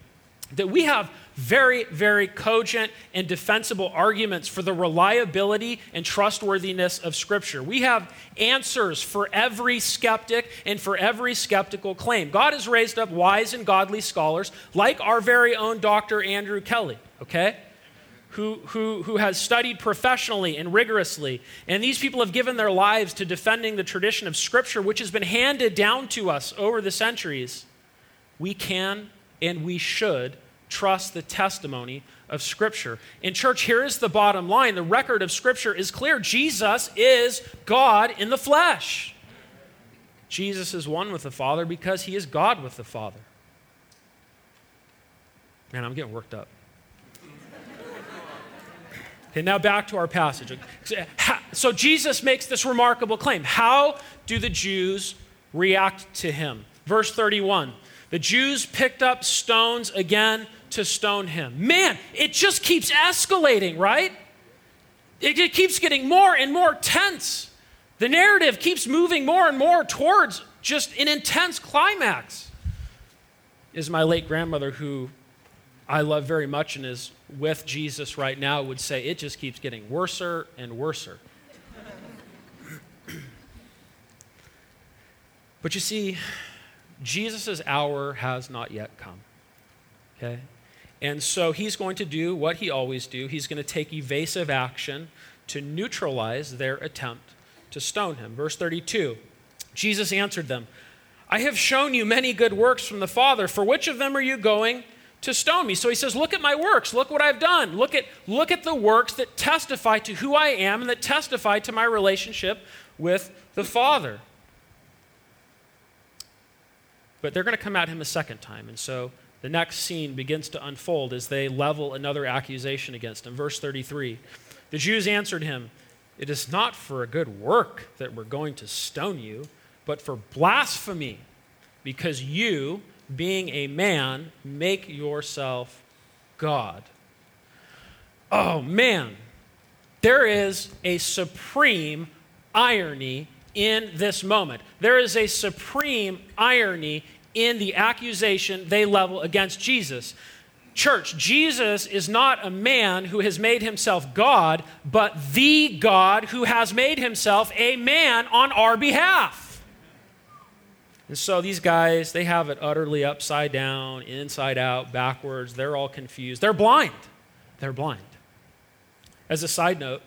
that 0.56 0.70
we 0.70 0.84
have 0.84 1.10
very, 1.36 1.86
very 1.86 2.28
cogent 2.28 2.92
and 3.14 3.26
defensible 3.26 3.90
arguments 3.94 4.48
for 4.48 4.62
the 4.62 4.74
reliability 4.74 5.80
and 5.94 6.06
trustworthiness 6.06 7.00
of 7.00 7.16
Scripture. 7.16 7.64
We 7.64 7.82
have 7.82 8.14
answers 8.38 9.02
for 9.02 9.30
every 9.32 9.80
skeptic 9.80 10.50
and 10.66 10.80
for 10.80 10.98
every 10.98 11.34
skeptical 11.34 11.96
claim. 11.96 12.32
God 12.32 12.54
has 12.54 12.68
raised 12.68 13.00
up 13.00 13.10
wise 13.10 13.54
and 13.54 13.66
godly 13.66 14.02
scholars 14.02 14.52
like 14.74 15.00
our 15.00 15.22
very 15.22 15.56
own 15.56 15.80
Dr. 15.80 16.22
Andrew 16.22 16.60
Kelly, 16.60 17.00
okay? 17.22 17.58
Who, 18.32 18.60
who, 18.68 19.04
who 19.04 19.18
has 19.18 19.40
studied 19.40 19.80
professionally 19.80 20.58
and 20.58 20.74
rigorously. 20.74 21.42
And 21.68 21.84
these 21.84 22.00
people 22.00 22.22
have 22.22 22.32
given 22.32 22.58
their 22.58 22.72
lives 22.72 23.14
to 23.16 23.26
defending 23.26 23.76
the 23.76 23.84
tradition 23.84 24.28
of 24.28 24.38
Scripture, 24.38 24.82
which 24.82 25.00
has 25.00 25.12
been 25.12 25.24
handed 25.24 25.76
down 25.76 26.08
to 26.10 26.30
us 26.30 26.54
over 26.58 26.82
the 26.82 26.92
centuries. 26.92 27.66
we 28.40 28.54
can 28.54 29.10
and 29.42 29.64
we 29.64 29.78
should 29.78 30.38
trust 30.70 31.14
the 31.14 31.22
testimony 31.22 32.04
of 32.30 32.42
Scripture. 32.42 32.98
In 33.22 33.34
church, 33.34 33.64
here 33.64 33.84
is 33.84 33.98
the 33.98 34.10
bottom 34.10 34.48
line 34.48 34.76
the 34.76 34.82
record 34.82 35.22
of 35.22 35.32
Scripture 35.32 35.74
is 35.74 35.92
clear 35.92 36.20
Jesus 36.20 36.90
is 36.96 37.42
God 37.66 38.14
in 38.18 38.30
the 38.30 38.38
flesh. 38.38 39.14
Jesus 40.30 40.74
is 40.74 40.88
one 40.88 41.12
with 41.12 41.24
the 41.24 41.32
Father 41.32 41.66
because 41.66 42.04
he 42.04 42.16
is 42.16 42.26
God 42.26 42.64
with 42.64 42.78
the 42.78 42.86
Father. 42.86 43.20
Man, 45.74 45.84
I'm 45.84 45.94
getting 45.94 46.14
worked 46.14 46.34
up. 46.34 46.48
Okay, 49.32 49.42
now 49.42 49.58
back 49.58 49.88
to 49.88 49.98
our 49.98 50.08
passage. 50.08 50.58
So 51.54 51.72
Jesus 51.72 52.24
makes 52.24 52.46
this 52.46 52.66
remarkable 52.66 53.18
claim. 53.18 53.44
How 53.44 53.98
do 54.26 54.40
the 54.40 54.50
Jews 54.50 55.16
react 55.54 56.14
to 56.16 56.32
him? 56.32 56.66
Verse 56.86 57.14
31 57.14 57.74
The 58.10 58.20
Jews 58.20 58.66
picked 58.66 59.02
up 59.02 59.24
stones 59.24 59.90
again 59.92 60.48
to 60.72 60.86
stone 60.86 61.28
him. 61.28 61.68
Man, 61.68 61.98
it 62.14 62.34
just 62.34 62.64
keeps 62.64 62.92
escalating, 62.92 63.78
right? 63.78 64.12
It, 65.20 65.38
it 65.38 65.54
keeps 65.54 65.80
getting 65.80 66.10
more 66.10 66.36
and 66.36 66.52
more 66.52 66.74
tense. 66.74 67.52
The 68.00 68.10
narrative 68.10 68.60
keeps 68.60 68.88
moving 68.88 69.26
more 69.26 69.48
and 69.48 69.58
more 69.58 69.84
towards 69.84 70.44
just 70.62 70.98
an 70.98 71.08
intense 71.08 71.60
climax. 71.60 72.50
Is 73.74 73.90
my 73.90 74.04
late 74.04 74.28
grandmother, 74.28 74.72
who 74.72 75.10
I 75.88 76.02
love 76.02 76.26
very 76.26 76.48
much 76.48 76.76
and 76.76 76.86
is 76.86 77.12
with 77.38 77.66
Jesus 77.66 78.18
right 78.18 78.38
now, 78.38 78.62
would 78.62 78.80
say 78.80 79.06
it 79.06 79.18
just 79.18 79.40
keeps 79.40 79.60
getting 79.60 79.90
worser 79.90 80.48
and 80.58 80.78
worser. 80.78 81.20
but 85.62 85.76
you 85.76 85.82
see, 85.82 86.18
Jesus' 87.04 87.62
hour 87.66 88.14
has 88.14 88.50
not 88.50 88.72
yet 88.72 88.98
come. 88.98 89.22
Okay? 90.18 90.40
And 91.02 91.24
so 91.24 91.52
he's 91.52 91.76
going 91.76 91.96
to 91.96 92.06
do 92.06 92.36
what 92.36 92.58
he 92.58 92.70
always 92.70 93.08
do. 93.08 93.28
He's 93.28 93.48
going 93.48 93.58
to 93.58 93.64
take 93.64 93.92
evasive 93.92 94.50
action 94.50 95.10
to 95.48 95.62
neutralize 95.62 96.58
their 96.58 96.76
attempt 96.76 97.24
to 97.72 97.80
stone 97.80 98.16
him. 98.16 98.36
Verse 98.36 98.56
32. 98.56 99.18
Jesus 99.74 100.14
answered 100.14 100.48
them, 100.48 100.68
I 101.30 101.40
have 101.40 101.58
shown 101.58 101.94
you 101.94 102.06
many 102.06 102.34
good 102.34 102.54
works 102.54 102.86
from 102.86 103.00
the 103.00 103.08
Father. 103.08 103.48
For 103.48 103.64
which 103.64 103.88
of 103.88 103.98
them 103.98 104.16
are 104.16 104.22
you 104.22 104.38
going 104.38 104.84
to 105.22 105.34
stone 105.34 105.68
me? 105.68 105.76
So 105.76 105.90
he 105.90 105.96
says, 105.96 106.16
Look 106.16 106.34
at 106.34 106.42
my 106.42 106.56
works. 106.56 106.94
Look 106.94 107.10
what 107.10 107.22
I've 107.22 107.40
done. 107.40 107.78
Look 107.78 107.96
at, 107.96 108.06
look 108.28 108.52
at 108.52 108.64
the 108.64 108.76
works 108.76 109.14
that 109.14 109.38
testify 109.38 110.00
to 110.00 110.16
who 110.16 110.36
I 110.36 110.48
am 110.48 110.82
and 110.82 110.90
that 110.90 111.02
testify 111.02 111.60
to 111.60 111.72
my 111.72 111.84
relationship 111.84 112.60
with 112.98 113.32
the 113.56 113.64
Father. 113.64 114.20
But 117.22 117.34
they're 117.34 117.44
going 117.44 117.58
to 117.58 117.64
come 117.64 117.76
at 117.76 117.88
him 117.88 118.02
a 118.02 118.06
second 118.06 118.42
time. 118.42 118.68
And 118.68 118.80
so 118.80 119.12
the 119.42 119.50
next 119.50 119.80
scene 119.80 120.14
begins 120.14 120.50
to 120.50 120.66
unfold 120.66 121.14
as 121.14 121.28
they 121.28 121.48
level 121.48 121.94
another 121.94 122.26
accusation 122.26 122.96
against 122.96 123.26
him. 123.26 123.36
Verse 123.36 123.60
33 123.60 124.20
The 124.70 124.78
Jews 124.78 125.08
answered 125.08 125.44
him, 125.44 125.72
It 126.18 126.30
is 126.30 126.52
not 126.52 126.76
for 126.76 127.04
a 127.04 127.08
good 127.08 127.40
work 127.40 127.90
that 127.98 128.14
we're 128.14 128.24
going 128.24 128.56
to 128.56 128.68
stone 128.68 129.20
you, 129.20 129.48
but 129.86 130.02
for 130.02 130.16
blasphemy, 130.16 131.20
because 131.84 132.24
you, 132.24 132.82
being 133.16 133.50
a 133.50 133.68
man, 133.68 134.32
make 134.44 134.88
yourself 134.90 135.82
God. 136.38 136.84
Oh 138.32 138.62
man, 138.62 139.16
there 140.02 140.26
is 140.26 140.70
a 140.84 140.98
supreme 140.98 142.08
irony 142.56 143.28
in 143.54 143.92
this 143.96 144.24
moment. 144.24 144.62
There 144.80 145.00
is 145.00 145.16
a 145.18 145.28
supreme 145.28 146.20
irony 146.38 147.04
in 147.34 147.60
the 147.60 147.76
accusation 147.76 148.68
they 148.68 148.86
level 148.86 149.22
against 149.22 149.60
Jesus. 149.60 150.14
Church, 150.74 151.18
Jesus 151.18 151.86
is 151.86 152.08
not 152.08 152.46
a 152.46 152.50
man 152.50 153.06
who 153.06 153.20
has 153.20 153.38
made 153.38 153.62
himself 153.62 154.14
God, 154.14 154.64
but 154.86 155.34
the 155.34 155.78
God 155.78 156.26
who 156.26 156.46
has 156.46 156.74
made 156.74 156.98
himself 156.98 157.52
a 157.58 157.76
man 157.76 158.26
on 158.28 158.52
our 158.54 158.78
behalf. 158.78 159.51
And 161.12 161.18
so 161.18 161.42
these 161.42 161.60
guys, 161.60 162.14
they 162.14 162.24
have 162.24 162.50
it 162.50 162.58
utterly 162.62 163.04
upside 163.04 163.52
down, 163.52 164.04
inside 164.04 164.58
out, 164.58 164.94
backwards. 164.94 165.56
They're 165.56 165.76
all 165.76 165.90
confused. 165.90 166.42
They're 166.42 166.54
blind. 166.54 166.94
They're 167.60 167.74
blind. 167.74 168.00
As 169.28 169.44
a 169.44 169.50
side 169.50 169.78
note, 169.78 170.02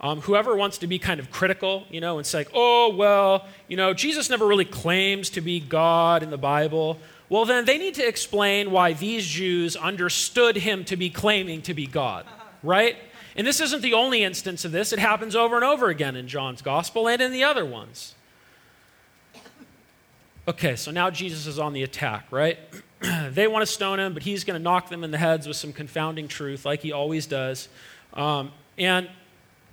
um, 0.00 0.22
whoever 0.22 0.56
wants 0.56 0.78
to 0.78 0.86
be 0.86 0.98
kind 0.98 1.20
of 1.20 1.30
critical, 1.30 1.84
you 1.90 2.00
know, 2.00 2.16
and 2.16 2.26
say, 2.26 2.46
oh, 2.54 2.94
well, 2.96 3.44
you 3.68 3.76
know, 3.76 3.92
Jesus 3.92 4.30
never 4.30 4.46
really 4.46 4.64
claims 4.64 5.28
to 5.28 5.42
be 5.42 5.60
God 5.60 6.22
in 6.22 6.30
the 6.30 6.38
Bible, 6.38 7.00
well, 7.28 7.44
then 7.44 7.66
they 7.66 7.76
need 7.76 7.92
to 7.96 8.08
explain 8.08 8.70
why 8.70 8.94
these 8.94 9.26
Jews 9.26 9.76
understood 9.76 10.56
him 10.56 10.86
to 10.86 10.96
be 10.96 11.10
claiming 11.10 11.60
to 11.62 11.74
be 11.74 11.86
God, 11.86 12.24
right? 12.62 12.96
And 13.36 13.46
this 13.46 13.60
isn't 13.60 13.82
the 13.82 13.92
only 13.92 14.24
instance 14.24 14.64
of 14.64 14.72
this. 14.72 14.94
It 14.94 15.00
happens 15.00 15.36
over 15.36 15.56
and 15.56 15.64
over 15.66 15.90
again 15.90 16.16
in 16.16 16.28
John's 16.28 16.62
gospel 16.62 17.10
and 17.10 17.20
in 17.20 17.30
the 17.30 17.44
other 17.44 17.66
ones. 17.66 18.14
Okay, 20.48 20.76
so 20.76 20.92
now 20.92 21.10
Jesus 21.10 21.48
is 21.48 21.58
on 21.58 21.72
the 21.72 21.82
attack, 21.82 22.26
right? 22.30 22.56
they 23.30 23.48
want 23.48 23.62
to 23.62 23.66
stone 23.66 23.98
him, 23.98 24.14
but 24.14 24.22
he's 24.22 24.44
going 24.44 24.56
to 24.56 24.62
knock 24.62 24.88
them 24.88 25.02
in 25.02 25.10
the 25.10 25.18
heads 25.18 25.48
with 25.48 25.56
some 25.56 25.72
confounding 25.72 26.28
truth, 26.28 26.64
like 26.64 26.82
he 26.82 26.92
always 26.92 27.26
does. 27.26 27.68
Um, 28.14 28.52
and 28.78 29.08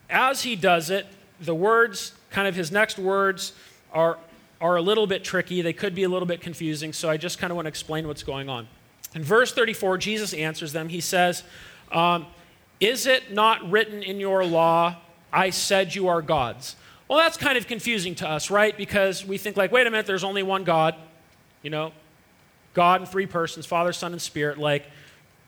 as 0.10 0.42
he 0.42 0.56
does 0.56 0.90
it, 0.90 1.06
the 1.40 1.54
words, 1.54 2.16
kind 2.32 2.48
of 2.48 2.56
his 2.56 2.72
next 2.72 2.98
words, 2.98 3.54
are, 3.92 4.18
are 4.60 4.76
a 4.76 4.82
little 4.82 5.06
bit 5.06 5.24
tricky. 5.24 5.62
They 5.62 5.74
could 5.74 5.94
be 5.94 6.04
a 6.04 6.10
little 6.10 6.26
bit 6.26 6.42
confusing, 6.42 6.92
so 6.92 7.08
I 7.08 7.18
just 7.18 7.38
kind 7.38 7.52
of 7.52 7.56
want 7.56 7.68
to 7.68 7.70
explain 7.70 8.08
what's 8.08 8.24
going 8.24 8.50
on. 8.50 8.68
In 9.14 9.24
verse 9.24 9.54
34, 9.54 10.00
Jesus 10.00 10.34
answers 10.34 10.74
them. 10.74 10.90
He 10.90 11.02
says, 11.02 11.44
um, 11.92 12.26
Is 12.80 13.06
it 13.06 13.32
not 13.32 13.70
written 13.70 14.02
in 14.02 14.20
your 14.20 14.44
law, 14.44 14.96
I 15.32 15.52
said 15.52 15.94
you 15.94 16.08
are 16.08 16.24
gods? 16.24 16.76
Well, 17.08 17.18
that's 17.18 17.38
kind 17.38 17.58
of 17.58 17.68
confusing 17.68 18.16
to 18.16 18.30
us, 18.30 18.50
right? 18.50 18.76
Because 18.76 19.26
we 19.26 19.38
think, 19.38 19.58
like, 19.58 19.72
wait 19.72 19.88
a 19.88 19.92
minute, 19.92 20.06
there's 20.06 20.24
only 20.24 20.44
one 20.44 20.64
God, 20.64 20.96
you 21.62 21.70
know, 21.70 21.92
God 22.74 23.02
in 23.02 23.08
three 23.08 23.26
persons, 23.26 23.66
Father, 23.66 23.94
Son, 23.94 24.14
and 24.14 24.22
Spirit. 24.22 24.58
Like, 24.58 24.86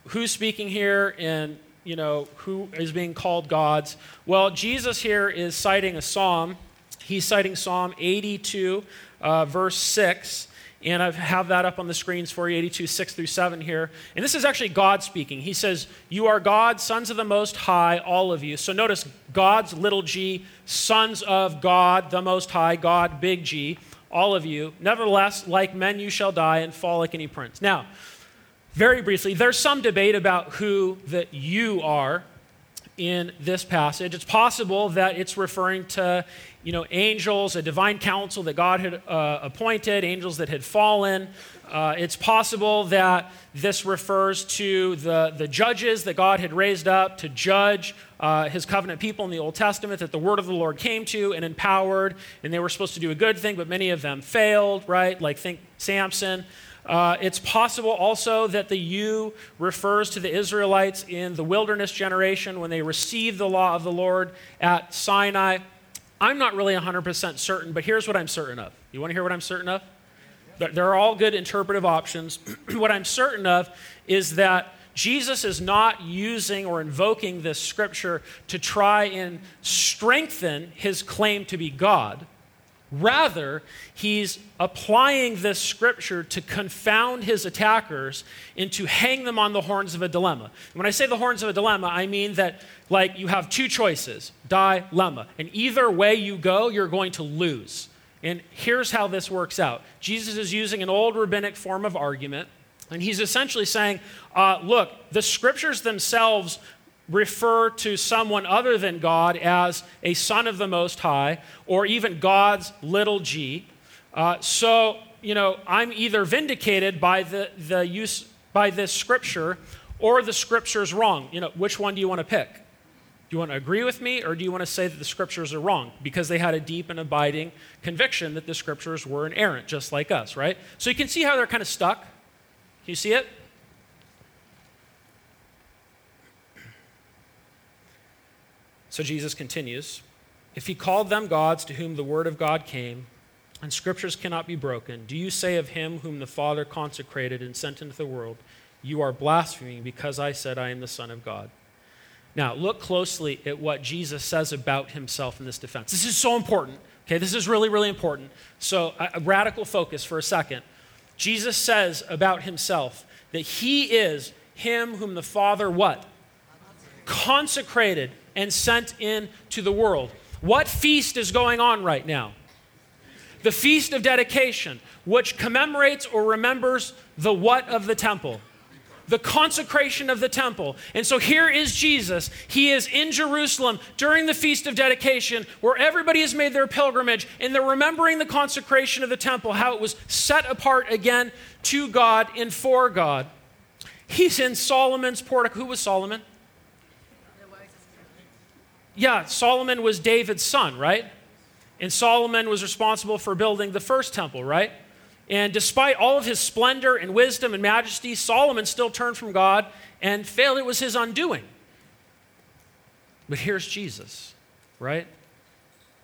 who's 0.08 0.32
speaking 0.32 0.70
here? 0.70 1.16
And 1.18 1.58
you 1.86 1.96
know, 1.96 2.28
who 2.38 2.68
is 2.74 2.92
being 2.92 3.14
called 3.14 3.48
gods? 3.48 3.96
Well, 4.26 4.50
Jesus 4.50 5.02
here 5.02 5.30
is 5.30 5.56
citing 5.56 5.96
a 5.96 6.02
psalm. 6.02 6.58
He's 7.00 7.24
citing 7.24 7.56
Psalm 7.56 7.94
82, 8.00 8.84
uh, 9.22 9.46
verse 9.46 9.78
6. 9.78 10.48
And 10.86 11.02
I 11.02 11.10
have 11.12 11.48
that 11.48 11.66
up 11.66 11.80
on 11.80 11.88
the 11.88 11.96
screens 11.96 12.30
for 12.30 12.48
you 12.48 12.58
82, 12.58 12.86
6 12.86 13.16
through 13.16 13.26
7 13.26 13.60
here. 13.60 13.90
And 14.16 14.24
this 14.24 14.36
is 14.36 14.46
actually 14.46 14.70
God 14.70 15.02
speaking. 15.02 15.42
He 15.42 15.52
says, 15.52 15.88
You 16.10 16.28
are 16.28 16.40
God, 16.40 16.80
sons 16.80 17.10
of 17.10 17.18
the 17.18 17.24
Most 17.24 17.56
High, 17.56 17.98
all 17.98 18.32
of 18.32 18.44
you. 18.44 18.56
So 18.56 18.72
notice 18.72 19.04
God's 19.34 19.74
little 19.74 20.04
g, 20.04 20.46
sons 20.66 21.24
of 21.24 21.60
God, 21.60 22.12
the 22.12 22.22
Most 22.22 22.52
High, 22.52 22.76
God, 22.76 23.20
big 23.20 23.44
G, 23.44 23.80
all 24.12 24.36
of 24.36 24.46
you. 24.46 24.74
Nevertheless, 24.80 25.48
like 25.48 25.74
men 25.74 26.00
you 26.00 26.12
shall 26.12 26.32
die 26.32 26.60
and 26.60 26.72
fall 26.72 27.00
like 27.00 27.16
any 27.16 27.28
prince. 27.28 27.64
Now, 27.64 27.88
very 28.74 29.02
briefly, 29.02 29.34
there's 29.34 29.58
some 29.58 29.82
debate 29.82 30.14
about 30.14 30.54
who 30.54 31.00
that 31.08 31.34
you 31.34 31.82
are 31.82 32.24
in 32.98 33.32
this 33.40 33.66
passage. 33.66 34.14
It's 34.14 34.26
possible 34.26 34.90
that 34.90 35.18
it's 35.18 35.36
referring 35.36 35.86
to, 35.88 36.26
you 36.64 36.72
know, 36.72 36.86
angels, 36.92 37.56
a 37.56 37.62
divine 37.62 38.00
council 38.00 38.44
that 38.44 38.56
God 38.56 38.80
had 38.80 39.02
uh, 39.08 39.40
appointed, 39.42 40.04
angels 40.04 40.38
that 40.38 40.48
had 40.48 40.64
fallen. 40.64 41.28
Uh, 41.70 41.96
it's 41.98 42.16
possible 42.16 42.86
that 42.86 43.32
this 43.54 43.86
refers 43.86 44.46
to 44.46 44.96
the, 44.98 45.34
the 45.38 45.48
judges 45.48 46.06
that 46.06 46.16
God 46.16 46.40
had 46.40 46.54
raised 46.54 46.88
up 46.88 47.18
to 47.18 47.30
judge 47.30 47.96
uh, 48.20 48.48
his 48.48 48.66
covenant 48.66 49.02
people 49.02 49.26
in 49.26 49.32
the 49.32 49.40
Old 49.40 49.56
Testament 49.56 50.00
that 50.00 50.12
the 50.12 50.20
word 50.20 50.40
of 50.40 50.46
the 50.46 50.54
Lord 50.54 50.78
came 50.78 51.04
to 51.06 51.34
and 51.34 51.44
empowered, 51.44 52.16
and 52.44 52.54
they 52.54 52.60
were 52.60 52.70
supposed 52.70 52.94
to 52.94 53.00
do 53.02 53.12
a 53.12 53.16
good 53.16 53.38
thing, 53.38 53.56
but 53.56 53.68
many 53.68 53.90
of 53.90 54.02
them 54.02 54.22
failed, 54.22 54.84
right? 54.88 55.20
Like, 55.20 55.38
think 55.38 55.60
Samson. 55.78 56.46
Uh, 56.86 57.18
it's 57.20 57.40
possible 57.40 57.90
also 57.90 58.46
that 58.48 58.70
the 58.70 58.78
you 58.78 59.34
refers 59.58 60.12
to 60.12 60.20
the 60.20 60.32
Israelites 60.32 61.04
in 61.08 61.34
the 61.34 61.44
wilderness 61.44 61.92
generation 61.92 62.60
when 62.60 62.70
they 62.70 62.82
received 62.82 63.40
the 63.40 63.50
law 63.50 63.76
of 63.76 63.84
the 63.84 63.92
Lord 63.92 64.32
at 64.62 64.94
Sinai. 64.94 65.60
I'm 66.22 66.38
not 66.38 66.56
really 66.56 66.76
100% 66.76 67.40
certain, 67.40 67.74
but 67.74 67.84
here's 67.84 68.08
what 68.08 68.16
I'm 68.16 68.28
certain 68.28 68.60
of. 68.60 68.72
You 68.92 69.02
want 69.02 69.10
to 69.10 69.16
hear 69.16 69.24
what 69.24 69.32
I'm 69.32 69.42
certain 69.42 69.68
of? 69.68 69.82
They're 70.60 70.96
all 70.96 71.16
good 71.16 71.34
interpretive 71.34 71.86
options. 71.86 72.40
what 72.74 72.92
I'm 72.92 73.04
certain 73.04 73.48
of 73.48 73.70
is 74.08 74.36
that 74.36 74.74
Jesus 74.94 75.44
is 75.44 75.60
not 75.60 76.02
using 76.04 76.66
or 76.66 76.80
invoking 76.80 77.42
this 77.42 77.60
scripture 77.60 78.22
to 78.48 78.60
try 78.60 79.06
and 79.06 79.40
strengthen 79.62 80.72
his 80.74 81.04
claim 81.04 81.46
to 81.46 81.58
be 81.58 81.70
God 81.70 82.26
Rather, 82.92 83.64
he's 83.94 84.40
applying 84.60 85.42
this 85.42 85.60
scripture 85.60 86.24
to 86.24 86.42
confound 86.42 87.24
his 87.24 87.46
attackers 87.46 88.24
and 88.56 88.72
to 88.74 88.86
hang 88.86 89.24
them 89.24 89.40
on 89.40 89.54
the 89.54 89.62
horns 89.62 89.96
of 89.96 90.02
a 90.02 90.08
dilemma. 90.08 90.52
when 90.74 90.86
I 90.86 90.92
say 90.92 91.08
the 91.08 91.18
horns 91.18 91.42
of 91.42 91.50
a 91.50 91.54
dilemma, 91.54 91.88
I 91.88 92.08
mean 92.08 92.36
that, 92.36 92.62
like, 92.90 93.18
you 93.18 93.28
have 93.28 93.50
two 93.50 93.68
choices 93.68 94.32
dilemma. 94.48 95.28
And 95.40 95.50
either 95.52 95.90
way 95.90 96.16
you 96.16 96.38
go, 96.38 96.70
you're 96.70 96.88
going 96.88 97.12
to 97.14 97.24
lose. 97.24 97.90
And 98.24 98.42
here's 98.52 98.92
how 98.92 99.08
this 99.08 99.30
works 99.30 99.60
out 99.60 99.82
Jesus 100.00 100.38
is 100.38 100.54
using 100.54 100.82
an 100.84 100.90
old 100.90 101.16
rabbinic 101.16 101.56
form 101.56 101.86
of 101.86 101.96
argument 101.96 102.48
And 102.92 103.02
he's 103.02 103.20
essentially 103.20 103.66
saying, 103.66 104.00
uh, 104.36 104.60
look, 104.64 104.92
the 105.12 105.22
scriptures 105.22 105.82
themselves 105.82 106.60
refer 107.10 107.70
to 107.70 107.98
someone 107.98 108.46
other 108.46 108.78
than 108.78 109.00
God 109.00 109.38
as 109.38 109.84
a 110.04 110.14
son 110.14 110.48
of 110.48 110.58
the 110.58 110.68
Most 110.68 111.00
High 111.00 111.42
or 111.68 111.86
even 111.86 112.20
God's 112.20 112.74
little 112.82 113.20
g. 113.20 113.68
Uh, 114.14 114.40
so, 114.40 114.98
you 115.22 115.36
know, 115.36 115.58
I'm 115.68 115.92
either 115.94 116.26
vindicated 116.26 117.00
by 117.00 117.24
the, 117.24 117.50
the 117.58 117.86
use 117.86 118.28
by 118.54 118.70
this 118.70 118.92
scripture 118.92 119.58
or 120.00 120.22
the 120.22 120.34
scripture's 120.34 120.94
wrong. 120.94 121.30
You 121.32 121.42
know, 121.42 121.52
which 121.56 121.80
one 121.80 121.96
do 121.96 122.02
you 122.02 122.08
want 122.08 122.20
to 122.20 122.26
pick? 122.26 122.54
Do 122.54 123.36
you 123.36 123.40
want 123.40 123.52
to 123.52 123.58
agree 123.58 123.84
with 123.84 124.02
me 124.02 124.24
or 124.24 124.36
do 124.36 124.44
you 124.44 124.52
want 124.52 124.62
to 124.62 124.68
say 124.68 124.88
that 124.88 124.98
the 124.98 125.06
scriptures 125.06 125.54
are 125.54 125.60
wrong? 125.60 125.92
Because 126.02 126.28
they 126.28 126.38
had 126.38 126.54
a 126.54 126.60
deep 126.60 126.90
and 126.90 127.00
abiding 127.00 127.52
conviction 127.82 128.36
that 128.36 128.46
the 128.46 128.54
scriptures 128.54 129.06
were 129.06 129.26
inerrant, 129.28 129.68
just 129.68 129.92
like 129.92 130.12
us, 130.12 130.38
right? 130.38 130.58
So 130.78 130.90
you 130.90 130.96
can 130.96 131.08
see 131.08 131.24
how 131.24 131.36
they're 131.36 131.48
kind 131.48 131.62
of 131.62 131.68
stuck. 131.68 132.00
Can 132.02 132.08
you 132.92 132.96
see 132.96 133.14
it? 133.14 133.28
So 138.96 139.04
Jesus 139.04 139.34
continues 139.34 140.02
If 140.56 140.68
he 140.68 140.74
called 140.74 141.10
them 141.10 141.28
gods 141.28 141.66
to 141.66 141.74
whom 141.74 141.98
the 141.98 142.04
word 142.04 142.28
of 142.28 142.38
God 142.38 142.66
came, 142.66 143.08
and 143.62 143.74
scriptures 143.74 144.16
cannot 144.16 144.48
be 144.48 144.56
broken, 144.56 145.06
do 145.06 145.18
you 145.18 145.30
say 145.30 145.58
of 145.58 145.68
him 145.70 146.00
whom 146.00 146.20
the 146.20 146.26
Father 146.26 146.64
consecrated 146.64 147.42
and 147.42 147.58
sent 147.58 147.82
into 147.82 147.98
the 147.98 148.06
world, 148.06 148.38
You 148.82 149.02
are 149.02 149.12
blaspheming 149.12 149.84
because 149.84 150.18
I 150.18 150.32
said 150.32 150.58
I 150.58 150.70
am 150.70 150.80
the 150.80 150.88
Son 150.88 151.12
of 151.12 151.26
God? 151.26 151.50
Now, 152.38 152.54
look 152.54 152.80
closely 152.80 153.42
at 153.46 153.60
what 153.60 153.82
Jesus 153.82 154.24
says 154.24 154.54
about 154.54 154.92
himself 154.92 155.42
in 155.42 155.46
this 155.46 155.58
defense. 155.58 155.92
This 155.92 156.06
is 156.06 156.16
so 156.16 156.38
important. 156.38 156.80
Okay, 157.06 157.18
this 157.18 157.34
is 157.34 157.50
really, 157.50 157.68
really 157.68 157.90
important. 157.90 158.32
So, 158.60 158.94
a, 158.98 159.20
radical 159.20 159.66
focus 159.66 160.06
for 160.06 160.18
a 160.18 160.24
second. 160.24 160.64
Jesus 161.18 161.58
says 161.58 162.02
about 162.08 162.44
himself 162.44 163.06
that 163.34 163.42
he 163.42 163.98
is 163.98 164.32
him 164.54 164.96
whom 164.96 165.16
the 165.16 165.22
Father 165.22 165.70
what? 165.70 166.06
Consecrated 167.04 168.12
and 168.36 168.52
sent 168.52 169.00
into 169.00 169.62
the 169.62 169.72
world. 169.72 170.12
What 170.42 170.68
feast 170.68 171.18
is 171.18 171.32
going 171.32 171.60
on 171.60 171.84
right 171.84 172.06
now? 172.06 172.34
The 173.44 173.52
Feast 173.52 173.94
of 173.94 174.02
Dedication, 174.02 174.80
which 175.06 175.38
commemorates 175.38 176.06
or 176.06 176.24
remembers 176.24 176.94
the 177.18 177.34
what 177.34 177.68
of 177.70 177.86
the 177.86 177.96
temple? 177.96 178.42
the 179.08 179.20
consecration 179.20 180.10
of 180.10 180.20
the 180.20 180.30
temple. 180.30 180.76
And 180.94 181.06
so 181.06 181.18
here 181.18 181.50
is 181.50 181.76
Jesus. 181.76 182.30
He 182.48 182.72
is 182.72 182.88
in 182.88 183.12
Jerusalem 183.12 183.80
during 183.98 184.26
the 184.26 184.34
Feast 184.34 184.68
of 184.68 184.76
Dedication, 184.76 185.46
where 185.62 185.78
everybody 185.78 186.22
has 186.22 186.34
made 186.34 186.54
their 186.54 186.68
pilgrimage, 186.68 187.28
and 187.40 187.54
they're 187.54 187.62
remembering 187.62 188.20
the 188.20 188.26
consecration 188.26 189.04
of 189.04 189.10
the 189.10 189.18
temple, 189.18 189.54
how 189.54 189.76
it 189.76 189.82
was 189.82 189.96
set 190.08 190.50
apart 190.50 190.92
again 190.92 191.32
to 191.64 191.88
God 191.88 192.28
and 192.36 192.54
for 192.54 192.90
God. 192.90 193.28
He's 194.08 194.40
in 194.40 194.56
Solomon's 194.56 195.22
portico. 195.22 195.60
Who 195.60 195.66
was 195.66 195.80
Solomon? 195.80 196.22
Yeah, 198.96 199.26
Solomon 199.26 199.84
was 199.84 200.00
David's 200.00 200.44
son, 200.44 200.78
right? 200.78 201.06
And 201.80 201.92
Solomon 201.92 202.50
was 202.50 202.64
responsible 202.64 203.18
for 203.18 203.36
building 203.36 203.72
the 203.72 203.80
first 203.80 204.14
temple, 204.14 204.44
right? 204.44 204.72
And 205.30 205.52
despite 205.52 205.96
all 205.98 206.18
of 206.18 206.26
his 206.26 206.40
splendor 206.40 206.96
and 206.96 207.14
wisdom 207.14 207.54
and 207.54 207.62
majesty, 207.62 208.16
Solomon 208.16 208.66
still 208.66 208.90
turned 208.90 209.18
from 209.18 209.32
God 209.32 209.66
and 210.02 210.26
failed. 210.26 210.58
It 210.58 210.66
was 210.66 210.80
his 210.80 210.96
undoing. 210.96 211.44
But 213.28 213.40
here's 213.40 213.68
Jesus, 213.68 214.36
right? 214.80 215.08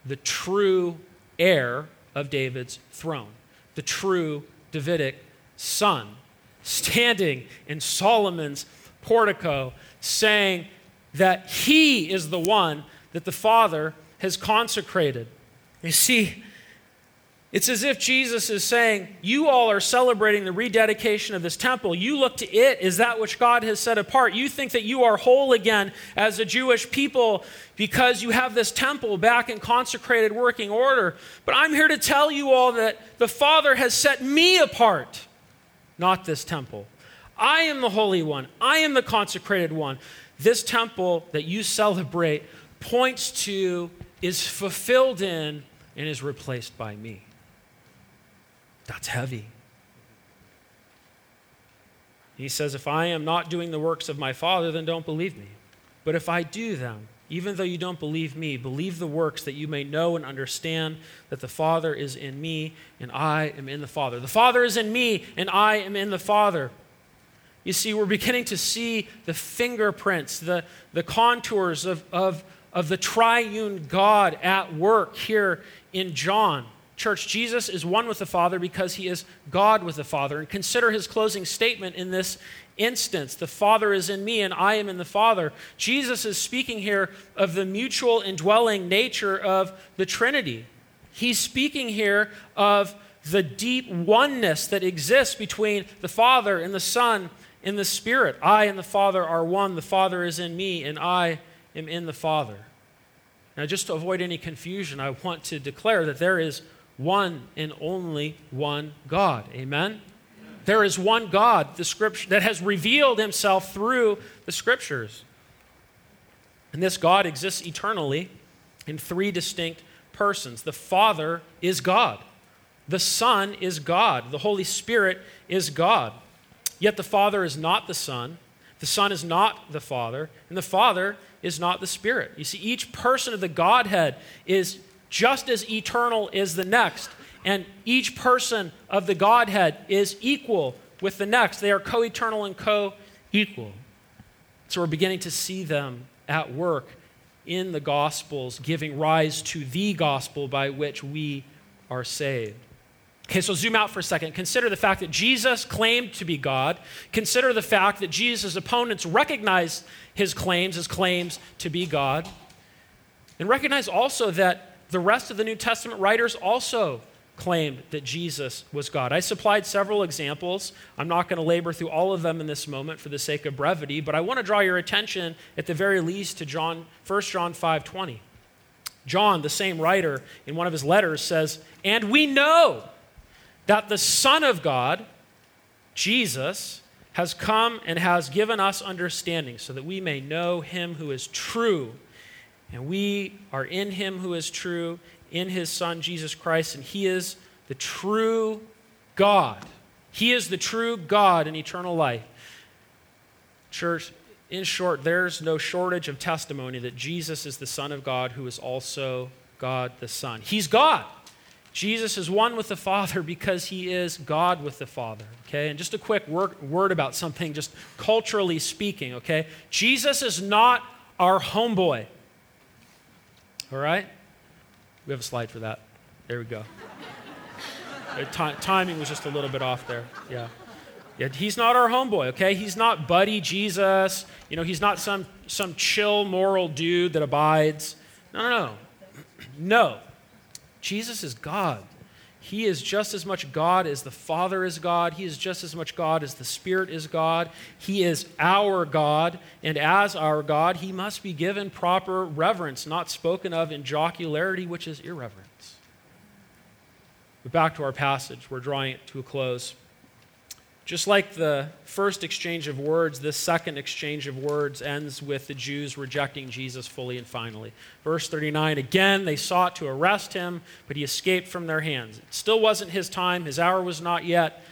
The 0.06 0.16
true 0.16 0.98
heir 1.38 1.88
of 2.16 2.30
David's 2.30 2.80
throne, 2.92 3.30
the 3.76 3.84
true 3.84 4.44
Davidic 4.72 5.24
son, 5.56 6.16
standing 6.64 7.46
in 7.68 7.80
Solomon's 7.80 8.66
portico 9.04 9.74
saying, 10.00 10.68
that 11.14 11.48
he 11.48 12.12
is 12.12 12.30
the 12.30 12.40
one 12.40 12.84
that 13.14 13.26
the 13.26 13.32
Father 13.32 13.94
has 14.20 14.38
consecrated. 14.38 15.28
You 15.82 15.92
see, 15.92 16.44
it's 17.52 17.68
as 17.68 17.84
if 17.84 18.00
Jesus 18.00 18.50
is 18.50 18.64
saying, 18.64 19.10
You 19.22 19.50
all 19.50 19.70
are 19.70 19.82
celebrating 19.82 20.46
the 20.46 20.54
rededication 20.54 21.36
of 21.36 21.42
this 21.42 21.58
temple. 21.58 21.94
You 21.94 22.18
look 22.18 22.38
to 22.38 22.50
it 22.50 22.80
as 22.80 22.98
that 22.98 23.20
which 23.20 23.40
God 23.40 23.64
has 23.64 23.80
set 23.80 23.98
apart. 23.98 24.34
You 24.34 24.48
think 24.48 24.72
that 24.72 24.84
you 24.84 25.04
are 25.04 25.18
whole 25.18 25.52
again 25.52 25.92
as 26.16 26.40
a 26.40 26.46
Jewish 26.46 26.90
people 26.90 27.44
because 27.76 28.24
you 28.24 28.30
have 28.30 28.56
this 28.56 28.72
temple 28.72 29.18
back 29.18 29.50
in 29.50 29.60
consecrated 29.60 30.32
working 30.32 30.70
order. 30.70 31.16
But 31.46 31.56
I'm 31.58 31.74
here 31.74 31.90
to 31.90 31.98
tell 31.98 32.32
you 32.32 32.52
all 32.52 32.72
that 32.74 33.00
the 33.18 33.28
Father 33.28 33.76
has 33.76 33.94
set 33.94 34.24
me 34.24 34.60
apart, 34.60 35.28
not 35.98 36.24
this 36.24 36.46
temple. 36.46 36.86
I 37.38 37.62
am 37.64 37.82
the 37.82 37.90
Holy 37.90 38.24
One, 38.24 38.48
I 38.62 38.78
am 38.78 38.94
the 38.94 39.02
consecrated 39.02 39.74
one 39.74 39.98
this 40.44 40.64
temple 40.64 41.26
that 41.32 41.46
you 41.46 41.64
celebrate 41.64 42.44
points 42.80 43.44
to, 43.46 43.90
is 44.22 44.46
fulfilled 44.48 45.22
in, 45.22 45.64
and 45.96 46.08
is 46.08 46.24
replaced 46.24 46.78
by 46.78 46.96
me. 46.96 47.24
That's 48.86 49.08
heavy. 49.08 49.48
He 52.38 52.50
says, 52.50 52.74
If 52.74 52.88
I 52.88 53.06
am 53.06 53.24
not 53.24 53.50
doing 53.50 53.72
the 53.72 53.80
works 53.80 54.10
of 54.10 54.18
my 54.18 54.34
Father, 54.34 54.72
then 54.72 54.86
don't 54.86 55.06
believe 55.06 55.38
me. 55.38 55.48
But 56.04 56.16
if 56.16 56.28
I 56.28 56.44
do 56.44 56.76
them, 56.76 57.08
even 57.30 57.56
though 57.56 57.64
you 57.64 57.78
don't 57.78 58.00
believe 58.00 58.36
me, 58.36 58.58
believe 58.58 59.00
the 59.00 59.08
works 59.08 59.44
that 59.44 59.54
you 59.54 59.68
may 59.68 59.86
know 59.86 60.16
and 60.16 60.26
understand 60.26 60.98
that 61.30 61.40
the 61.40 61.48
Father 61.48 61.94
is 61.94 62.16
in 62.16 62.42
me 62.42 62.74
and 63.00 63.10
I 63.12 63.54
am 63.58 63.70
in 63.70 63.80
the 63.80 63.88
Father. 63.88 64.20
The 64.20 64.28
Father 64.28 64.64
is 64.64 64.76
in 64.76 64.92
me 64.92 65.26
and 65.38 65.50
I 65.50 65.76
am 65.76 65.96
in 65.96 66.10
the 66.10 66.20
Father. 66.20 66.72
You 67.64 67.74
see, 67.74 67.94
we're 67.94 68.06
beginning 68.06 68.46
to 68.46 68.58
see 68.58 69.08
the 69.26 69.34
fingerprints, 69.34 70.40
the, 70.40 70.64
the 70.94 71.04
contours 71.04 71.86
of, 71.86 72.04
of, 72.12 72.44
of 72.74 72.88
the 72.88 72.98
triune 72.98 73.86
God 73.88 74.38
at 74.42 74.76
work 74.76 75.16
here 75.16 75.64
in 75.94 76.16
John. 76.16 76.66
Church, 76.96 77.28
Jesus 77.28 77.68
is 77.70 77.86
one 77.86 78.08
with 78.08 78.20
the 78.20 78.26
Father 78.26 78.60
because 78.60 78.96
he 78.96 79.08
is 79.08 79.26
God 79.50 79.84
with 79.84 79.96
the 79.96 80.04
Father. 80.04 80.40
And 80.40 80.50
consider 80.50 80.92
his 80.92 81.08
closing 81.08 81.46
statement 81.46 81.96
in 81.96 82.12
this 82.12 82.38
instance 82.78 83.36
The 83.36 83.48
Father 83.48 83.94
is 83.94 84.10
in 84.10 84.24
me, 84.24 84.42
and 84.42 84.54
I 84.54 84.76
am 84.76 84.88
in 84.88 84.98
the 84.98 85.06
Father. 85.06 85.52
Jesus 85.78 86.26
is 86.26 86.38
speaking 86.38 86.80
here 86.80 87.10
of 87.36 87.54
the 87.54 87.66
mutual 87.66 88.22
indwelling 88.22 88.88
nature 88.88 89.38
of 89.38 89.72
the 89.98 90.06
Trinity. 90.06 90.66
He's 91.12 91.40
speaking 91.40 91.90
here 91.90 92.32
of 92.56 92.96
the 93.30 93.44
deep 93.44 93.90
oneness 93.90 94.68
that 94.68 94.84
exists 94.84 95.36
between 95.36 95.86
the 96.02 96.08
Father 96.08 96.60
and 96.60 96.74
the 96.74 96.80
Son 96.80 97.30
in 97.64 97.76
the 97.76 97.86
Spirit. 97.86 98.38
I 98.42 98.66
and 98.66 98.78
the 98.78 98.84
Father 98.84 99.24
are 99.24 99.44
one. 99.44 99.76
The 99.76 99.82
Father 99.82 100.24
is 100.24 100.40
in 100.40 100.56
me, 100.56 100.84
and 100.84 100.98
I 100.98 101.40
am 101.76 101.88
in 101.88 102.06
the 102.06 102.14
Father. 102.14 102.58
Now, 103.58 103.66
just 103.66 103.88
to 103.88 103.94
avoid 103.94 104.22
any 104.22 104.38
confusion, 104.38 105.00
I 105.00 105.12
want 105.12 105.44
to 105.46 105.60
declare 105.60 106.06
that 106.06 106.20
there 106.20 106.40
is 106.40 106.62
one 106.98 107.48
and 107.56 107.74
only 107.82 108.38
one 108.50 108.94
God. 109.08 109.46
Amen? 109.54 110.02
There 110.66 110.84
is 110.84 110.98
one 110.98 111.30
God, 111.30 111.76
the 111.76 111.84
scripture 111.84 112.30
that 112.30 112.44
has 112.44 112.62
revealed 112.62 113.20
himself 113.20 113.74
through 113.74 114.20
the 114.46 114.52
scriptures. 114.52 115.24
And 116.72 116.82
this 116.82 116.98
God 116.98 117.26
exists 117.26 117.66
eternally 117.66 118.30
in 118.88 118.98
three 118.98 119.32
distinct 119.32 119.84
persons. 120.14 120.64
The 120.64 120.74
Father 120.74 121.42
is 121.62 121.82
God. 121.82 122.20
The 122.88 123.00
Son 123.00 123.56
is 123.56 123.80
God. 123.80 124.32
The 124.32 124.40
Holy 124.40 124.64
Spirit 124.64 125.20
is 125.50 125.70
God. 125.70 126.14
Yet 126.82 126.98
the 126.98 127.04
Father 127.04 127.44
is 127.44 127.56
not 127.56 127.86
the 127.86 127.94
Son, 127.94 128.40
the 128.80 128.88
Son 128.88 129.12
is 129.12 129.24
not 129.24 129.72
the 129.72 129.80
Father, 129.80 130.32
and 130.50 130.58
the 130.58 130.64
Father 130.64 131.16
is 131.44 131.60
not 131.60 131.80
the 131.80 131.86
Spirit. 131.86 132.32
You 132.38 132.44
see, 132.44 132.58
each 132.58 132.92
person 132.92 133.36
of 133.36 133.40
the 133.40 133.48
Godhead 133.48 134.16
is 134.48 134.80
just 135.08 135.48
as 135.48 135.70
eternal 135.70 136.32
as 136.34 136.56
the 136.56 136.66
next, 136.66 137.12
and 137.46 137.68
each 137.86 138.16
person 138.16 138.72
of 138.90 139.06
the 139.06 139.14
Godhead 139.14 139.78
is 139.90 140.18
equal 140.22 140.76
with 141.02 141.20
the 141.20 141.28
next. 141.28 141.60
They 141.60 141.72
are 141.72 141.80
co 141.80 142.04
eternal 142.04 142.46
and 142.46 142.58
co 142.58 142.96
equal. 143.32 143.74
So 144.68 144.82
we're 144.82 144.88
beginning 144.88 145.20
to 145.20 145.32
see 145.32 145.64
them 145.64 146.08
at 146.28 146.52
work 146.52 146.88
in 147.46 147.74
the 147.74 147.80
Gospels, 147.80 148.58
giving 148.58 148.98
rise 148.98 149.44
to 149.44 149.64
the 149.64 149.94
gospel 149.94 150.48
by 150.48 150.72
which 150.72 151.04
we 151.04 151.44
are 151.92 152.04
saved. 152.04 152.56
Okay, 153.32 153.40
so 153.40 153.54
zoom 153.54 153.78
out 153.78 153.90
for 153.90 154.00
a 154.00 154.04
second. 154.04 154.34
Consider 154.34 154.68
the 154.68 154.76
fact 154.76 155.00
that 155.00 155.10
Jesus 155.10 155.64
claimed 155.64 156.12
to 156.16 156.26
be 156.26 156.38
God. 156.38 156.78
Consider 157.14 157.54
the 157.54 157.62
fact 157.62 158.02
that 158.02 158.10
Jesus' 158.10 158.58
opponents 158.58 159.06
recognized 159.06 159.86
his 160.14 160.34
claims 160.34 160.76
as 160.76 160.86
claims 160.86 161.40
to 161.60 161.70
be 161.70 161.86
God. 161.86 162.28
And 163.40 163.48
recognize 163.48 163.88
also 163.88 164.32
that 164.32 164.76
the 164.90 165.00
rest 165.00 165.32
of 165.32 165.38
the 165.38 165.46
New 165.46 165.56
Testament 165.56 166.02
writers 166.02 166.36
also 166.36 167.00
claimed 167.38 167.84
that 167.92 168.04
Jesus 168.04 168.66
was 168.74 168.90
God. 168.90 169.14
I 169.14 169.22
supplied 169.22 169.66
several 169.66 170.04
examples. 170.04 170.74
I'm 170.98 171.08
not 171.08 171.30
going 171.30 171.38
to 171.38 171.42
labor 171.42 171.72
through 171.72 171.90
all 171.90 172.12
of 172.12 172.24
them 172.24 172.42
in 172.42 172.48
this 172.48 172.68
moment 172.68 173.00
for 173.00 173.08
the 173.08 173.18
sake 173.18 173.46
of 173.46 173.56
brevity, 173.56 174.02
but 174.02 174.14
I 174.14 174.20
want 174.20 174.40
to 174.40 174.44
draw 174.44 174.60
your 174.60 174.76
attention 174.76 175.36
at 175.58 175.68
the 175.68 175.74
very 175.74 176.02
least 176.02 176.38
to 176.40 176.46
John 176.46 176.86
1 177.08 177.22
John 177.32 177.54
5:20. 177.54 178.20
John, 179.06 179.42
the 179.42 179.50
same 179.50 179.80
writer, 179.80 180.22
in 180.46 180.58
one 180.58 180.68
of 180.68 180.74
his 180.74 180.84
letters 180.84 181.22
says, 181.22 181.60
"And 181.86 182.12
we 182.12 182.26
know 182.26 182.90
that 183.68 183.90
the 183.90 183.98
Son 183.98 184.44
of 184.44 184.62
God 184.62 185.06
Jesus, 185.94 186.82
has 187.14 187.34
come 187.34 187.80
and 187.86 188.00
has 188.00 188.30
given 188.30 188.60
us 188.60 188.82
understanding 188.82 189.58
so 189.58 189.74
that 189.74 189.84
we 189.84 190.00
may 190.00 190.22
know 190.22 190.62
him 190.62 190.96
who 190.96 191.12
is 191.12 191.28
true. 191.28 191.94
And 192.72 192.88
we 192.88 193.38
are 193.52 193.66
in 193.66 193.92
him 193.92 194.20
who 194.20 194.34
is 194.34 194.50
true, 194.50 195.00
in 195.30 195.50
his 195.50 195.70
Son, 195.70 196.02
Jesus 196.02 196.36
Christ, 196.36 196.76
and 196.76 196.84
he 196.84 197.06
is 197.06 197.36
the 197.68 197.76
true 197.76 198.62
God. 199.16 199.64
He 200.12 200.32
is 200.32 200.50
the 200.50 200.58
true 200.58 200.98
God 200.98 201.48
in 201.48 201.56
eternal 201.56 201.96
life. 201.96 202.24
Church, 203.72 204.14
in 204.50 204.64
short, 204.64 205.04
there's 205.04 205.42
no 205.42 205.58
shortage 205.58 206.08
of 206.08 206.20
testimony 206.20 206.80
that 206.80 206.96
Jesus 206.96 207.46
is 207.46 207.58
the 207.58 207.66
Son 207.66 207.92
of 207.92 208.04
God 208.04 208.34
who 208.34 208.48
is 208.48 208.58
also 208.58 209.30
God 209.60 209.92
the 210.00 210.08
Son. 210.08 210.42
He's 210.42 210.68
God. 210.68 211.06
Jesus 211.74 212.18
is 212.18 212.30
one 212.30 212.56
with 212.56 212.68
the 212.68 212.76
Father 212.76 213.24
because 213.24 213.66
he 213.66 213.94
is 213.94 214.18
God 214.18 214.62
with 214.62 214.80
the 214.80 214.86
Father. 214.86 215.26
Okay? 215.48 215.70
And 215.70 215.78
just 215.78 215.94
a 215.94 215.98
quick 215.98 216.28
word, 216.28 216.62
word 216.62 216.92
about 216.92 217.16
something, 217.16 217.54
just 217.54 217.74
culturally 217.98 218.60
speaking, 218.60 219.14
okay? 219.16 219.48
Jesus 219.70 220.22
is 220.22 220.42
not 220.42 220.84
our 221.20 221.40
homeboy. 221.40 222.06
All 223.72 223.80
right? 223.80 224.06
We 225.08 225.12
have 225.12 225.22
a 225.22 225.24
slide 225.24 225.50
for 225.50 225.60
that. 225.60 225.80
There 226.28 226.40
we 226.40 226.46
go. 226.46 226.64
Uh, 228.12 228.26
T- 228.26 228.58
timing 228.60 229.00
was 229.00 229.08
just 229.08 229.26
a 229.26 229.30
little 229.30 229.50
bit 229.50 229.62
off 229.62 229.88
there. 229.88 230.06
Yeah. 230.30 230.50
Yeah, 231.18 231.30
he's 231.30 231.56
not 231.56 231.76
our 231.76 231.88
homeboy, 231.88 232.28
okay? 232.30 232.56
He's 232.56 232.76
not 232.76 233.08
buddy 233.08 233.40
Jesus. 233.40 234.26
You 234.50 234.58
know, 234.58 234.64
he's 234.64 234.82
not 234.82 235.00
some, 235.00 235.26
some 235.48 235.76
chill 235.76 236.26
moral 236.26 236.68
dude 236.68 237.14
that 237.14 237.22
abides. 237.22 237.96
No, 238.34 238.42
no, 238.42 238.50
no. 238.50 238.74
No. 239.58 240.00
Jesus 240.82 241.24
is 241.24 241.34
God. 241.34 241.84
He 242.44 242.66
is 242.66 242.82
just 242.82 243.14
as 243.14 243.24
much 243.24 243.52
God 243.52 243.86
as 243.86 244.02
the 244.02 244.10
Father 244.10 244.66
is 244.66 244.80
God. 244.80 245.14
He 245.14 245.26
is 245.26 245.38
just 245.38 245.64
as 245.64 245.76
much 245.76 245.96
God 245.96 246.24
as 246.24 246.34
the 246.34 246.44
Spirit 246.44 246.90
is 246.90 247.06
God. 247.06 247.52
He 247.78 248.04
is 248.04 248.26
our 248.40 248.84
God, 248.84 249.38
and 249.62 249.78
as 249.78 250.16
our 250.16 250.42
God, 250.42 250.78
he 250.78 250.92
must 250.92 251.22
be 251.22 251.34
given 251.34 251.70
proper 251.70 252.26
reverence, 252.26 252.88
not 252.88 253.12
spoken 253.12 253.54
of 253.54 253.72
in 253.72 253.84
jocularity, 253.84 254.66
which 254.66 254.88
is 254.88 255.00
irreverence. 255.02 255.76
But 257.44 257.52
back 257.52 257.76
to 257.76 257.84
our 257.84 257.92
passage, 257.92 258.50
we're 258.50 258.60
drawing 258.60 258.94
it 258.94 259.06
to 259.08 259.20
a 259.20 259.24
close. 259.24 259.76
Just 260.92 261.08
like 261.08 261.36
the 261.36 261.70
first 261.86 262.22
exchange 262.22 262.68
of 262.68 262.78
words, 262.78 263.22
this 263.22 263.38
second 263.38 263.78
exchange 263.78 264.28
of 264.28 264.38
words 264.38 264.82
ends 264.82 265.22
with 265.22 265.48
the 265.48 265.54
Jews 265.54 265.98
rejecting 265.98 266.50
Jesus 266.50 266.86
fully 266.86 267.18
and 267.18 267.26
finally. 267.26 267.72
Verse 268.04 268.28
39 268.28 268.78
again, 268.78 269.24
they 269.24 269.38
sought 269.38 269.78
to 269.78 269.88
arrest 269.88 270.34
him, 270.34 270.62
but 270.90 270.98
he 270.98 271.04
escaped 271.06 271.48
from 271.48 271.66
their 271.66 271.80
hands. 271.80 272.18
It 272.18 272.26
still 272.30 272.60
wasn't 272.60 272.92
his 272.92 273.08
time, 273.08 273.46
his 273.46 273.58
hour 273.58 273.82
was 273.82 274.02
not 274.02 274.26
yet 274.26 274.66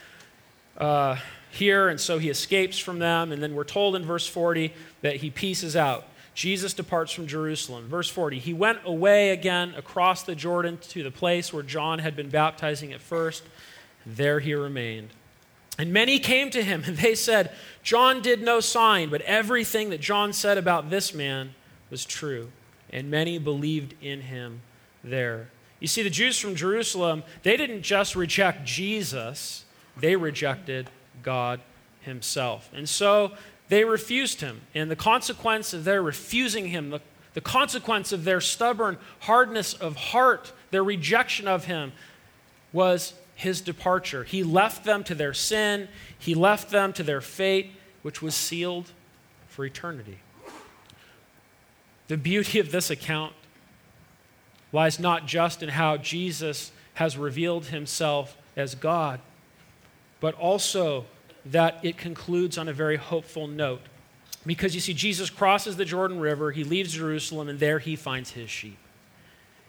uh, 0.77 1.15
here, 1.51 1.87
and 1.87 1.97
so 1.97 2.17
he 2.17 2.29
escapes 2.29 2.77
from 2.77 2.99
them. 2.99 3.31
And 3.31 3.41
then 3.41 3.55
we're 3.55 3.63
told 3.63 3.95
in 3.95 4.03
verse 4.03 4.27
40 4.27 4.73
that 4.99 5.15
he 5.15 5.29
pieces 5.29 5.77
out. 5.77 6.05
Jesus 6.35 6.73
departs 6.73 7.13
from 7.13 7.27
Jerusalem. 7.27 7.87
Verse 7.87 8.09
40 8.09 8.39
He 8.39 8.51
went 8.51 8.79
away 8.83 9.29
again 9.29 9.73
across 9.77 10.23
the 10.23 10.35
Jordan 10.35 10.79
to 10.89 11.01
the 11.01 11.11
place 11.11 11.53
where 11.53 11.63
John 11.63 11.99
had 11.99 12.17
been 12.17 12.29
baptizing 12.29 12.91
at 12.91 12.99
first. 12.99 13.43
There 14.05 14.41
he 14.41 14.53
remained. 14.53 15.11
And 15.79 15.93
many 15.93 16.19
came 16.19 16.49
to 16.51 16.61
him, 16.61 16.83
and 16.85 16.97
they 16.97 17.15
said, 17.15 17.51
John 17.83 18.21
did 18.21 18.41
no 18.41 18.59
sign, 18.59 19.09
but 19.09 19.21
everything 19.21 19.89
that 19.91 20.01
John 20.01 20.33
said 20.33 20.57
about 20.57 20.89
this 20.89 21.13
man 21.13 21.55
was 21.89 22.03
true. 22.03 22.51
And 22.89 23.09
many 23.09 23.39
believed 23.39 23.95
in 24.01 24.21
him 24.21 24.61
there. 25.05 25.49
You 25.79 25.87
see, 25.87 26.03
the 26.03 26.09
Jews 26.09 26.37
from 26.37 26.55
Jerusalem, 26.55 27.23
they 27.43 27.55
didn't 27.55 27.83
just 27.83 28.15
reject 28.17 28.65
Jesus, 28.65 29.63
they 29.97 30.17
rejected 30.17 30.89
God 31.23 31.61
himself. 32.01 32.69
And 32.73 32.87
so 32.89 33.31
they 33.69 33.85
refused 33.85 34.41
him. 34.41 34.61
And 34.75 34.91
the 34.91 34.97
consequence 34.97 35.73
of 35.73 35.85
their 35.85 36.01
refusing 36.01 36.67
him, 36.67 36.89
the, 36.89 37.01
the 37.35 37.41
consequence 37.41 38.11
of 38.11 38.25
their 38.25 38.41
stubborn 38.41 38.97
hardness 39.21 39.73
of 39.73 39.95
heart, 39.95 40.51
their 40.71 40.83
rejection 40.83 41.47
of 41.47 41.65
him, 41.65 41.93
was 42.73 43.13
his 43.39 43.61
departure. 43.61 44.25
He 44.25 44.43
left 44.43 44.83
them 44.83 45.01
to 45.05 45.15
their 45.15 45.33
sin, 45.33 45.87
he 46.17 46.35
left 46.35 46.71
them 46.71 46.91
to 46.91 47.03
their 47.03 47.21
fate, 47.21 47.71
which 48.01 48.21
was 48.21 48.35
sealed 48.35 48.91
for 49.47 49.63
eternity. 49.63 50.19
The 52.09 52.17
beauty 52.17 52.59
of 52.59 52.71
this 52.73 52.89
account 52.89 53.31
lies 54.73 54.99
not 54.99 55.25
just 55.25 55.63
in 55.63 55.69
how 55.69 55.95
Jesus 55.95 56.73
has 56.95 57.17
revealed 57.17 57.67
himself 57.67 58.35
as 58.57 58.75
God, 58.75 59.21
but 60.19 60.35
also 60.35 61.05
that 61.45 61.79
it 61.81 61.95
concludes 61.95 62.57
on 62.57 62.67
a 62.67 62.73
very 62.73 62.97
hopeful 62.97 63.47
note. 63.47 63.81
Because 64.45 64.75
you 64.75 64.81
see, 64.81 64.93
Jesus 64.93 65.29
crosses 65.29 65.77
the 65.77 65.85
Jordan 65.85 66.19
River, 66.19 66.51
he 66.51 66.65
leaves 66.65 66.91
Jerusalem, 66.91 67.47
and 67.47 67.57
there 67.57 67.79
he 67.79 67.95
finds 67.95 68.31
his 68.31 68.49
sheep. 68.49 68.77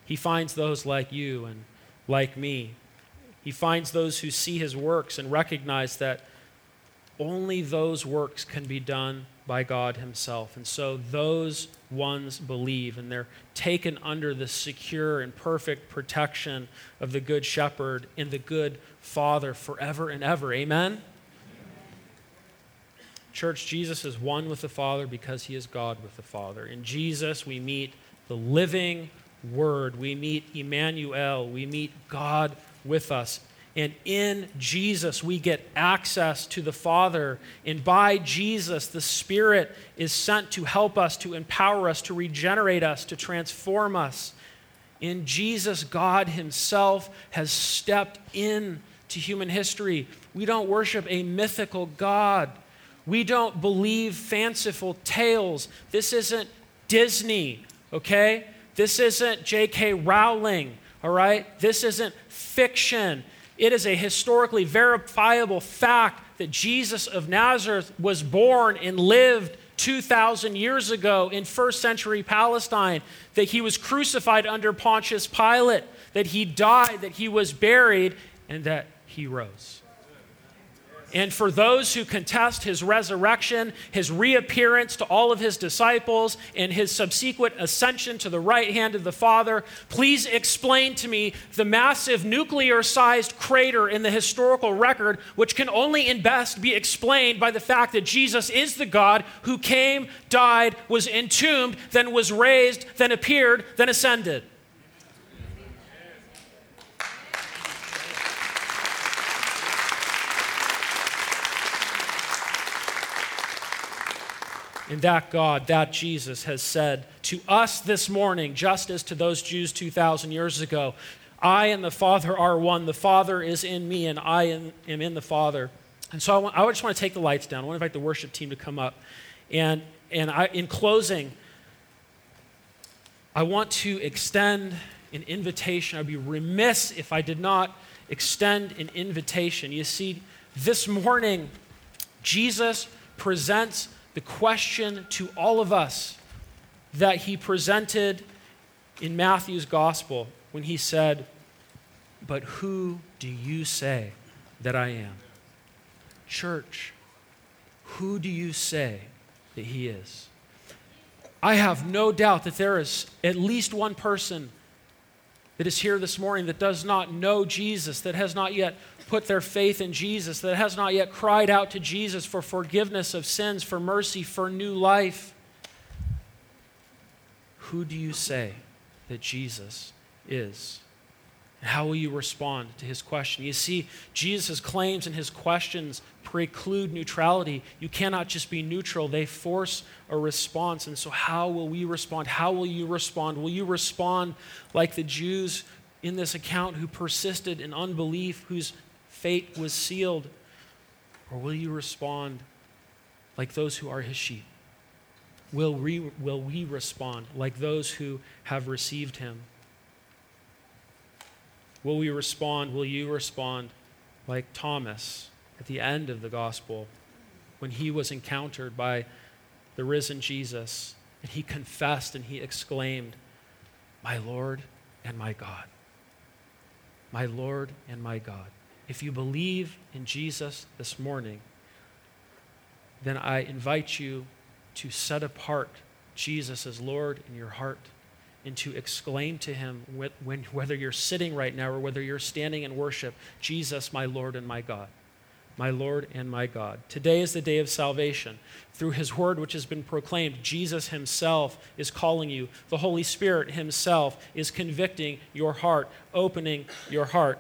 He 0.05 0.17
finds 0.17 0.55
those 0.55 0.85
like 0.85 1.13
you 1.13 1.45
and 1.45 1.63
like 2.09 2.37
me 2.37 2.75
he 3.43 3.51
finds 3.51 3.93
those 3.93 4.21
who 4.21 4.31
see 4.31 4.59
his 4.59 4.77
works 4.77 5.19
and 5.19 5.33
recognize 5.33 5.97
that 5.97 6.21
only 7.19 7.63
those 7.63 8.07
works 8.07 8.45
can 8.45 8.65
be 8.65 8.81
done 8.81 9.27
by 9.47 9.63
God 9.63 9.97
himself. 9.97 10.57
And 10.57 10.67
so 10.67 10.99
those 11.11 11.69
ones 11.91 12.39
believe, 12.39 12.97
and 12.97 13.11
they're 13.11 13.27
taken 13.55 13.99
under 14.03 14.33
the 14.33 14.47
secure 14.47 15.21
and 15.21 15.35
perfect 15.35 15.91
protection 15.91 16.69
of 17.01 17.13
the 17.13 17.21
Good 17.21 17.45
Shepherd 17.45 18.07
and 18.17 18.31
the 18.31 18.39
Good 18.39 18.79
Father 19.01 19.55
forever 19.55 20.09
and 20.09 20.23
ever. 20.23 20.53
Amen? 20.53 21.03
Church, 23.33 23.67
Jesus 23.67 24.05
is 24.05 24.19
one 24.19 24.49
with 24.49 24.61
the 24.61 24.69
Father 24.69 25.07
because 25.07 25.45
he 25.45 25.55
is 25.55 25.67
God 25.67 26.03
with 26.03 26.17
the 26.17 26.23
Father. 26.23 26.67
In 26.67 26.85
Jesus, 26.85 27.47
we 27.47 27.61
meet 27.61 27.95
the 28.29 28.37
living 28.37 29.11
Word. 29.53 29.99
We 29.99 30.15
meet 30.15 30.45
Emmanuel. 30.55 31.49
We 31.49 31.65
meet 31.65 31.93
God 32.09 32.57
with 32.85 33.13
us. 33.13 33.41
And 33.77 33.95
in 34.05 34.49
Jesus, 34.59 35.23
we 35.23 35.39
get 35.39 35.67
access 35.77 36.47
to 36.49 36.63
the 36.63 36.73
Father. 36.73 37.39
And 37.65 37.85
by 37.85 38.19
Jesus, 38.19 38.89
the 38.89 39.01
Spirit 39.01 39.75
is 39.97 40.13
sent 40.13 40.51
to 40.53 40.65
help 40.65 40.99
us, 40.99 41.17
to 41.19 41.35
empower 41.35 41.89
us, 41.89 42.03
to 42.03 42.15
regenerate 42.15 42.83
us, 42.83 43.05
to 43.07 43.17
transform 43.17 43.95
us. 43.95 44.35
In 45.01 45.25
Jesus, 45.25 45.85
God 45.85 46.29
Himself 46.29 47.11
has 47.31 47.51
stepped 47.51 48.19
in 48.35 48.83
to 49.09 49.21
human 49.21 49.49
history. 49.49 50.09
We 50.35 50.45
don't 50.45 50.69
worship 50.69 51.07
a 51.09 51.23
mythical 51.23 51.87
God. 51.87 52.51
We 53.07 53.25
don't 53.25 53.61
believe 53.61 54.15
fanciful 54.15 54.97
tales. 55.05 55.69
This 55.91 56.13
isn't 56.13 56.49
Disney, 56.89 57.65
okay? 57.93 58.47
This 58.75 58.99
isn't 58.99 59.45
J.K. 59.45 59.95
Rowling, 59.95 60.77
all 61.03 61.11
right? 61.11 61.59
This 61.61 61.85
isn't 61.85 62.15
fiction. 62.29 63.25
It 63.59 63.73
is 63.73 63.87
a 63.87 63.95
historically 63.95 64.65
verifiable 64.65 65.61
fact 65.61 66.23
that 66.39 66.51
Jesus 66.51 67.07
of 67.07 67.29
Nazareth 67.29 67.93
was 67.99 68.23
born 68.23 68.77
and 68.77 68.99
lived 68.99 69.57
2,000 69.77 70.57
years 70.57 70.91
ago 70.91 71.31
in 71.31 71.45
first 71.45 71.81
century 71.81 72.23
Palestine, 72.23 73.01
that 73.35 73.45
he 73.45 73.63
was 73.63 73.79
crucified 73.79 74.47
under 74.47 74.75
Pontius 74.75 75.27
Pilate, 75.27 75.85
that 76.13 76.29
he 76.29 76.45
died, 76.45 77.01
that 77.01 77.13
he 77.13 77.29
was 77.29 77.53
buried, 77.53 78.15
and 78.49 78.65
that 78.65 78.87
he 79.07 79.27
rose. 79.27 79.80
And 81.13 81.33
for 81.33 81.51
those 81.51 81.95
who 81.95 82.05
contest 82.05 82.63
his 82.63 82.83
resurrection, 82.83 83.73
his 83.91 84.11
reappearance 84.11 84.97
to 84.97 85.05
all 85.05 85.33
of 85.33 85.41
his 85.41 85.57
disciples, 85.57 86.37
and 86.55 86.73
his 86.73 86.93
subsequent 86.93 87.55
ascension 87.59 88.19
to 88.19 88.31
the 88.31 88.41
right 88.41 88.73
hand 88.73 88.95
of 88.95 89.05
the 89.05 89.13
Father, 89.13 89.65
please 89.89 90.27
explain 90.27 90.95
to 90.97 91.09
me 91.09 91.35
the 91.55 91.65
massive 91.65 92.25
nuclear 92.25 92.83
sized 92.83 93.37
crater 93.39 93.89
in 93.89 94.03
the 94.03 94.11
historical 94.11 94.73
record, 94.73 95.19
which 95.35 95.57
can 95.57 95.69
only 95.69 96.07
in 96.07 96.23
best 96.23 96.61
be 96.61 96.75
explained 96.75 97.41
by 97.41 97.51
the 97.51 97.61
fact 97.61 97.93
that 97.93 98.05
Jesus 98.05 98.51
is 98.51 98.77
the 98.77 98.87
God 98.87 99.25
who 99.43 99.59
came, 99.59 100.09
died, 100.29 100.77
was 100.89 101.07
entombed, 101.07 101.77
then 101.91 102.13
was 102.13 102.31
raised, 102.31 102.87
then 102.97 103.13
appeared, 103.13 103.65
then 103.77 103.89
ascended. 103.89 104.45
And 114.91 115.01
that 115.03 115.31
God, 115.31 115.69
that 115.69 115.93
Jesus, 115.93 116.45
has 116.45 116.63
said 116.63 117.07
to 117.23 117.41
us 117.49 117.81
this 117.81 118.09
morning, 118.09 118.55
just 118.55 118.91
as 118.91 119.05
to 119.05 119.15
those 119.15 119.41
Jews 119.41 119.73
2,000 119.73 120.33
years 120.33 120.61
ago, 120.61 120.95
I 121.41 121.67
and 121.67 121.85
the 121.85 121.93
Father 121.93 122.37
are 122.37 122.59
one. 122.59 122.87
The 122.87 122.93
Father 122.93 123.41
is 123.41 123.63
in 123.63 123.89
me, 123.89 124.07
and 124.07 124.19
I 124.19 124.45
am 124.45 124.73
in 125.01 125.15
the 125.15 125.23
Father. 125.23 125.71
And 126.11 126.21
so 126.21 126.35
I, 126.35 126.39
want, 126.39 126.59
I 126.59 126.67
just 126.67 126.83
want 126.83 126.97
to 126.97 127.01
take 127.01 127.15
the 127.15 127.21
lights 127.21 127.47
down. 127.47 127.63
I 127.63 127.67
want 127.69 127.81
to 127.81 127.85
invite 127.85 127.93
the 127.93 128.01
worship 128.01 128.33
team 128.33 128.51
to 128.51 128.57
come 128.57 128.81
up. 128.81 128.95
And, 129.51 129.83
and 130.11 130.29
I, 130.29 130.47
in 130.47 130.67
closing, 130.67 131.31
I 133.35 133.45
want 133.45 133.71
to 133.71 134.03
extend 134.03 134.75
an 135.13 135.23
invitation. 135.23 136.01
I'd 136.01 136.09
be 136.09 136.17
remiss 136.17 136.91
if 136.91 137.13
I 137.13 137.23
did 137.23 137.39
not 137.39 137.77
extend 138.09 138.73
an 138.73 138.91
invitation. 138.95 139.71
You 139.71 139.85
see, 139.85 140.21
This 140.57 140.89
morning, 140.89 141.49
Jesus 142.25 142.89
presents 143.17 143.89
the 144.15 144.21
question 144.21 145.07
to 145.11 145.29
all 145.37 145.61
of 145.61 145.73
us 145.73 146.19
that 146.95 147.17
he 147.17 147.37
presented 147.37 148.25
in 149.01 149.17
Matthew's 149.17 149.65
gospel 149.65 150.29
when 150.53 150.65
he 150.65 150.77
said, 150.77 151.27
But 152.27 152.43
who 152.45 153.01
do 153.19 153.29
you 153.29 153.65
say 153.65 154.13
that 154.61 154.75
I 154.75 154.89
am? 154.89 155.15
Church, 156.29 156.93
who 157.85 158.19
do 158.19 158.29
you 158.29 158.53
say 158.53 159.03
that 159.55 159.67
he 159.67 159.89
is? 159.89 160.29
I 161.43 161.55
have 161.55 161.89
no 161.89 162.13
doubt 162.13 162.45
that 162.45 162.57
there 162.57 162.79
is 162.79 163.07
at 163.25 163.37
least 163.37 163.73
one 163.73 163.95
person 163.95 164.51
that 165.61 165.67
is 165.67 165.77
here 165.77 165.99
this 165.99 166.19
morning 166.19 166.47
that 166.47 166.59
does 166.59 166.87
not 166.87 167.13
know 167.13 167.45
Jesus, 167.45 168.01
that 168.01 168.15
has 168.15 168.35
not 168.35 168.55
yet 168.55 168.77
put 169.09 169.27
their 169.27 169.43
faith 169.43 169.83
in 169.83 169.93
Jesus, 169.93 170.41
that 170.41 170.57
has 170.57 170.75
not 170.75 170.95
yet 170.95 171.13
cried 171.13 171.51
out 171.51 171.73
to 171.73 171.79
Jesus 171.79 172.25
for 172.25 172.41
forgiveness 172.41 173.13
of 173.13 173.27
sins, 173.27 173.63
for 173.63 173.79
mercy, 173.79 174.23
for 174.23 174.49
new 174.49 174.73
life. 174.73 175.35
Who 177.59 177.85
do 177.85 177.95
you 177.95 178.15
say 178.15 178.55
that 179.11 179.21
Jesus 179.21 179.93
is? 180.27 180.81
How 181.63 181.85
will 181.85 181.95
you 181.95 182.09
respond 182.09 182.77
to 182.79 182.87
his 182.87 183.03
question? 183.03 183.45
You 183.45 183.53
see, 183.53 183.87
Jesus' 184.15 184.61
claims 184.61 185.07
and 185.07 185.15
his 185.15 185.29
questions 185.29 186.01
preclude 186.25 186.93
neutrality. 186.93 187.63
You 187.79 187.89
cannot 187.91 188.29
just 188.29 188.49
be 188.49 188.63
neutral, 188.63 189.09
they 189.09 189.27
force 189.27 189.83
a 190.09 190.17
response. 190.17 190.87
And 190.87 190.97
so, 190.97 191.11
how 191.11 191.49
will 191.49 191.69
we 191.69 191.85
respond? 191.85 192.29
How 192.29 192.51
will 192.53 192.67
you 192.67 192.87
respond? 192.87 193.37
Will 193.37 193.51
you 193.51 193.67
respond 193.67 194.37
like 194.73 194.95
the 194.95 195.03
Jews 195.03 195.65
in 196.03 196.17
this 196.17 196.35
account 196.35 196.77
who 196.77 196.87
persisted 196.87 197.61
in 197.61 197.75
unbelief, 197.75 198.45
whose 198.49 198.73
fate 199.09 199.59
was 199.59 199.75
sealed? 199.75 200.29
Or 201.31 201.39
will 201.39 201.55
you 201.55 201.71
respond 201.71 202.41
like 203.37 203.53
those 203.53 203.77
who 203.77 203.91
are 203.91 204.01
his 204.01 204.17
sheep? 204.17 204.45
Will 205.53 205.75
we, 205.75 206.01
will 206.21 206.41
we 206.41 206.65
respond 206.65 207.27
like 207.37 207.59
those 207.59 207.91
who 207.91 208.21
have 208.45 208.67
received 208.67 209.17
him? 209.17 209.43
Will 211.83 211.99
we 211.99 212.11
respond? 212.11 212.75
Will 212.75 212.85
you 212.85 213.11
respond 213.11 213.71
like 214.27 214.47
Thomas 214.53 215.31
at 215.59 215.67
the 215.67 215.81
end 215.81 216.11
of 216.11 216.21
the 216.21 216.29
gospel 216.29 216.87
when 217.59 217.71
he 217.71 217.91
was 217.91 218.11
encountered 218.11 218.77
by 218.77 219.07
the 219.77 219.85
risen 219.85 220.21
Jesus 220.21 220.95
and 221.23 221.31
he 221.31 221.43
confessed 221.43 222.15
and 222.15 222.25
he 222.25 222.39
exclaimed, 222.39 223.17
My 224.03 224.19
Lord 224.19 224.63
and 225.05 225.17
my 225.17 225.33
God. 225.33 225.65
My 227.13 227.27
Lord 227.27 227.71
and 227.89 228.03
my 228.03 228.19
God. 228.19 228.47
If 228.89 229.03
you 229.03 229.13
believe 229.13 229.77
in 229.95 230.05
Jesus 230.05 230.67
this 230.79 230.99
morning, 230.99 231.41
then 233.03 233.17
I 233.17 233.41
invite 233.41 233.99
you 233.99 234.27
to 234.77 234.91
set 234.91 235.23
apart 235.23 235.71
Jesus 236.15 236.67
as 236.67 236.81
Lord 236.81 237.23
in 237.29 237.37
your 237.37 237.51
heart 237.51 237.79
and 238.45 238.57
to 238.57 238.75
exclaim 238.77 239.39
to 239.39 239.53
him 239.53 239.85
when, 240.25 240.45
whether 240.53 240.75
you're 240.75 240.93
sitting 240.93 241.35
right 241.35 241.55
now 241.55 241.71
or 241.71 241.79
whether 241.79 242.01
you're 242.01 242.19
standing 242.19 242.63
in 242.63 242.77
worship, 242.77 243.15
Jesus, 243.41 243.93
my 243.93 244.07
Lord 244.07 244.37
and 244.37 244.47
my 244.47 244.61
God. 244.61 244.89
My 245.57 245.71
Lord 245.71 246.07
and 246.15 246.31
my 246.31 246.47
God. 246.47 246.81
Today 246.89 247.21
is 247.21 247.35
the 247.35 247.43
day 247.43 247.59
of 247.59 247.69
salvation. 247.69 248.39
Through 248.73 248.93
his 248.93 249.19
word, 249.19 249.39
which 249.39 249.53
has 249.53 249.67
been 249.67 249.83
proclaimed, 249.83 250.37
Jesus 250.43 250.89
himself 250.89 251.59
is 251.77 251.91
calling 251.91 252.31
you. 252.31 252.49
The 252.71 252.79
Holy 252.79 253.03
Spirit 253.03 253.51
himself 253.51 254.27
is 254.35 254.51
convicting 254.51 255.19
your 255.35 255.53
heart, 255.53 255.91
opening 256.15 256.65
your 256.89 257.05
heart. 257.05 257.39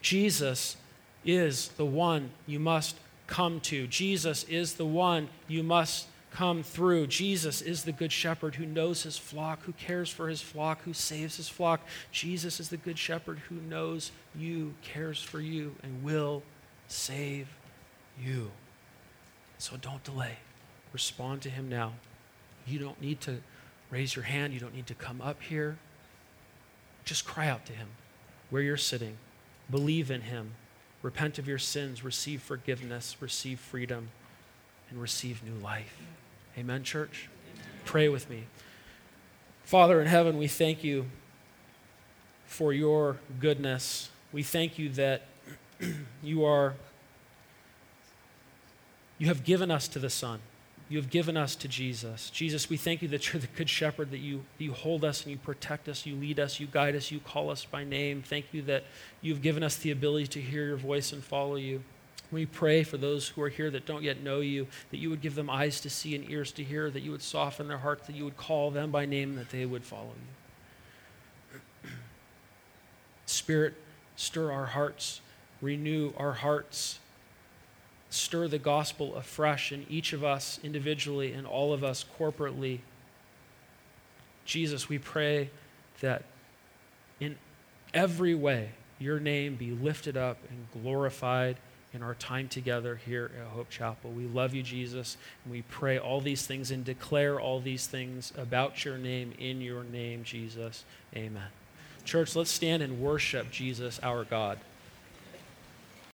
Jesus 0.00 0.76
is 1.24 1.68
the 1.70 1.86
one 1.86 2.30
you 2.46 2.60
must 2.60 2.96
come 3.26 3.58
to. 3.60 3.88
Jesus 3.88 4.44
is 4.44 4.74
the 4.74 4.86
one 4.86 5.28
you 5.48 5.64
must 5.64 6.06
come 6.34 6.64
through. 6.64 7.06
Jesus 7.06 7.62
is 7.62 7.84
the 7.84 7.92
good 7.92 8.10
shepherd 8.10 8.56
who 8.56 8.66
knows 8.66 9.04
his 9.04 9.16
flock, 9.16 9.62
who 9.62 9.72
cares 9.72 10.10
for 10.10 10.28
his 10.28 10.40
flock, 10.40 10.82
who 10.82 10.92
saves 10.92 11.36
his 11.36 11.48
flock. 11.48 11.80
Jesus 12.10 12.58
is 12.58 12.68
the 12.68 12.76
good 12.76 12.98
shepherd 12.98 13.38
who 13.48 13.54
knows 13.54 14.10
you, 14.34 14.74
cares 14.82 15.22
for 15.22 15.40
you, 15.40 15.76
and 15.82 16.02
will 16.02 16.42
save 16.88 17.48
you. 18.20 18.50
So 19.58 19.76
don't 19.76 20.02
delay. 20.02 20.38
Respond 20.92 21.42
to 21.42 21.50
him 21.50 21.68
now. 21.68 21.92
You 22.66 22.80
don't 22.80 23.00
need 23.00 23.20
to 23.22 23.38
raise 23.90 24.16
your 24.16 24.24
hand, 24.24 24.52
you 24.52 24.60
don't 24.60 24.74
need 24.74 24.88
to 24.88 24.94
come 24.94 25.20
up 25.20 25.40
here. 25.40 25.78
Just 27.04 27.24
cry 27.24 27.48
out 27.48 27.64
to 27.66 27.72
him 27.72 27.88
where 28.50 28.62
you're 28.62 28.76
sitting. 28.76 29.18
Believe 29.70 30.10
in 30.10 30.22
him. 30.22 30.54
Repent 31.02 31.38
of 31.38 31.46
your 31.46 31.58
sins, 31.58 32.02
receive 32.02 32.42
forgiveness, 32.42 33.16
receive 33.20 33.60
freedom, 33.60 34.08
and 34.90 35.00
receive 35.00 35.44
new 35.44 35.62
life. 35.62 35.96
Amen, 36.56 36.84
church? 36.84 37.28
Pray 37.84 38.08
with 38.08 38.30
me. 38.30 38.44
Father 39.64 40.00
in 40.00 40.06
heaven, 40.06 40.38
we 40.38 40.46
thank 40.46 40.84
you 40.84 41.06
for 42.46 42.72
your 42.72 43.18
goodness. 43.40 44.10
We 44.32 44.42
thank 44.42 44.78
you 44.78 44.88
that 44.90 45.22
you 46.22 46.44
are 46.44 46.74
you 49.18 49.28
have 49.28 49.44
given 49.44 49.70
us 49.70 49.88
to 49.88 49.98
the 49.98 50.10
Son. 50.10 50.40
You 50.88 50.98
have 50.98 51.08
given 51.08 51.36
us 51.36 51.56
to 51.56 51.68
Jesus. 51.68 52.30
Jesus, 52.30 52.68
we 52.68 52.76
thank 52.76 53.00
you 53.00 53.08
that 53.08 53.32
you're 53.32 53.40
the 53.40 53.46
good 53.48 53.70
shepherd, 53.70 54.10
that 54.10 54.18
you, 54.18 54.44
you 54.58 54.72
hold 54.72 55.04
us 55.04 55.22
and 55.22 55.30
you 55.30 55.38
protect 55.38 55.88
us, 55.88 56.04
you 56.04 56.14
lead 56.14 56.38
us, 56.38 56.60
you 56.60 56.66
guide 56.66 56.94
us, 56.94 57.10
you 57.10 57.20
call 57.20 57.48
us 57.48 57.64
by 57.64 57.84
name. 57.84 58.22
Thank 58.22 58.46
you 58.52 58.62
that 58.62 58.84
you've 59.22 59.40
given 59.40 59.62
us 59.62 59.76
the 59.76 59.92
ability 59.92 60.26
to 60.28 60.40
hear 60.40 60.66
your 60.66 60.76
voice 60.76 61.12
and 61.12 61.24
follow 61.24 61.56
you. 61.56 61.82
We 62.32 62.46
pray 62.46 62.82
for 62.82 62.96
those 62.96 63.28
who 63.28 63.42
are 63.42 63.48
here 63.48 63.70
that 63.70 63.86
don't 63.86 64.02
yet 64.02 64.22
know 64.22 64.40
you, 64.40 64.66
that 64.90 64.96
you 64.96 65.10
would 65.10 65.20
give 65.20 65.34
them 65.34 65.48
eyes 65.48 65.80
to 65.82 65.90
see 65.90 66.14
and 66.14 66.28
ears 66.28 66.50
to 66.52 66.64
hear, 66.64 66.90
that 66.90 67.02
you 67.02 67.10
would 67.12 67.22
soften 67.22 67.68
their 67.68 67.78
hearts, 67.78 68.06
that 68.06 68.16
you 68.16 68.24
would 68.24 68.36
call 68.36 68.70
them 68.70 68.90
by 68.90 69.06
name, 69.06 69.36
that 69.36 69.50
they 69.50 69.66
would 69.66 69.84
follow 69.84 70.10
you. 71.82 71.90
Spirit, 73.26 73.74
stir 74.16 74.50
our 74.50 74.66
hearts, 74.66 75.20
renew 75.60 76.12
our 76.16 76.32
hearts, 76.32 76.98
stir 78.10 78.48
the 78.48 78.58
gospel 78.58 79.14
afresh 79.16 79.72
in 79.72 79.86
each 79.88 80.12
of 80.12 80.24
us 80.24 80.60
individually 80.62 81.32
and 81.32 81.46
all 81.46 81.72
of 81.72 81.82
us 81.82 82.04
corporately. 82.18 82.80
Jesus, 84.44 84.88
we 84.88 84.98
pray 84.98 85.50
that 86.00 86.24
in 87.20 87.36
every 87.92 88.34
way 88.34 88.70
your 88.98 89.18
name 89.18 89.56
be 89.56 89.70
lifted 89.70 90.16
up 90.16 90.38
and 90.48 90.82
glorified 90.82 91.56
in 91.94 92.02
our 92.02 92.14
time 92.14 92.48
together 92.48 92.96
here 92.96 93.30
at 93.40 93.46
Hope 93.48 93.70
Chapel. 93.70 94.10
We 94.10 94.26
love 94.26 94.52
you, 94.52 94.62
Jesus, 94.62 95.16
and 95.44 95.52
we 95.52 95.62
pray 95.62 95.98
all 95.98 96.20
these 96.20 96.46
things 96.46 96.70
and 96.70 96.84
declare 96.84 97.40
all 97.40 97.60
these 97.60 97.86
things 97.86 98.32
about 98.36 98.84
your 98.84 98.98
name 98.98 99.32
in 99.38 99.60
your 99.60 99.84
name, 99.84 100.24
Jesus. 100.24 100.84
Amen. 101.14 101.48
Church, 102.04 102.36
let's 102.36 102.50
stand 102.50 102.82
and 102.82 103.00
worship 103.00 103.50
Jesus, 103.50 104.00
our 104.02 104.24
God. 104.24 104.58